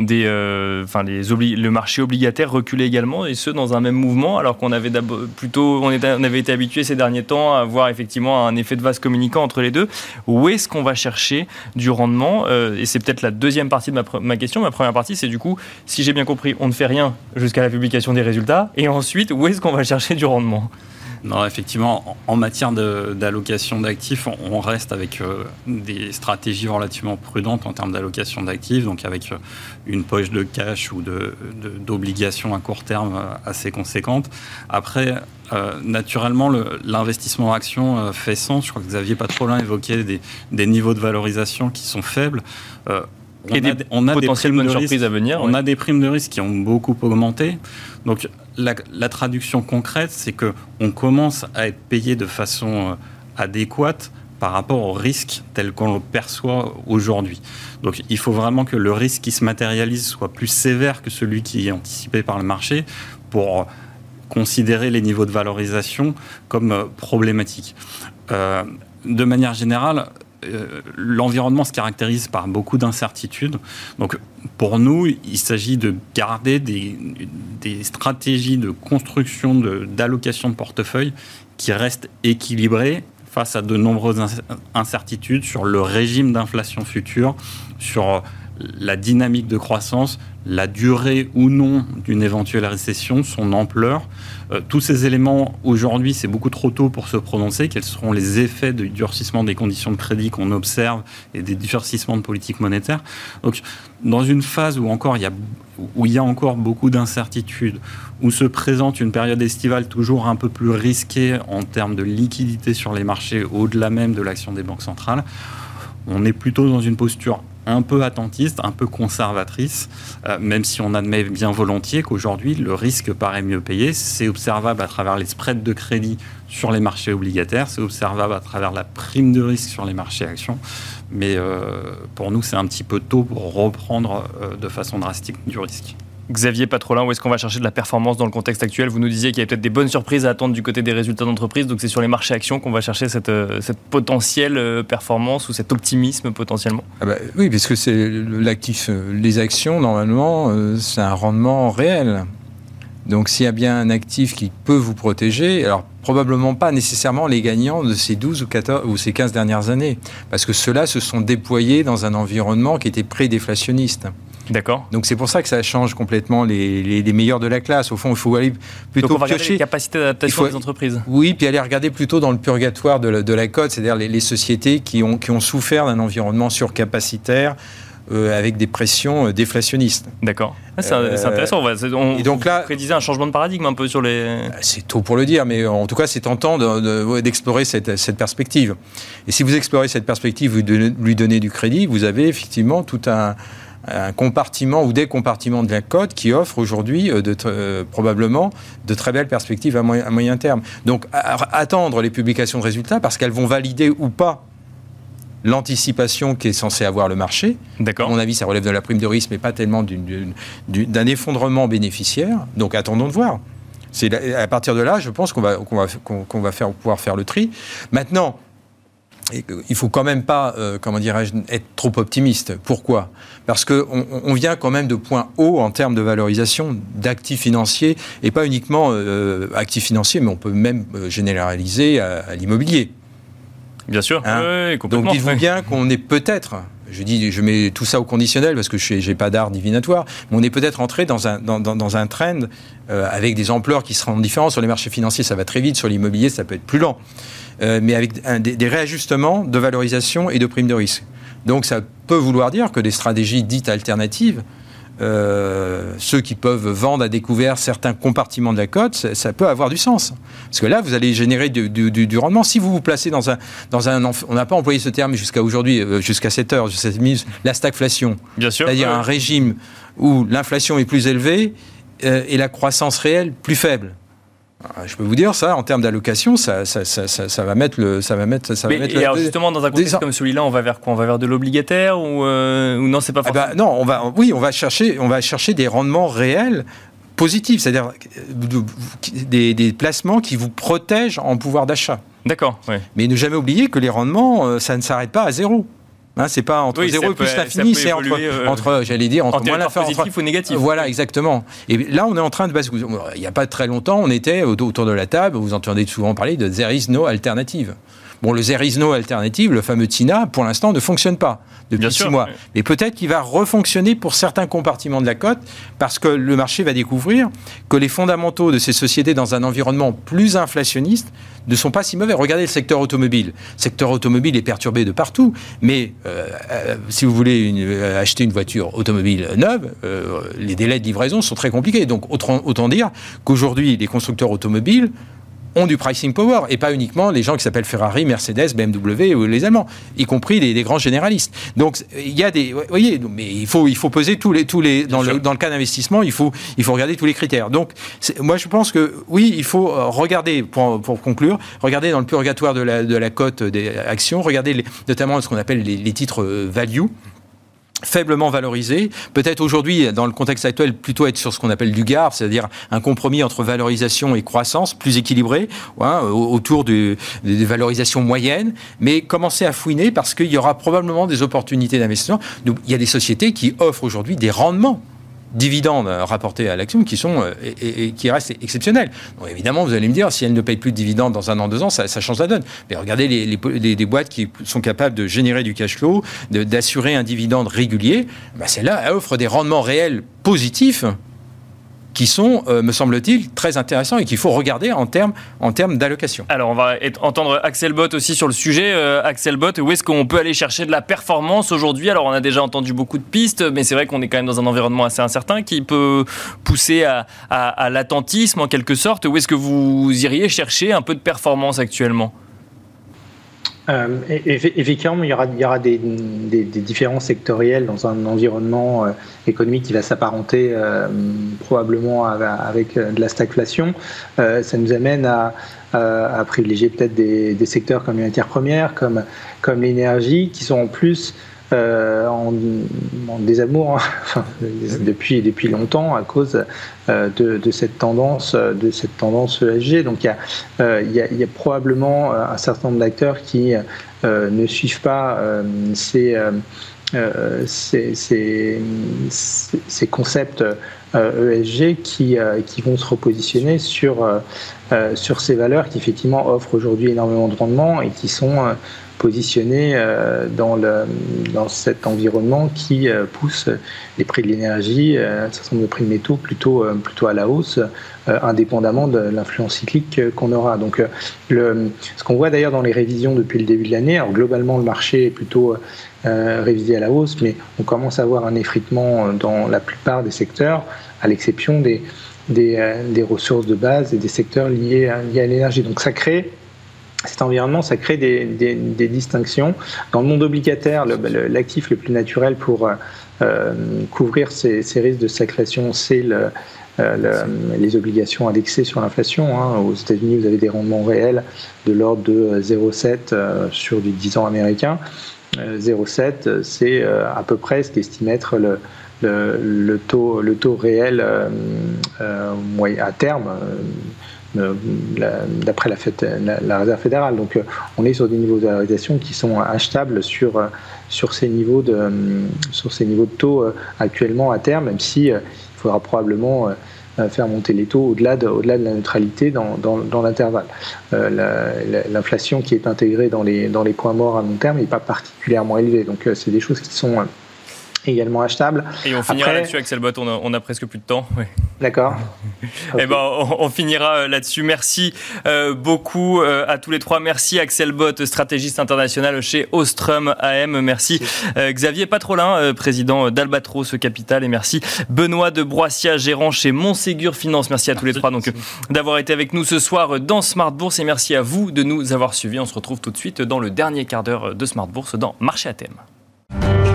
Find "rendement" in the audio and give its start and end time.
11.90-12.44, 20.24-20.70, 151.14-151.70, 262.18-262.44, 457.36-457.80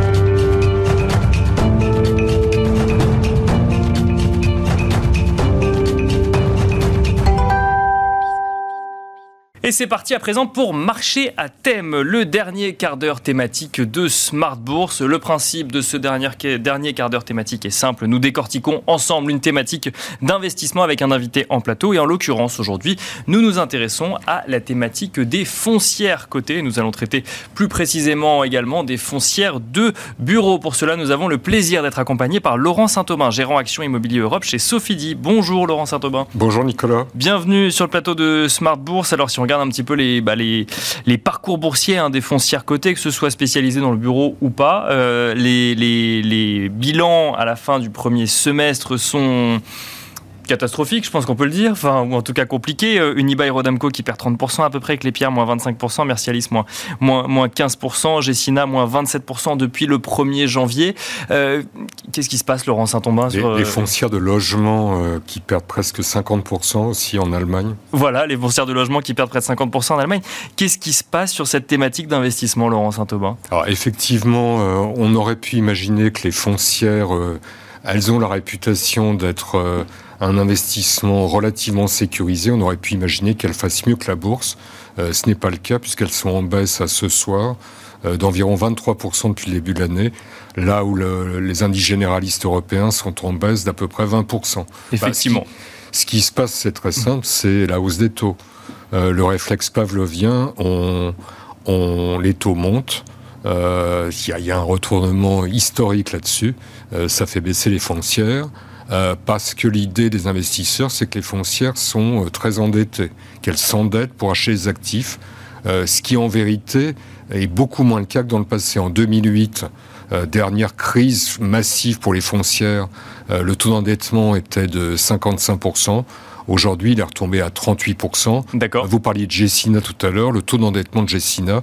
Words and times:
Et 9.61 9.73
c'est 9.73 9.87
parti 9.87 10.13
à 10.13 10.19
présent 10.19 10.47
pour 10.47 10.73
marcher 10.73 11.31
à 11.35 11.49
thème, 11.49 11.99
le 11.99 12.23
dernier 12.23 12.75
quart 12.75 12.95
d'heure 12.95 13.19
thématique 13.19 13.81
de 13.81 14.07
Smart 14.07 14.55
Bourse. 14.55 15.01
Le 15.01 15.19
principe 15.19 15.73
de 15.73 15.81
ce 15.81 15.97
dernier, 15.97 16.29
dernier 16.59 16.93
quart 16.93 17.09
d'heure 17.09 17.25
thématique 17.25 17.65
est 17.65 17.69
simple. 17.69 18.05
Nous 18.05 18.19
décortiquons 18.19 18.83
ensemble 18.87 19.31
une 19.31 19.41
thématique 19.41 19.89
d'investissement 20.21 20.83
avec 20.83 21.01
un 21.01 21.11
invité 21.11 21.45
en 21.49 21.59
plateau. 21.59 21.93
Et 21.93 21.99
en 21.99 22.05
l'occurrence, 22.05 22.61
aujourd'hui, 22.61 22.95
nous 23.27 23.41
nous 23.41 23.59
intéressons 23.59 24.15
à 24.27 24.43
la 24.47 24.61
thématique 24.61 25.19
des 25.19 25.43
foncières 25.43 26.29
cotées. 26.29 26.61
Nous 26.61 26.79
allons 26.79 26.91
traiter 26.91 27.25
plus 27.53 27.67
précisément 27.67 28.45
également 28.45 28.85
des 28.85 28.95
foncières 28.95 29.59
de 29.59 29.93
bureaux. 30.19 30.59
Pour 30.59 30.75
cela, 30.75 30.95
nous 30.95 31.11
avons 31.11 31.27
le 31.27 31.37
plaisir 31.37 31.83
d'être 31.83 31.99
accompagnés 31.99 32.39
par 32.39 32.55
Laurent 32.55 32.87
Saint-Aubin, 32.87 33.29
gérant 33.29 33.57
Action 33.57 33.83
Immobilier 33.83 34.19
Europe 34.19 34.45
chez 34.45 34.57
Sophie 34.57 35.15
Bonjour 35.15 35.67
Laurent 35.67 35.85
Saint-Aubin. 35.85 36.27
Bonjour 36.33 36.63
Nicolas. 36.63 37.07
Bienvenue 37.13 37.71
sur 37.71 37.83
le 37.83 37.89
plateau 37.89 38.15
de 38.15 38.47
Smart 38.47 38.77
Bourse. 38.77 39.11
Alors 39.11 39.29
si 39.29 39.39
on 39.41 39.48
regarde 39.49 39.67
un 39.67 39.71
petit 39.71 39.83
peu 39.83 39.95
les, 39.95 40.21
bah, 40.21 40.35
parcours 41.23 41.57
boursiers 41.57 41.97
hein, 41.97 42.09
des 42.09 42.21
foncières 42.21 42.65
cotées, 42.65 42.93
que 42.93 42.99
ce 42.99 43.09
soit 43.09 43.31
spécialisé 43.31 43.81
dans 43.81 43.91
le 43.91 43.97
bureau 43.97 44.37
ou 44.41 44.51
pas. 44.51 44.87
Euh, 44.89 45.33
les 45.33 46.69
bilans 46.69 47.33
à 47.33 47.45
la 47.45 47.55
fin 47.55 47.79
du 47.79 47.89
premier 47.89 48.27
semestre 48.27 48.97
sont 48.97 49.59
catastrophique, 50.49 51.05
je 51.05 51.11
pense 51.11 51.27
qu'on 51.27 51.35
peut 51.35 51.45
le 51.45 51.51
dire, 51.51 51.71
enfin, 51.71 52.01
ou 52.01 52.15
en 52.15 52.23
tout 52.23 52.33
cas 52.33 52.45
compliqué. 52.45 52.99
Euh, 52.99 53.13
Unibail 53.15 53.51
Rodamco 53.51 53.89
qui 53.89 54.01
perd 54.01 54.17
30% 54.17 54.63
à 54.63 54.69
peu 54.71 54.79
près, 54.79 54.97
Clépierre 54.97 55.31
moins 55.31 55.45
25%, 55.55 56.07
Mercialis 56.07 56.47
moins, 56.49 56.65
moins, 56.99 57.27
moins 57.27 57.47
15%, 57.47 58.21
Gessina 58.21 58.65
moins 58.65 58.87
27% 58.87 59.57
depuis 59.57 59.85
le 59.85 59.99
1er 59.99 60.47
janvier. 60.47 60.95
Euh, 61.29 61.61
qu'est-ce 62.11 62.29
qui 62.29 62.39
se 62.39 62.43
passe, 62.43 62.65
Laurent 62.65 62.87
Saint-Ombin 62.87 63.29
les, 63.29 63.41
les, 63.59 63.65
foncières 63.65 64.09
de 64.09 64.17
logement 64.17 65.03
euh, 65.03 65.19
qui 65.25 65.39
perdent 65.39 65.65
presque 65.65 65.99
50% 65.99 66.87
aussi 66.87 67.19
en 67.19 67.31
Allemagne. 67.31 67.75
Voilà, 67.91 68.25
les 68.25 68.35
foncières 68.35 68.65
de 68.65 68.73
logement 68.73 69.01
qui 69.01 69.13
perdent 69.13 69.29
près 69.29 69.39
de 69.39 69.45
50% 69.45 69.93
en 69.93 69.99
Allemagne. 69.99 70.21
Qu'est-ce 70.55 70.79
qui 70.79 70.93
se 70.93 71.03
passe 71.03 71.31
sur 71.31 71.47
cette 71.47 71.67
thématique 71.67 72.07
d'investissement, 72.07 72.69
Laurent 72.69 72.91
Saint-Aubin? 72.91 73.37
Alors 73.51 73.67
effectivement, 73.67 74.55
on 74.95 75.13
aurait 75.13 75.35
pu 75.35 75.57
imaginer 75.57 76.09
que 76.11 76.23
les 76.23 76.31
foncières, 76.31 77.09
elles 77.83 78.11
ont 78.11 78.17
la 78.17 78.27
réputation 78.27 79.13
d'être 79.13 79.85
un 80.21 80.37
investissement 80.37 81.27
relativement 81.27 81.87
sécurisé, 81.87 82.51
on 82.51 82.59
aurait 82.61 82.77
pu 82.77 82.93
imaginer 82.93 83.35
qu'elles 83.35 83.53
fassent 83.53 83.85
mieux 83.85 83.95
que 83.95 84.07
la 84.07 84.15
bourse. 84.15 84.57
Euh, 84.97 85.13
ce 85.13 85.27
n'est 85.27 85.35
pas 85.35 85.49
le 85.49 85.57
cas 85.57 85.79
puisqu'elles 85.79 86.11
sont 86.11 86.29
en 86.29 86.43
baisse 86.43 86.81
à 86.81 86.87
ce 86.87 87.07
soir 87.07 87.55
euh, 88.05 88.17
d'environ 88.17 88.55
23% 88.55 89.29
depuis 89.29 89.51
le 89.51 89.53
début 89.53 89.73
de 89.73 89.79
l'année, 89.79 90.11
là 90.55 90.83
où 90.83 90.95
les 90.95 91.63
indices 91.63 91.85
généralistes 91.85 92.45
européens 92.45 92.91
sont 92.91 93.25
en 93.25 93.33
baisse 93.33 93.63
d'à 93.63 93.73
peu 93.73 93.87
près 93.87 94.05
20%. 94.05 94.65
Effectivement. 94.91 95.45
ce, 95.91 96.05
qui, 96.05 96.21
se 96.21 96.31
passe, 96.31 96.53
c'est 96.53 96.73
très 96.73 96.91
simple, 96.91 97.25
c'est 97.25 97.65
la 97.65 97.79
hausse 97.79 97.97
des 97.97 98.09
taux. 98.09 98.35
Euh, 98.93 99.11
le 99.11 99.23
réflexe 99.23 99.69
pavlovien, 99.69 100.53
on, 100.57 101.13
on, 101.65 102.19
les 102.19 102.33
taux 102.33 102.55
montent. 102.55 103.05
Il 103.45 104.11
y, 104.11 104.41
y, 104.41 104.51
a 104.51 104.57
un 104.57 104.63
retournement 104.63 105.45
historique 105.45 106.11
là-dessus. 106.11 106.55
ça 107.07 107.25
fait 107.25 107.39
baisser 107.39 107.69
les 107.69 107.79
foncières. 107.79 108.49
Euh, 108.91 109.15
parce 109.25 109.53
que 109.53 109.67
l'idée 109.67 110.09
des 110.09 110.27
investisseurs, 110.27 110.89
c'est 110.89 111.07
que 111.07 111.19
les 111.19 111.23
foncières 111.23 111.77
sont 111.77 112.25
euh, 112.25 112.29
très 112.29 112.57
endettées, 112.57 113.11
qu'elles 113.41 113.57
s'endettent 113.57 114.13
pour 114.13 114.31
acheter 114.31 114.51
des 114.51 114.67
actifs, 114.67 115.19
euh, 115.67 115.85
ce 115.85 116.01
qui 116.01 116.17
en 116.17 116.27
vérité 116.27 116.95
est 117.29 117.47
beaucoup 117.47 117.83
moins 117.83 117.99
le 117.99 118.07
cas 118.07 118.23
que 118.23 118.27
dans 118.27 118.39
le 118.39 118.45
passé. 118.45 118.79
En 118.79 118.89
2008, 118.89 119.65
dernière 120.31 120.75
crise 120.75 121.37
massive 121.39 121.99
pour 121.99 122.15
les 122.15 122.21
foncières, 122.21 122.87
le 123.29 123.55
taux 123.55 123.69
d'endettement 123.69 124.35
était 124.35 124.65
de 124.65 124.95
55%. 124.95 126.03
Aujourd'hui, 126.47 126.93
il 126.93 126.99
est 126.99 127.03
retombé 127.03 127.41
à 127.41 127.49
38%. 127.49 128.45
D'accord. 128.55 128.87
Vous 128.87 128.99
parliez 128.99 129.27
de 129.27 129.31
Gessina 129.31 129.81
tout 129.81 130.03
à 130.03 130.09
l'heure. 130.09 130.31
Le 130.31 130.41
taux 130.41 130.57
d'endettement 130.57 131.03
de 131.03 131.09
Gessina, 131.09 131.61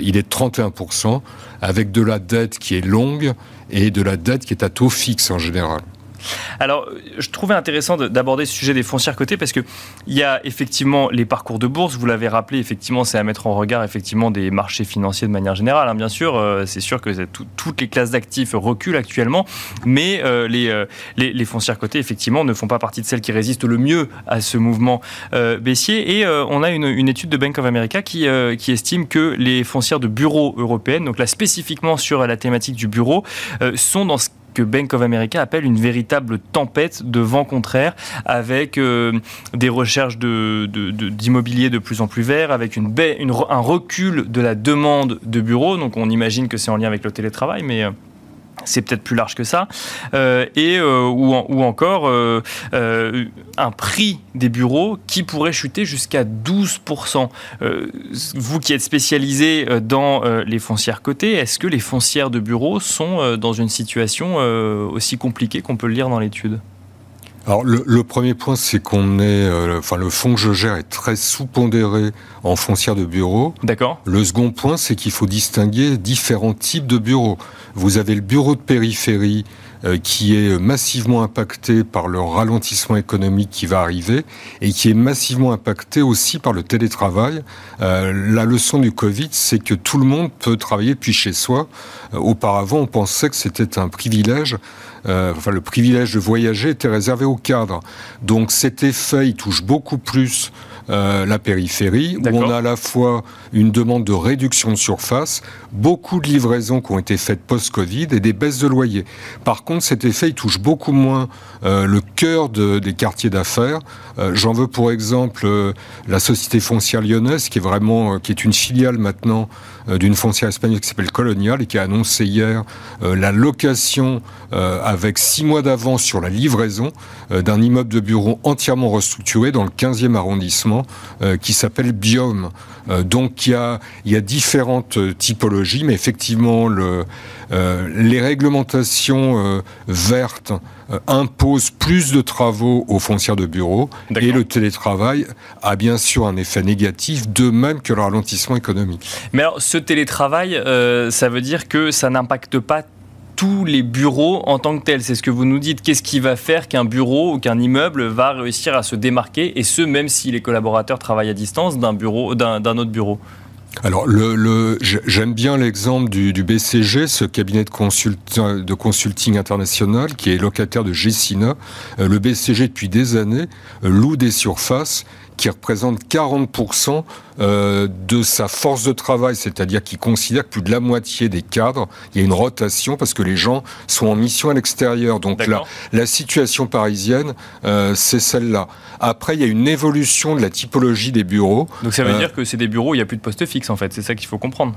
il 0.00 0.16
est 0.16 0.22
de 0.22 0.34
31%, 0.34 1.20
avec 1.60 1.92
de 1.92 2.00
la 2.00 2.18
dette 2.18 2.58
qui 2.58 2.76
est 2.76 2.86
longue 2.86 3.34
et 3.70 3.90
de 3.90 4.00
la 4.00 4.16
dette 4.16 4.46
qui 4.46 4.54
est 4.54 4.64
à 4.64 4.70
taux 4.70 4.88
fixe 4.88 5.30
en 5.30 5.38
général. 5.38 5.82
Alors, 6.60 6.88
je 7.18 7.30
trouvais 7.30 7.54
intéressant 7.54 7.96
d'aborder 7.96 8.46
ce 8.46 8.52
sujet 8.52 8.74
des 8.74 8.82
foncières 8.82 9.16
cotées 9.16 9.36
parce 9.36 9.52
qu'il 9.52 9.64
y 10.06 10.22
a 10.22 10.40
effectivement 10.44 11.08
les 11.10 11.24
parcours 11.24 11.58
de 11.58 11.66
bourse. 11.66 11.96
Vous 11.96 12.06
l'avez 12.06 12.28
rappelé, 12.28 12.58
effectivement, 12.58 13.04
c'est 13.04 13.18
à 13.18 13.24
mettre 13.24 13.46
en 13.46 13.54
regard 13.54 13.84
effectivement 13.84 14.30
des 14.30 14.50
marchés 14.50 14.84
financiers 14.84 15.26
de 15.26 15.32
manière 15.32 15.54
générale. 15.54 15.88
Hein, 15.88 15.94
bien 15.94 16.08
sûr, 16.08 16.36
euh, 16.36 16.64
c'est 16.66 16.80
sûr 16.80 17.00
que 17.00 17.10
toutes 17.56 17.80
les 17.80 17.88
classes 17.88 18.10
d'actifs 18.10 18.52
reculent 18.54 18.96
actuellement, 18.96 19.46
mais 19.84 20.20
euh, 20.22 20.48
euh, 20.52 20.86
les, 21.16 21.32
les, 21.32 21.44
foncières 21.44 21.78
cotées, 21.78 21.98
effectivement, 21.98 22.44
ne 22.44 22.54
font 22.54 22.68
pas 22.68 22.78
partie 22.78 23.00
de 23.00 23.06
celles 23.06 23.20
qui 23.20 23.32
résistent 23.32 23.64
le 23.64 23.78
mieux 23.78 24.08
à 24.26 24.40
ce 24.40 24.58
mouvement 24.58 25.00
baissier. 25.32 26.18
Et 26.18 26.26
on 26.26 26.62
a 26.62 26.70
une, 26.70 26.84
une, 26.84 27.08
étude 27.08 27.30
de 27.30 27.36
Bank 27.36 27.58
of 27.58 27.64
America 27.64 28.02
qui, 28.02 28.26
qui 28.58 28.72
estime 28.72 29.06
que 29.06 29.34
les 29.38 29.64
foncières 29.64 30.00
de 30.00 30.08
bureaux 30.08 30.54
européennes, 30.56 31.04
donc 31.04 31.18
là 31.18 31.26
spécifiquement 31.26 31.96
sur 31.96 32.26
la 32.26 32.36
thématique 32.36 32.76
du 32.76 32.88
bureau, 32.88 33.24
sont 33.74 34.04
dans 34.04 34.18
ce 34.18 34.28
que 34.54 34.62
Bank 34.62 34.92
of 34.94 35.02
America 35.02 35.40
appelle 35.40 35.64
une 35.64 35.76
véritable 35.76 36.38
tempête 36.38 37.02
de 37.04 37.20
vent 37.20 37.44
contraire, 37.44 37.94
avec 38.24 38.78
euh, 38.78 39.12
des 39.54 39.68
recherches 39.68 40.18
d'immobilier 40.18 41.70
de, 41.70 41.78
plus 41.78 42.00
en 42.00 42.06
plus 42.06 42.22
vert, 42.22 42.50
avec 42.50 42.78
un 42.78 43.58
recul 43.58 44.30
de 44.30 44.40
la 44.40 44.54
demande 44.54 45.18
de 45.22 45.40
bureaux. 45.40 45.76
Donc 45.76 45.96
on 45.96 46.08
imagine 46.10 46.48
que 46.48 46.56
c'est 46.56 46.70
en 46.70 46.76
lien 46.76 46.88
avec 46.88 47.04
le 47.04 47.10
télétravail, 47.10 47.62
mais... 47.62 47.86
C'est 48.64 48.82
peut-être 48.82 49.02
plus 49.02 49.16
large 49.16 49.34
que 49.34 49.44
ça, 49.44 49.68
euh, 50.14 50.46
et 50.56 50.78
euh, 50.78 51.06
ou, 51.06 51.34
ou, 51.34 51.62
encore 51.62 52.06
euh, 52.06 52.40
un 53.56 53.70
prix 53.70 54.20
des 54.34 54.48
bureaux 54.48 54.98
qui 55.06 55.22
pourrait 55.22 55.52
chuter 55.52 55.84
jusqu'à 55.84 56.24
12%. 56.24 57.28
vous 58.34 58.60
qui 58.60 58.72
êtes 58.72 58.80
spécialisé 58.80 59.66
dans 59.80 60.22
les 60.46 60.58
foncières 60.58 61.02
cotées, 61.02 61.32
est-ce 61.32 61.58
que 61.58 61.66
les 61.66 61.78
foncières 61.78 62.30
de 62.30 62.40
bureaux 62.40 62.80
sont 62.80 63.36
dans 63.36 63.52
une 63.52 63.68
situation 63.68 64.36
aussi 64.36 65.18
compliquée 65.18 65.62
qu'on 65.62 65.76
peut 65.76 65.86
le 65.86 65.94
lire 65.94 66.08
dans 66.08 66.18
l'étude? 66.18 66.60
Alors 67.46 67.64
le, 67.64 68.02
premier 68.04 68.34
point, 68.34 68.56
c'est 68.56 68.80
qu'on 68.80 69.18
est, 69.18 69.50
enfin 69.76 69.96
le 69.96 70.10
fonds 70.10 70.34
que 70.34 70.40
je 70.40 70.52
gère 70.52 70.76
est 70.76 70.88
très 70.88 71.16
sous-pondéré 71.16 72.12
en 72.44 72.56
foncière 72.56 72.94
de 72.94 73.04
bureaux. 73.04 73.54
D'accord. 73.62 74.00
Le 74.04 74.24
second 74.24 74.50
point, 74.50 74.76
c'est 74.76 74.94
qu'il 74.94 75.12
faut 75.12 75.26
distinguer 75.26 75.96
différents 75.96 76.54
types 76.54 76.86
de 76.86 76.98
bureaux. 76.98 77.38
Vous 77.74 77.98
avez 77.98 78.14
le 78.14 78.20
bureau 78.20 78.54
de 78.54 78.60
périphérie 78.60 79.44
euh, 79.84 79.98
qui 79.98 80.36
est 80.36 80.60
massivement 80.60 81.24
impacté 81.24 81.82
par 81.82 82.06
le 82.06 82.20
ralentissement 82.20 82.94
économique 82.94 83.50
qui 83.50 83.66
va 83.66 83.80
arriver 83.80 84.24
et 84.60 84.72
qui 84.72 84.90
est 84.90 84.94
massivement 84.94 85.52
impacté 85.52 86.02
aussi 86.02 86.38
par 86.38 86.52
le 86.52 86.62
télétravail. 86.62 87.42
Euh, 87.80 88.12
la 88.32 88.44
leçon 88.44 88.78
du 88.78 88.92
Covid, 88.92 89.30
c'est 89.32 89.58
que 89.58 89.74
tout 89.74 89.98
le 89.98 90.04
monde 90.04 90.30
peut 90.38 90.56
travailler 90.56 90.94
depuis 90.94 91.12
chez 91.12 91.32
soi. 91.32 91.66
Euh, 92.14 92.18
auparavant, 92.18 92.78
on 92.78 92.86
pensait 92.86 93.28
que 93.28 93.34
c'était 93.34 93.76
un 93.76 93.88
privilège. 93.88 94.56
Enfin, 95.04 95.50
le 95.50 95.60
privilège 95.60 96.14
de 96.14 96.20
voyager 96.20 96.70
était 96.70 96.88
réservé 96.88 97.24
aux 97.24 97.36
cadres. 97.36 97.80
Donc 98.22 98.52
cet 98.52 98.82
effet, 98.82 99.28
il 99.28 99.34
touche 99.34 99.62
beaucoup 99.62 99.98
plus 99.98 100.52
la 100.88 101.38
périphérie, 101.38 102.16
où 102.18 102.28
on 102.28 102.50
a 102.50 102.58
à 102.58 102.60
la 102.60 102.76
fois 102.76 103.22
une 103.52 103.70
demande 103.70 104.04
de 104.04 104.12
réduction 104.12 104.70
de 104.70 104.76
surface, 104.76 105.42
beaucoup 105.72 106.20
de 106.20 106.26
livraisons 106.26 106.80
qui 106.80 106.92
ont 106.92 106.98
été 106.98 107.16
faites 107.16 107.40
post-Covid 107.40 108.08
et 108.12 108.20
des 108.20 108.32
baisses 108.32 108.58
de 108.58 108.66
loyer. 108.66 109.04
Par 109.44 109.64
contre, 109.64 109.84
cet 109.84 110.04
effet, 110.04 110.28
il 110.28 110.34
touche 110.34 110.58
beaucoup 110.58 110.92
moins 110.92 111.28
le 111.62 112.00
cœur 112.16 112.48
des 112.48 112.94
quartiers 112.94 113.30
d'affaires. 113.30 113.80
J'en 114.32 114.52
veux 114.52 114.66
pour 114.66 114.90
exemple 114.90 115.46
la 116.08 116.20
société 116.20 116.60
foncière 116.60 117.00
lyonnaise, 117.00 117.48
qui 117.48 117.58
est 117.58 117.62
vraiment, 117.62 118.18
qui 118.18 118.32
est 118.32 118.44
une 118.44 118.52
filiale 118.52 118.98
maintenant 118.98 119.48
d'une 119.88 120.14
foncière 120.14 120.48
espagnole 120.48 120.80
qui 120.80 120.88
s'appelle 120.88 121.10
Colonial 121.10 121.62
et 121.62 121.66
qui 121.66 121.78
a 121.78 121.82
annoncé 121.82 122.24
hier 122.24 122.64
la 123.00 123.32
location 123.32 124.22
avec 124.50 125.18
six 125.18 125.44
mois 125.44 125.62
d'avance 125.62 126.02
sur 126.02 126.20
la 126.20 126.28
livraison 126.28 126.92
euh, 127.30 127.42
d'un 127.42 127.60
immeuble 127.60 127.92
de 127.92 128.00
bureau 128.00 128.38
entièrement 128.42 128.90
restructuré 128.90 129.52
dans 129.52 129.64
le 129.64 129.70
15e 129.70 130.14
arrondissement 130.14 130.84
euh, 131.22 131.36
qui 131.36 131.52
s'appelle 131.52 131.92
Biome. 131.92 132.50
Euh, 132.88 133.02
donc 133.02 133.46
il 133.46 133.50
y 133.50 133.54
a, 133.54 133.80
il 134.04 134.12
y 134.12 134.16
a 134.16 134.20
différentes 134.20 134.98
typologies, 135.18 135.84
mais 135.84 135.94
effectivement 135.94 136.68
le, 136.68 137.04
les 137.94 138.20
réglementations 138.20 139.62
vertes 139.86 140.54
imposent 141.06 141.70
plus 141.70 142.12
de 142.12 142.22
travaux 142.22 142.86
aux 142.88 142.98
foncières 142.98 143.36
de 143.36 143.44
bureaux 143.44 143.90
et 144.18 144.32
le 144.32 144.44
télétravail 144.44 145.26
a 145.62 145.76
bien 145.76 145.98
sûr 145.98 146.26
un 146.26 146.36
effet 146.36 146.62
négatif, 146.62 147.28
de 147.28 147.50
même 147.50 147.82
que 147.82 147.92
le 147.92 148.00
ralentissement 148.00 148.56
économique. 148.56 149.06
Mais 149.34 149.42
alors 149.42 149.60
ce 149.60 149.76
télétravail, 149.76 150.58
ça 151.10 151.28
veut 151.28 151.42
dire 151.42 151.68
que 151.68 151.90
ça 151.90 152.08
n'impacte 152.08 152.58
pas 152.58 152.84
tous 153.36 153.64
les 153.64 153.82
bureaux 153.82 154.42
en 154.46 154.58
tant 154.58 154.78
que 154.78 154.84
tels. 154.84 155.02
C'est 155.02 155.14
ce 155.14 155.22
que 155.22 155.30
vous 155.30 155.44
nous 155.44 155.58
dites. 155.58 155.82
Qu'est-ce 155.82 156.02
qui 156.02 156.20
va 156.20 156.36
faire 156.36 156.68
qu'un 156.68 156.84
bureau 156.84 157.34
ou 157.34 157.38
qu'un 157.38 157.58
immeuble 157.58 158.06
va 158.06 158.32
réussir 158.32 158.74
à 158.74 158.82
se 158.82 158.96
démarquer, 158.96 159.58
et 159.58 159.62
ce, 159.62 159.82
même 159.82 160.08
si 160.08 160.30
les 160.30 160.40
collaborateurs 160.40 160.98
travaillent 160.98 161.30
à 161.30 161.34
distance 161.34 161.78
d'un 161.78 161.92
bureau, 161.92 162.34
d'un 162.34 162.78
autre 162.78 162.90
bureau? 162.90 163.18
Alors, 163.84 164.06
j'aime 164.80 165.34
bien 165.34 165.56
l'exemple 165.56 166.08
du, 166.10 166.44
BCG, 166.44 167.06
ce 167.08 167.24
cabinet 167.24 167.64
de, 167.64 168.60
de, 168.60 168.74
consulting 168.74 169.38
international 169.38 170.14
qui 170.14 170.30
est 170.30 170.36
locataire 170.36 170.84
de 170.84 170.92
Gessina. 170.92 171.56
Euh, 171.98 172.06
le 172.06 172.18
BCG, 172.18 172.68
depuis 172.68 172.88
des 172.88 173.16
années, 173.16 173.46
euh, 173.82 173.88
loue 173.88 174.16
des 174.16 174.30
surfaces 174.30 175.04
qui 175.36 175.48
représente 175.48 176.04
40% 176.04 177.04
euh, 177.40 177.88
de 178.06 178.22
sa 178.22 178.48
force 178.48 178.84
de 178.84 178.92
travail, 178.92 179.34
c'est-à-dire 179.36 179.82
qu'il 179.82 179.98
considère 179.98 180.44
que 180.44 180.48
plus 180.48 180.62
de 180.62 180.70
la 180.70 180.80
moitié 180.80 181.28
des 181.28 181.42
cadres, 181.42 181.88
il 182.14 182.20
y 182.20 182.22
a 182.22 182.24
une 182.24 182.32
rotation 182.32 182.96
parce 182.96 183.14
que 183.14 183.22
les 183.22 183.36
gens 183.36 183.62
sont 183.86 184.06
en 184.06 184.14
mission 184.14 184.50
à 184.50 184.54
l'extérieur. 184.54 185.20
Donc 185.20 185.46
la, 185.46 185.62
la 185.92 186.06
situation 186.06 186.66
parisienne, 186.66 187.34
euh, 187.64 187.94
c'est 187.94 188.20
celle-là. 188.20 188.68
Après, 189.00 189.34
il 189.34 189.40
y 189.40 189.44
a 189.44 189.48
une 189.48 189.68
évolution 189.68 190.36
de 190.36 190.40
la 190.40 190.50
typologie 190.50 191.12
des 191.12 191.24
bureaux. 191.24 191.68
Donc 191.82 191.94
ça 191.94 192.04
veut 192.04 192.14
euh, 192.14 192.18
dire 192.18 192.32
que 192.32 192.44
c'est 192.44 192.56
des 192.56 192.68
bureaux 192.68 192.90
où 192.90 192.94
il 192.94 192.98
n'y 192.98 193.02
a 193.02 193.06
plus 193.06 193.16
de 193.16 193.22
poste 193.22 193.44
fixe, 193.46 193.70
en 193.70 193.76
fait. 193.76 193.92
C'est 193.92 194.02
ça 194.02 194.14
qu'il 194.14 194.28
faut 194.28 194.38
comprendre. 194.38 194.74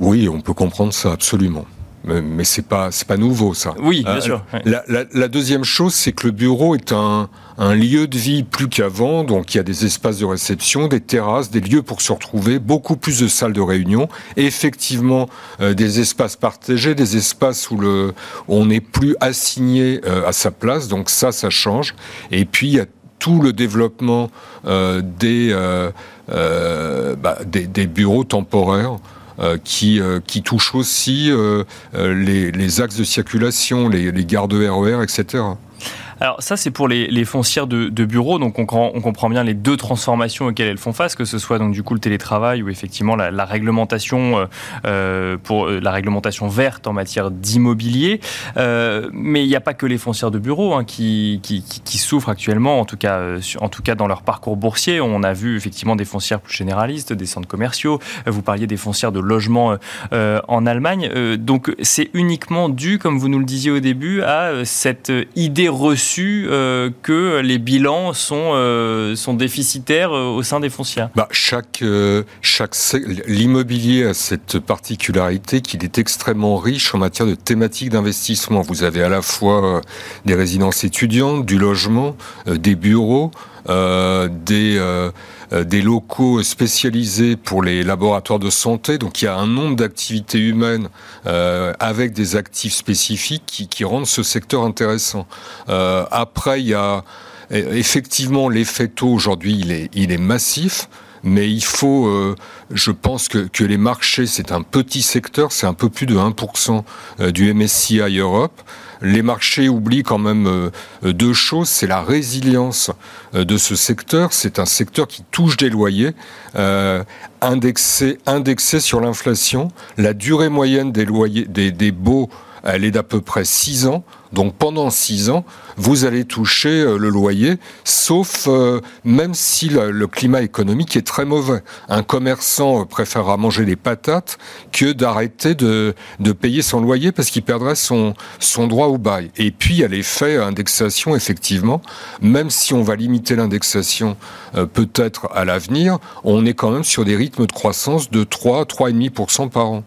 Oui, 0.00 0.28
on 0.28 0.40
peut 0.40 0.54
comprendre 0.54 0.92
ça, 0.92 1.12
absolument 1.12 1.66
mais 2.04 2.44
c'est 2.44 2.66
pas 2.66 2.90
c'est 2.90 3.06
pas 3.06 3.16
nouveau 3.16 3.52
ça. 3.54 3.74
Oui, 3.78 4.02
bien 4.02 4.16
euh, 4.16 4.20
sûr. 4.20 4.44
La, 4.64 5.28
deuxième 5.28 5.64
chose, 5.64 5.94
c'est 5.94 6.12
que 6.12 6.26
le 6.26 6.32
bureau 6.32 6.74
est 6.74 6.92
un, 6.92 7.28
un 7.58 7.74
lieu 7.74 8.06
de 8.06 8.16
vie 8.16 8.42
plus 8.42 8.68
qu'avant, 8.68 9.22
donc 9.22 9.54
il 9.54 9.58
y 9.58 9.60
a 9.60 9.62
des 9.62 9.84
espaces 9.84 10.18
de 10.18 10.24
réception, 10.24 10.88
des 10.88 11.00
terrasses, 11.00 11.50
des 11.50 11.60
lieux 11.60 11.82
pour 11.82 12.00
se 12.00 12.12
retrouver, 12.12 12.58
beaucoup 12.58 12.96
plus 12.96 13.20
de 13.20 13.28
salles 13.28 13.52
de 13.52 13.60
réunion, 13.60 14.08
et 14.36 14.46
effectivement 14.46 15.28
euh, 15.60 15.74
des 15.74 16.00
espaces 16.00 16.36
partagés, 16.36 16.94
des 16.94 17.16
espaces 17.16 17.70
où 17.70 17.76
le 17.76 18.14
on 18.48 18.66
n'est 18.66 18.80
plus 18.80 19.14
assigné 19.20 20.00
euh, 20.06 20.26
à 20.26 20.32
sa 20.32 20.50
place, 20.50 20.88
donc 20.88 21.10
ça 21.10 21.32
ça 21.32 21.50
change. 21.50 21.94
Et 22.30 22.46
puis 22.46 22.68
il 22.68 22.74
y 22.74 22.80
a 22.80 22.86
tout 23.18 23.42
le 23.42 23.52
développement 23.52 24.30
des, 24.64 25.54
bah, 26.26 27.38
des, 27.44 27.66
des 27.66 27.86
bureaux 27.86 28.24
temporaires. 28.24 28.96
Euh, 29.40 29.56
qui, 29.64 30.00
euh, 30.00 30.20
qui 30.26 30.42
touche 30.42 30.74
aussi 30.74 31.30
euh, 31.30 31.64
les, 31.94 32.52
les, 32.52 32.80
axes 32.82 32.96
de 32.96 33.04
circulation, 33.04 33.88
les, 33.88 34.12
les 34.12 34.26
gares 34.26 34.48
de 34.48 34.68
RER, 34.68 35.02
etc. 35.02 35.42
Alors 36.20 36.42
ça, 36.42 36.58
c'est 36.58 36.70
pour 36.70 36.86
les, 36.86 37.24
foncières 37.24 37.66
de, 37.66 38.04
bureaux. 38.04 38.38
Donc 38.38 38.58
on, 38.58 38.66
comprend 38.66 39.30
bien 39.30 39.42
les 39.42 39.54
deux 39.54 39.78
transformations 39.78 40.46
auxquelles 40.46 40.68
elles 40.68 40.78
font 40.78 40.92
face, 40.92 41.14
que 41.14 41.24
ce 41.24 41.38
soit 41.38 41.58
donc 41.58 41.72
du 41.72 41.82
coup 41.82 41.94
le 41.94 42.00
télétravail 42.00 42.62
ou 42.62 42.68
effectivement 42.68 43.16
la, 43.16 43.44
réglementation 43.44 44.38
euh, 44.38 44.46
euh 44.84 45.36
pour 45.42 45.66
euh, 45.66 45.80
la 45.80 45.90
réglementation 45.90 46.48
verte 46.48 46.86
en 46.86 46.92
matière 46.92 47.30
d'immobilier. 47.30 48.20
Mais 48.56 49.44
il 49.44 49.48
n'y 49.48 49.56
a 49.56 49.60
pas 49.60 49.72
que 49.72 49.86
les 49.86 49.96
foncières 49.96 50.30
de 50.30 50.38
bureaux 50.38 50.74
hein, 50.74 50.84
qui, 50.84 51.40
qui, 51.42 51.98
souffrent 51.98 52.28
actuellement, 52.28 52.80
en 52.80 52.84
tout 52.84 52.96
cas, 52.96 53.20
en 53.60 53.68
tout 53.68 53.82
cas 53.82 53.94
dans 53.94 54.06
leur 54.06 54.22
parcours 54.22 54.56
boursier. 54.56 55.00
On 55.00 55.22
a 55.22 55.32
vu 55.32 55.56
effectivement 55.56 55.96
des 55.96 56.04
foncières 56.04 56.40
plus 56.40 56.54
généralistes, 56.54 57.12
des 57.12 57.26
centres 57.26 57.48
commerciaux. 57.48 57.98
Vous 58.26 58.42
parliez 58.42 58.66
des 58.66 58.76
foncières 58.76 59.12
de 59.12 59.20
logement 59.20 59.76
en 60.12 60.66
Allemagne. 60.66 61.36
donc 61.36 61.74
c'est 61.80 62.10
uniquement 62.12 62.68
dû, 62.68 62.98
comme 62.98 63.18
vous 63.18 63.28
nous 63.28 63.38
le 63.38 63.44
disiez 63.46 63.70
au 63.70 63.80
début, 63.80 64.22
à 64.22 64.64
cette 64.64 65.12
idée 65.34 65.68
reçue 65.68 66.09
euh, 66.18 66.90
que 67.02 67.40
les 67.40 67.58
bilans 67.58 68.12
sont, 68.12 68.52
euh, 68.54 69.14
déficitaires 69.34 70.12
euh, 70.12 70.26
au 70.26 70.42
sein 70.42 70.60
des 70.60 70.70
foncières 70.70 71.10
bah, 71.14 71.28
chaque, 71.30 71.82
L'immobilier 73.26 74.04
a 74.04 74.14
cette 74.14 74.58
particularité 74.58 75.60
qu'il 75.60 75.84
est 75.84 75.98
extrêmement 75.98 76.56
riche 76.56 76.94
en 76.94 76.98
matière 76.98 77.26
de 77.26 77.34
thématiques 77.34 77.90
d'investissement. 77.90 78.60
Vous 78.60 78.82
avez 78.82 79.02
à 79.02 79.08
la 79.08 79.22
fois 79.22 79.80
des 80.24 80.34
résidences 80.34 80.84
étudiantes, 80.84 81.46
du 81.46 81.58
logement, 81.58 82.16
des 82.46 82.74
bureaux, 82.74 83.30
des 83.70 84.78
euh, 85.52 85.64
des 85.64 85.82
locaux 85.82 86.44
spécialisés 86.44 87.34
pour 87.34 87.64
les 87.64 87.82
laboratoires 87.82 88.38
de 88.38 88.50
santé. 88.50 88.98
Donc 88.98 89.20
il 89.20 89.24
y 89.24 89.28
a 89.28 89.34
un 89.34 89.48
nombre 89.48 89.74
d'activités 89.74 90.38
humaines 90.38 90.88
euh, 91.26 91.72
avec 91.80 92.12
des 92.12 92.36
actifs 92.36 92.74
spécifiques 92.74 93.66
qui, 93.68 93.84
rendent 93.84 94.06
ce 94.06 94.22
secteur 94.22 94.62
intéressant. 94.62 95.26
Euh, 95.68 96.04
après, 96.12 96.60
il 96.60 96.68
y 96.68 96.74
a 96.74 97.02
effectivement 97.50 98.48
l'effet 98.48 98.86
taux 98.86 99.08
aujourd'hui, 99.08 99.58
il 99.58 99.72
est, 99.72 99.90
il 99.92 100.12
est 100.12 100.18
massif 100.18 100.88
mais 101.22 101.50
il 101.50 101.62
faut, 101.62 102.06
euh, 102.06 102.34
je 102.70 102.92
pense 102.92 103.28
que, 103.28 103.46
que 103.46 103.62
les 103.62 103.76
marchés, 103.76 104.24
c'est 104.24 104.52
un 104.52 104.62
petit 104.62 105.02
secteur, 105.02 105.52
c'est 105.52 105.66
un 105.66 105.74
peu 105.74 105.90
plus 105.90 106.06
de 106.06 106.16
1% 106.16 106.82
du 107.30 107.52
MSCI 107.52 107.98
Europe 108.18 108.58
les 109.02 109.22
marchés 109.22 109.68
oublient 109.68 110.02
quand 110.02 110.18
même 110.18 110.46
euh, 110.46 111.12
deux 111.12 111.32
choses. 111.32 111.68
C'est 111.68 111.86
la 111.86 112.02
résilience 112.02 112.90
euh, 113.34 113.44
de 113.44 113.56
ce 113.56 113.74
secteur. 113.76 114.32
C'est 114.32 114.58
un 114.58 114.66
secteur 114.66 115.08
qui 115.08 115.24
touche 115.30 115.56
des 115.56 115.70
loyers 115.70 116.12
euh, 116.56 117.02
indexés, 117.40 118.18
indexé 118.26 118.80
sur 118.80 119.00
l'inflation. 119.00 119.68
La 119.96 120.12
durée 120.12 120.48
moyenne 120.48 120.92
des 120.92 121.04
loyers, 121.04 121.46
des, 121.46 121.70
des 121.72 121.92
baux 121.92 122.28
elle 122.62 122.84
est 122.84 122.90
d'à 122.90 123.02
peu 123.02 123.20
près 123.20 123.44
6 123.44 123.86
ans. 123.86 124.04
Donc 124.32 124.54
pendant 124.54 124.90
6 124.90 125.30
ans, 125.30 125.44
vous 125.76 126.04
allez 126.04 126.24
toucher 126.24 126.82
euh, 126.82 126.98
le 126.98 127.08
loyer, 127.08 127.58
sauf 127.84 128.46
euh, 128.46 128.80
même 129.04 129.34
si 129.34 129.68
le, 129.68 130.06
climat 130.06 130.42
économique 130.42 130.96
est 130.96 131.06
très 131.06 131.24
mauvais. 131.24 131.62
Un 131.88 132.02
commerçant 132.02 132.82
euh, 132.82 132.84
préférera 132.84 133.36
manger 133.36 133.64
des 133.64 133.76
patates 133.76 134.38
que 134.72 134.92
d'arrêter 134.92 135.54
de, 135.54 135.94
payer 136.40 136.62
son 136.62 136.80
loyer 136.80 137.12
parce 137.12 137.30
qu'il 137.30 137.42
perdrait 137.42 137.74
son, 137.74 138.14
son 138.38 138.66
droit 138.66 138.86
au 138.86 138.98
bail. 138.98 139.30
Et 139.36 139.50
puis 139.50 139.74
il 139.74 139.80
y 139.80 139.84
a 139.84 139.88
l'effet 139.88 140.36
indexation, 140.36 141.16
effectivement. 141.16 141.82
Même 142.22 142.50
si 142.50 142.72
on 142.72 142.82
va 142.82 142.94
limiter 142.94 143.34
l'indexation 143.36 144.16
peut-être 144.72 145.28
à 145.34 145.44
l'avenir, 145.44 145.98
on 146.24 146.46
est 146.46 146.54
quand 146.54 146.70
même 146.70 146.84
sur 146.84 147.04
des 147.04 147.16
rythmes 147.16 147.46
de 147.46 147.52
croissance 147.52 148.10
de 148.10 148.24
3, 148.24 148.64
3,5% 148.64 149.50
par 149.50 149.70
an. 149.70 149.84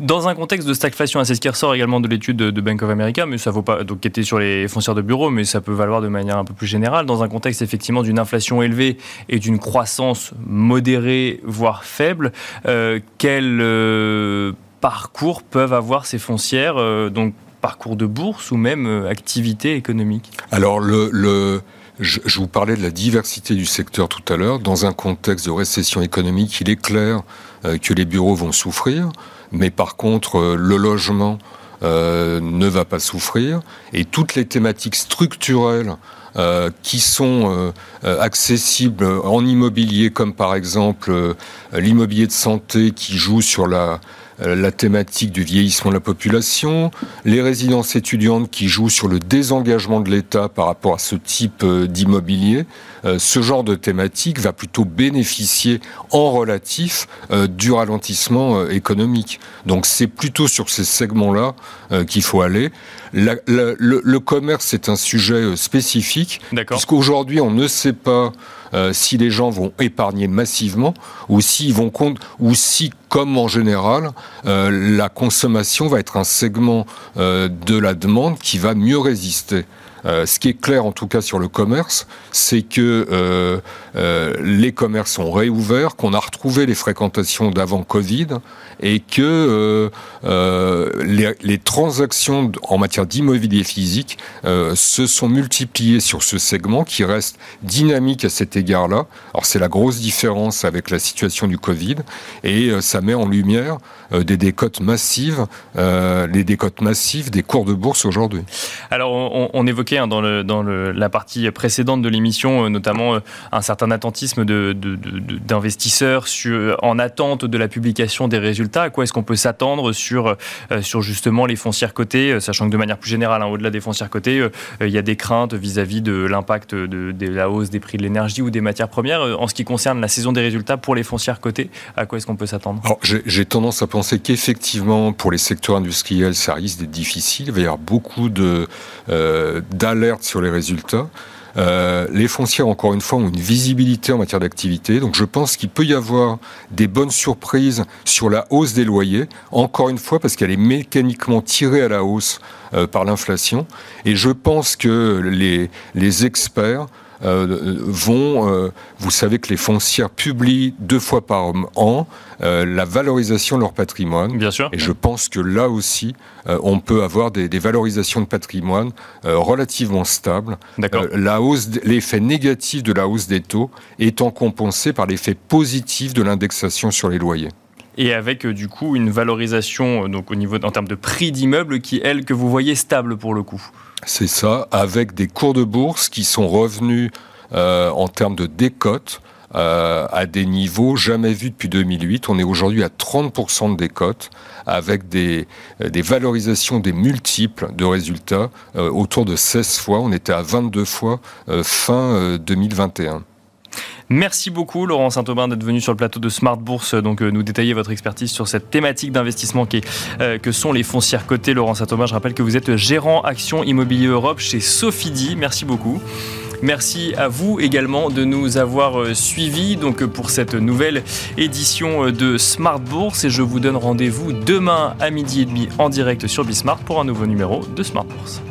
Dans 0.00 0.28
un 0.28 0.34
contexte 0.34 0.66
de 0.66 0.72
stagflation, 0.72 1.22
c'est 1.24 1.34
ce 1.34 1.42
qui 1.42 1.48
ressort 1.50 1.74
également 1.74 2.00
de 2.00 2.08
l'étude 2.08 2.38
de 2.38 2.60
Bank 2.62 2.82
of 2.82 2.88
America, 2.88 3.26
mais 3.26 3.36
ça 3.36 3.50
vaut 3.50 3.60
pas, 3.60 3.84
donc 3.84 4.00
qui 4.00 4.08
était 4.08 4.22
sur 4.22 4.38
les 4.38 4.66
foncières 4.66 4.94
de 4.94 5.02
bureaux, 5.02 5.28
mais 5.28 5.44
ça 5.44 5.60
peut 5.60 5.74
valoir 5.74 6.00
de 6.00 6.08
manière 6.08 6.38
un 6.38 6.44
peu 6.46 6.54
plus 6.54 6.66
générale. 6.66 7.04
Dans 7.04 7.22
un 7.22 7.28
contexte 7.28 7.60
effectivement 7.60 8.02
d'une 8.02 8.18
inflation 8.18 8.62
élevée 8.62 8.96
et 9.28 9.38
d'une 9.38 9.58
croissance 9.58 10.32
modérée, 10.46 11.40
voire 11.44 11.84
faible, 11.84 12.32
euh, 12.64 13.00
quel 13.18 13.58
euh, 13.60 14.52
parcours 14.80 15.42
peuvent 15.42 15.74
avoir 15.74 16.06
ces 16.06 16.18
foncières, 16.18 16.78
euh, 16.78 17.10
donc 17.10 17.34
parcours 17.60 17.96
de 17.96 18.06
bourse 18.06 18.52
ou 18.52 18.56
même 18.56 19.04
activité 19.06 19.76
économique? 19.76 20.30
Alors 20.50 20.80
je, 20.80 21.60
vous 22.38 22.48
parlais 22.48 22.74
de 22.74 22.82
la 22.82 22.90
diversité 22.90 23.54
du 23.54 23.66
secteur 23.66 24.08
tout 24.08 24.32
à 24.32 24.38
l'heure. 24.38 24.60
Dans 24.60 24.86
un 24.86 24.94
contexte 24.94 25.44
de 25.44 25.50
récession 25.50 26.00
économique, 26.00 26.58
il 26.62 26.70
est 26.70 26.80
clair 26.80 27.20
que 27.62 27.92
les 27.92 28.06
bureaux 28.06 28.34
vont 28.34 28.52
souffrir 28.52 29.10
mais 29.52 29.70
par 29.70 29.96
contre, 29.96 30.38
euh, 30.38 30.56
le 30.56 30.76
logement 30.76 31.38
euh, 31.82 32.40
ne 32.40 32.66
va 32.66 32.84
pas 32.84 32.98
souffrir. 32.98 33.60
Et 33.92 34.04
toutes 34.04 34.34
les 34.34 34.46
thématiques 34.46 34.96
structurelles 34.96 35.96
euh, 36.36 36.70
qui 36.82 37.00
sont 37.00 37.72
accessibles 38.04 39.04
en 39.04 39.44
immobilier, 39.44 40.10
comme 40.10 40.32
par 40.34 40.54
exemple 40.54 41.34
l'immobilier 41.72 42.26
de 42.26 42.32
santé 42.32 42.92
qui 42.92 43.16
joue 43.16 43.40
sur 43.40 43.66
la 43.66 44.00
la 44.40 44.72
thématique 44.72 45.32
du 45.32 45.42
vieillissement 45.42 45.90
de 45.90 45.96
la 45.96 46.00
population, 46.00 46.90
les 47.24 47.42
résidences 47.42 47.96
étudiantes 47.96 48.50
qui 48.50 48.68
jouent 48.68 48.88
sur 48.88 49.08
le 49.08 49.18
désengagement 49.18 50.00
de 50.00 50.10
l'État 50.10 50.48
par 50.48 50.66
rapport 50.66 50.94
à 50.94 50.98
ce 50.98 51.16
type 51.16 51.64
d'immobilier. 51.64 52.64
ce 53.18 53.42
genre 53.42 53.64
de 53.64 53.74
thématique 53.74 54.38
va 54.38 54.52
plutôt 54.52 54.84
bénéficier 54.84 55.80
en 56.10 56.30
relatif 56.30 57.06
du 57.48 57.72
ralentissement 57.72 58.66
économique. 58.68 59.40
Donc 59.66 59.86
c'est 59.86 60.06
plutôt 60.06 60.48
sur 60.48 60.70
ces 60.70 60.84
segments-là 60.84 61.54
qu'il 62.06 62.22
faut 62.22 62.42
aller. 62.42 62.70
le, 63.12 64.18
commerce, 64.18 64.66
c'est 64.66 64.88
un 64.88 64.96
sujet 64.96 65.56
spécifique, 65.56 66.40
puisqu'aujourd'hui, 66.66 67.40
on 67.40 67.50
ne 67.50 67.68
sait 67.68 67.92
pas 67.92 68.32
euh, 68.74 68.92
si 68.92 69.16
les 69.16 69.30
gens 69.30 69.50
vont 69.50 69.72
épargner 69.80 70.28
massivement 70.28 70.94
ou 71.28 71.40
vont 71.70 71.90
compte 71.90 72.18
ou 72.38 72.54
si 72.54 72.92
comme 73.08 73.36
en 73.36 73.48
général 73.48 74.10
euh, 74.46 74.96
la 74.96 75.08
consommation 75.08 75.88
va 75.88 75.98
être 75.98 76.16
un 76.16 76.24
segment 76.24 76.86
euh, 77.16 77.48
de 77.48 77.76
la 77.76 77.94
demande 77.94 78.38
qui 78.38 78.58
va 78.58 78.74
mieux 78.74 78.98
résister. 78.98 79.64
ce 80.04 80.38
qui 80.38 80.48
est 80.48 80.60
clair 80.60 80.86
en 80.86 80.92
tout 80.92 81.06
cas 81.06 81.20
sur 81.20 81.38
le 81.38 81.48
commerce, 81.48 82.06
c'est 82.32 82.62
que 82.62 83.60
les 84.40 84.72
commerces 84.72 85.12
sont 85.12 85.30
réouverts, 85.30 85.96
qu'on 85.96 86.14
a 86.14 86.18
retrouvé 86.18 86.64
les 86.64 86.74
fréquentations 86.74 87.50
d'avant 87.50 87.82
Covid 87.82 88.28
et 88.80 89.00
que 89.00 89.90
les, 91.04 91.32
les, 91.42 91.58
transactions 91.58 92.50
en 92.62 92.78
matière 92.78 93.06
d'immobilier 93.06 93.64
physique 93.64 94.18
se 94.44 95.06
sont 95.06 95.28
multipliées 95.28 96.00
sur 96.00 96.22
ce 96.22 96.38
segment 96.38 96.84
qui 96.84 97.04
reste 97.04 97.38
dynamique 97.62 98.24
à 98.24 98.28
cet 98.28 98.56
égard-là. 98.56 99.06
Alors 99.34 99.44
c'est 99.44 99.58
la 99.58 99.68
grosse 99.68 100.00
différence 100.00 100.64
avec 100.64 100.90
la 100.90 100.98
situation 100.98 101.46
du 101.46 101.58
Covid 101.58 101.96
et 102.44 102.68
euh, 102.68 102.80
ça 102.80 103.00
met 103.00 103.14
en 103.14 103.28
lumière 103.28 103.78
euh, 104.12 104.24
des 104.24 104.36
décotes 104.36 104.80
massives, 104.80 105.46
euh, 105.76 106.26
les 106.26 106.44
décotes 106.44 106.80
massives 106.80 107.30
des 107.30 107.42
cours 107.42 107.64
de 107.64 107.74
bourse 107.74 108.04
aujourd'hui. 108.04 108.42
Alors 108.90 109.12
on, 109.54 109.66
évoquait 109.66 109.98
hein, 109.98 110.08
dans, 110.08 110.20
la 110.22 111.08
partie 111.08 111.50
précédente 111.50 112.02
de 112.02 112.08
l'émission 112.08 112.68
notamment 112.70 113.18
un 113.52 113.60
certain 113.60 113.90
attentisme 113.90 114.44
d'investisseurs 114.44 116.26
en 116.82 116.98
attente 116.98 117.44
de 117.44 117.58
la 117.58 117.68
publication 117.68 118.28
des 118.28 118.38
résultats. 118.38 118.69
À 118.74 118.90
quoi 118.90 119.04
est-ce 119.04 119.12
qu'on 119.12 119.22
peut 119.22 119.36
s'attendre 119.36 119.92
sur, 119.92 120.36
sur 120.80 121.02
justement 121.02 121.46
les 121.46 121.56
foncières 121.56 121.94
cotées, 121.94 122.40
sachant 122.40 122.66
que 122.66 122.72
de 122.72 122.76
manière 122.76 122.98
plus 122.98 123.10
générale, 123.10 123.42
hein, 123.42 123.46
au-delà 123.46 123.70
des 123.70 123.80
foncières 123.80 124.10
cotées, 124.10 124.48
il 124.80 124.88
y 124.88 124.98
a 124.98 125.02
des 125.02 125.16
craintes 125.16 125.54
vis-à-vis 125.54 126.02
de 126.02 126.12
l'impact 126.12 126.74
de, 126.74 127.26
la 127.26 127.50
hausse 127.50 127.70
des 127.70 127.80
prix 127.80 127.98
de 127.98 128.02
l'énergie 128.02 128.42
ou 128.42 128.50
des 128.50 128.60
matières 128.60 128.88
premières. 128.88 129.20
En 129.40 129.48
ce 129.48 129.54
qui 129.54 129.64
concerne 129.64 130.00
la 130.00 130.08
saison 130.08 130.32
des 130.32 130.40
résultats 130.40 130.76
pour 130.76 130.94
les 130.94 131.02
foncières 131.02 131.40
cotées, 131.40 131.70
à 131.96 132.06
quoi 132.06 132.18
est-ce 132.18 132.26
qu'on 132.26 132.36
peut 132.36 132.46
s'attendre? 132.46 132.82
J'ai 133.02 133.44
tendance 133.44 133.82
à 133.82 133.86
penser 133.86 134.18
qu'effectivement, 134.18 135.12
pour 135.12 135.30
les 135.30 135.38
secteurs 135.38 135.76
industriels, 135.76 136.34
ça 136.34 136.54
risque 136.54 136.80
d'être 136.80 136.90
difficile. 136.90 137.46
Il 137.48 137.52
va 137.52 137.60
y 137.60 137.62
avoir 137.62 137.78
beaucoup 137.78 138.28
euh, 139.08 139.60
d'alertes 139.70 140.22
sur 140.22 140.40
les 140.40 140.50
résultats. 140.50 141.08
Euh, 141.56 142.06
les 142.12 142.28
foncières, 142.28 142.68
encore 142.68 142.94
une 142.94 143.00
fois, 143.00 143.18
ont 143.18 143.28
une 143.28 143.40
visibilité 143.40 144.12
en 144.12 144.18
matière 144.18 144.40
d'activité. 144.40 145.00
Donc 145.00 145.14
je 145.14 145.24
pense 145.24 145.56
qu'il 145.56 145.68
peut 145.68 145.84
y 145.84 145.94
avoir 145.94 146.38
des 146.70 146.86
bonnes 146.86 147.10
surprises 147.10 147.84
sur 148.04 148.30
la 148.30 148.46
hausse 148.50 148.72
des 148.72 148.84
loyers, 148.84 149.28
encore 149.50 149.88
une 149.88 149.98
fois, 149.98 150.20
parce 150.20 150.36
qu'elle 150.36 150.50
est 150.50 150.56
mécaniquement 150.56 151.42
tirée 151.42 151.82
à 151.82 151.88
la 151.88 152.04
hausse 152.04 152.40
euh, 152.74 152.86
par 152.86 153.04
l'inflation. 153.04 153.66
Et 154.04 154.16
je 154.16 154.30
pense 154.30 154.76
que 154.76 155.20
les, 155.24 155.70
les 155.94 156.26
experts 156.26 156.86
euh, 157.22 157.76
vont, 157.80 158.50
euh, 158.50 158.70
vous 158.98 159.10
savez 159.10 159.38
que 159.38 159.48
les 159.48 159.56
foncières 159.56 160.10
publient 160.10 160.74
deux 160.78 160.98
fois 160.98 161.26
par 161.26 161.52
an 161.76 162.06
euh, 162.42 162.64
la 162.64 162.84
valorisation 162.84 163.56
de 163.56 163.62
leur 163.62 163.72
patrimoine. 163.72 164.38
Bien 164.38 164.50
sûr. 164.50 164.70
Et 164.72 164.78
je 164.78 164.92
pense 164.92 165.28
que 165.28 165.40
là 165.40 165.68
aussi, 165.68 166.14
on 166.46 166.80
peut 166.80 167.02
avoir 167.02 167.30
des, 167.30 167.48
valorisations 167.58 168.20
de 168.20 168.26
patrimoine 168.26 168.92
relativement 169.24 170.04
stables. 170.04 170.56
D'accord. 170.78 171.04
la 171.14 171.42
hausse, 171.42 171.68
l'effet 171.84 172.20
négatif 172.20 172.82
de 172.82 172.92
la 172.92 173.06
hausse 173.06 173.26
des 173.26 173.40
taux 173.40 173.70
étant 173.98 174.30
compensé 174.30 174.92
par 174.92 175.06
l'effet 175.06 175.34
positif 175.34 176.14
de 176.14 176.22
l'indexation 176.22 176.90
sur 176.90 177.08
les 177.08 177.18
loyers 177.18 177.48
et 177.98 178.14
avec 178.14 178.46
du 178.46 178.68
coup 178.68 178.96
une 178.96 179.10
valorisation 179.10 180.08
donc 180.08 180.30
au 180.30 180.34
niveau 180.34 180.56
en 180.56 180.70
termes 180.70 180.88
de 180.88 180.94
prix 180.94 181.32
d'immeuble 181.32 181.80
qui 181.80 182.00
elle 182.02 182.24
que 182.24 182.32
vous 182.32 182.48
voyez 182.48 182.74
stable 182.74 183.16
pour 183.16 183.34
le 183.34 183.42
coup. 183.42 183.62
C'est 184.06 184.26
ça, 184.26 184.66
avec 184.70 185.14
des 185.14 185.28
cours 185.28 185.52
de 185.54 185.64
bourse 185.64 186.08
qui 186.08 186.24
sont 186.24 186.48
revenus 186.48 187.10
euh, 187.52 187.90
en 187.90 188.08
termes 188.08 188.36
de 188.36 188.46
décote 188.46 189.20
euh, 189.54 190.06
à 190.12 190.26
des 190.26 190.46
niveaux 190.46 190.96
jamais 190.96 191.32
vus 191.32 191.50
depuis 191.50 191.68
2008. 191.68 192.28
On 192.28 192.38
est 192.38 192.44
aujourd'hui 192.44 192.82
à 192.82 192.88
30% 192.88 193.72
de 193.72 193.76
décote 193.76 194.30
avec 194.66 195.08
des, 195.08 195.48
des, 195.80 196.02
valorisations 196.02 196.78
des 196.78 196.92
multiples 196.92 197.72
de 197.74 197.84
résultats 197.84 198.50
euh, 198.76 198.88
autour 198.90 199.24
de 199.24 199.36
16 199.36 199.78
fois. 199.78 199.98
On 199.98 200.12
était 200.12 200.32
à 200.32 200.42
22 200.42 200.84
fois 200.84 201.20
fin 201.62 202.36
2021. 202.38 203.24
Merci 204.12 204.50
beaucoup 204.50 204.86
Laurent 204.86 205.08
Saint-Aubin 205.08 205.46
d'être 205.46 205.62
venu 205.62 205.80
sur 205.80 205.92
le 205.92 205.96
plateau 205.96 206.18
de 206.18 206.28
Smart 206.28 206.56
Bourse 206.56 206.96
donc 206.96 207.22
euh, 207.22 207.30
nous 207.30 207.44
détailler 207.44 207.74
votre 207.74 207.92
expertise 207.92 208.32
sur 208.32 208.48
cette 208.48 208.68
thématique 208.68 209.12
d'investissement 209.12 209.68
euh, 210.20 210.36
que 210.36 210.50
sont 210.50 210.72
les 210.72 210.82
foncières 210.82 211.26
cotées. 211.26 211.54
Laurent 211.54 211.76
Saint-Aubin, 211.76 212.06
je 212.06 212.14
rappelle 212.14 212.34
que 212.34 212.42
vous 212.42 212.56
êtes 212.56 212.74
gérant 212.74 213.20
action 213.20 213.62
immobilier 213.62 214.08
Europe 214.08 214.40
chez 214.40 214.58
Sofidi. 214.58 215.36
Merci 215.36 215.64
beaucoup. 215.64 216.02
Merci 216.60 217.14
à 217.16 217.28
vous 217.28 217.60
également 217.60 218.10
de 218.10 218.24
nous 218.24 218.58
avoir 218.58 219.00
euh, 219.00 219.14
suivis 219.14 219.76
donc 219.76 220.04
pour 220.06 220.30
cette 220.30 220.54
nouvelle 220.54 221.04
édition 221.38 222.10
de 222.10 222.36
Smart 222.36 222.80
Bourse 222.80 223.22
et 223.22 223.30
je 223.30 223.42
vous 223.42 223.60
donne 223.60 223.76
rendez-vous 223.76 224.32
demain 224.32 224.96
à 224.98 225.10
midi 225.10 225.42
et 225.42 225.44
demi 225.44 225.68
en 225.78 225.88
direct 225.88 226.26
sur 226.26 226.44
Bismart 226.44 226.80
pour 226.80 227.00
un 227.00 227.04
nouveau 227.04 227.26
numéro 227.26 227.60
de 227.76 227.82
Smart 227.84 228.04
Bourse. 228.04 228.42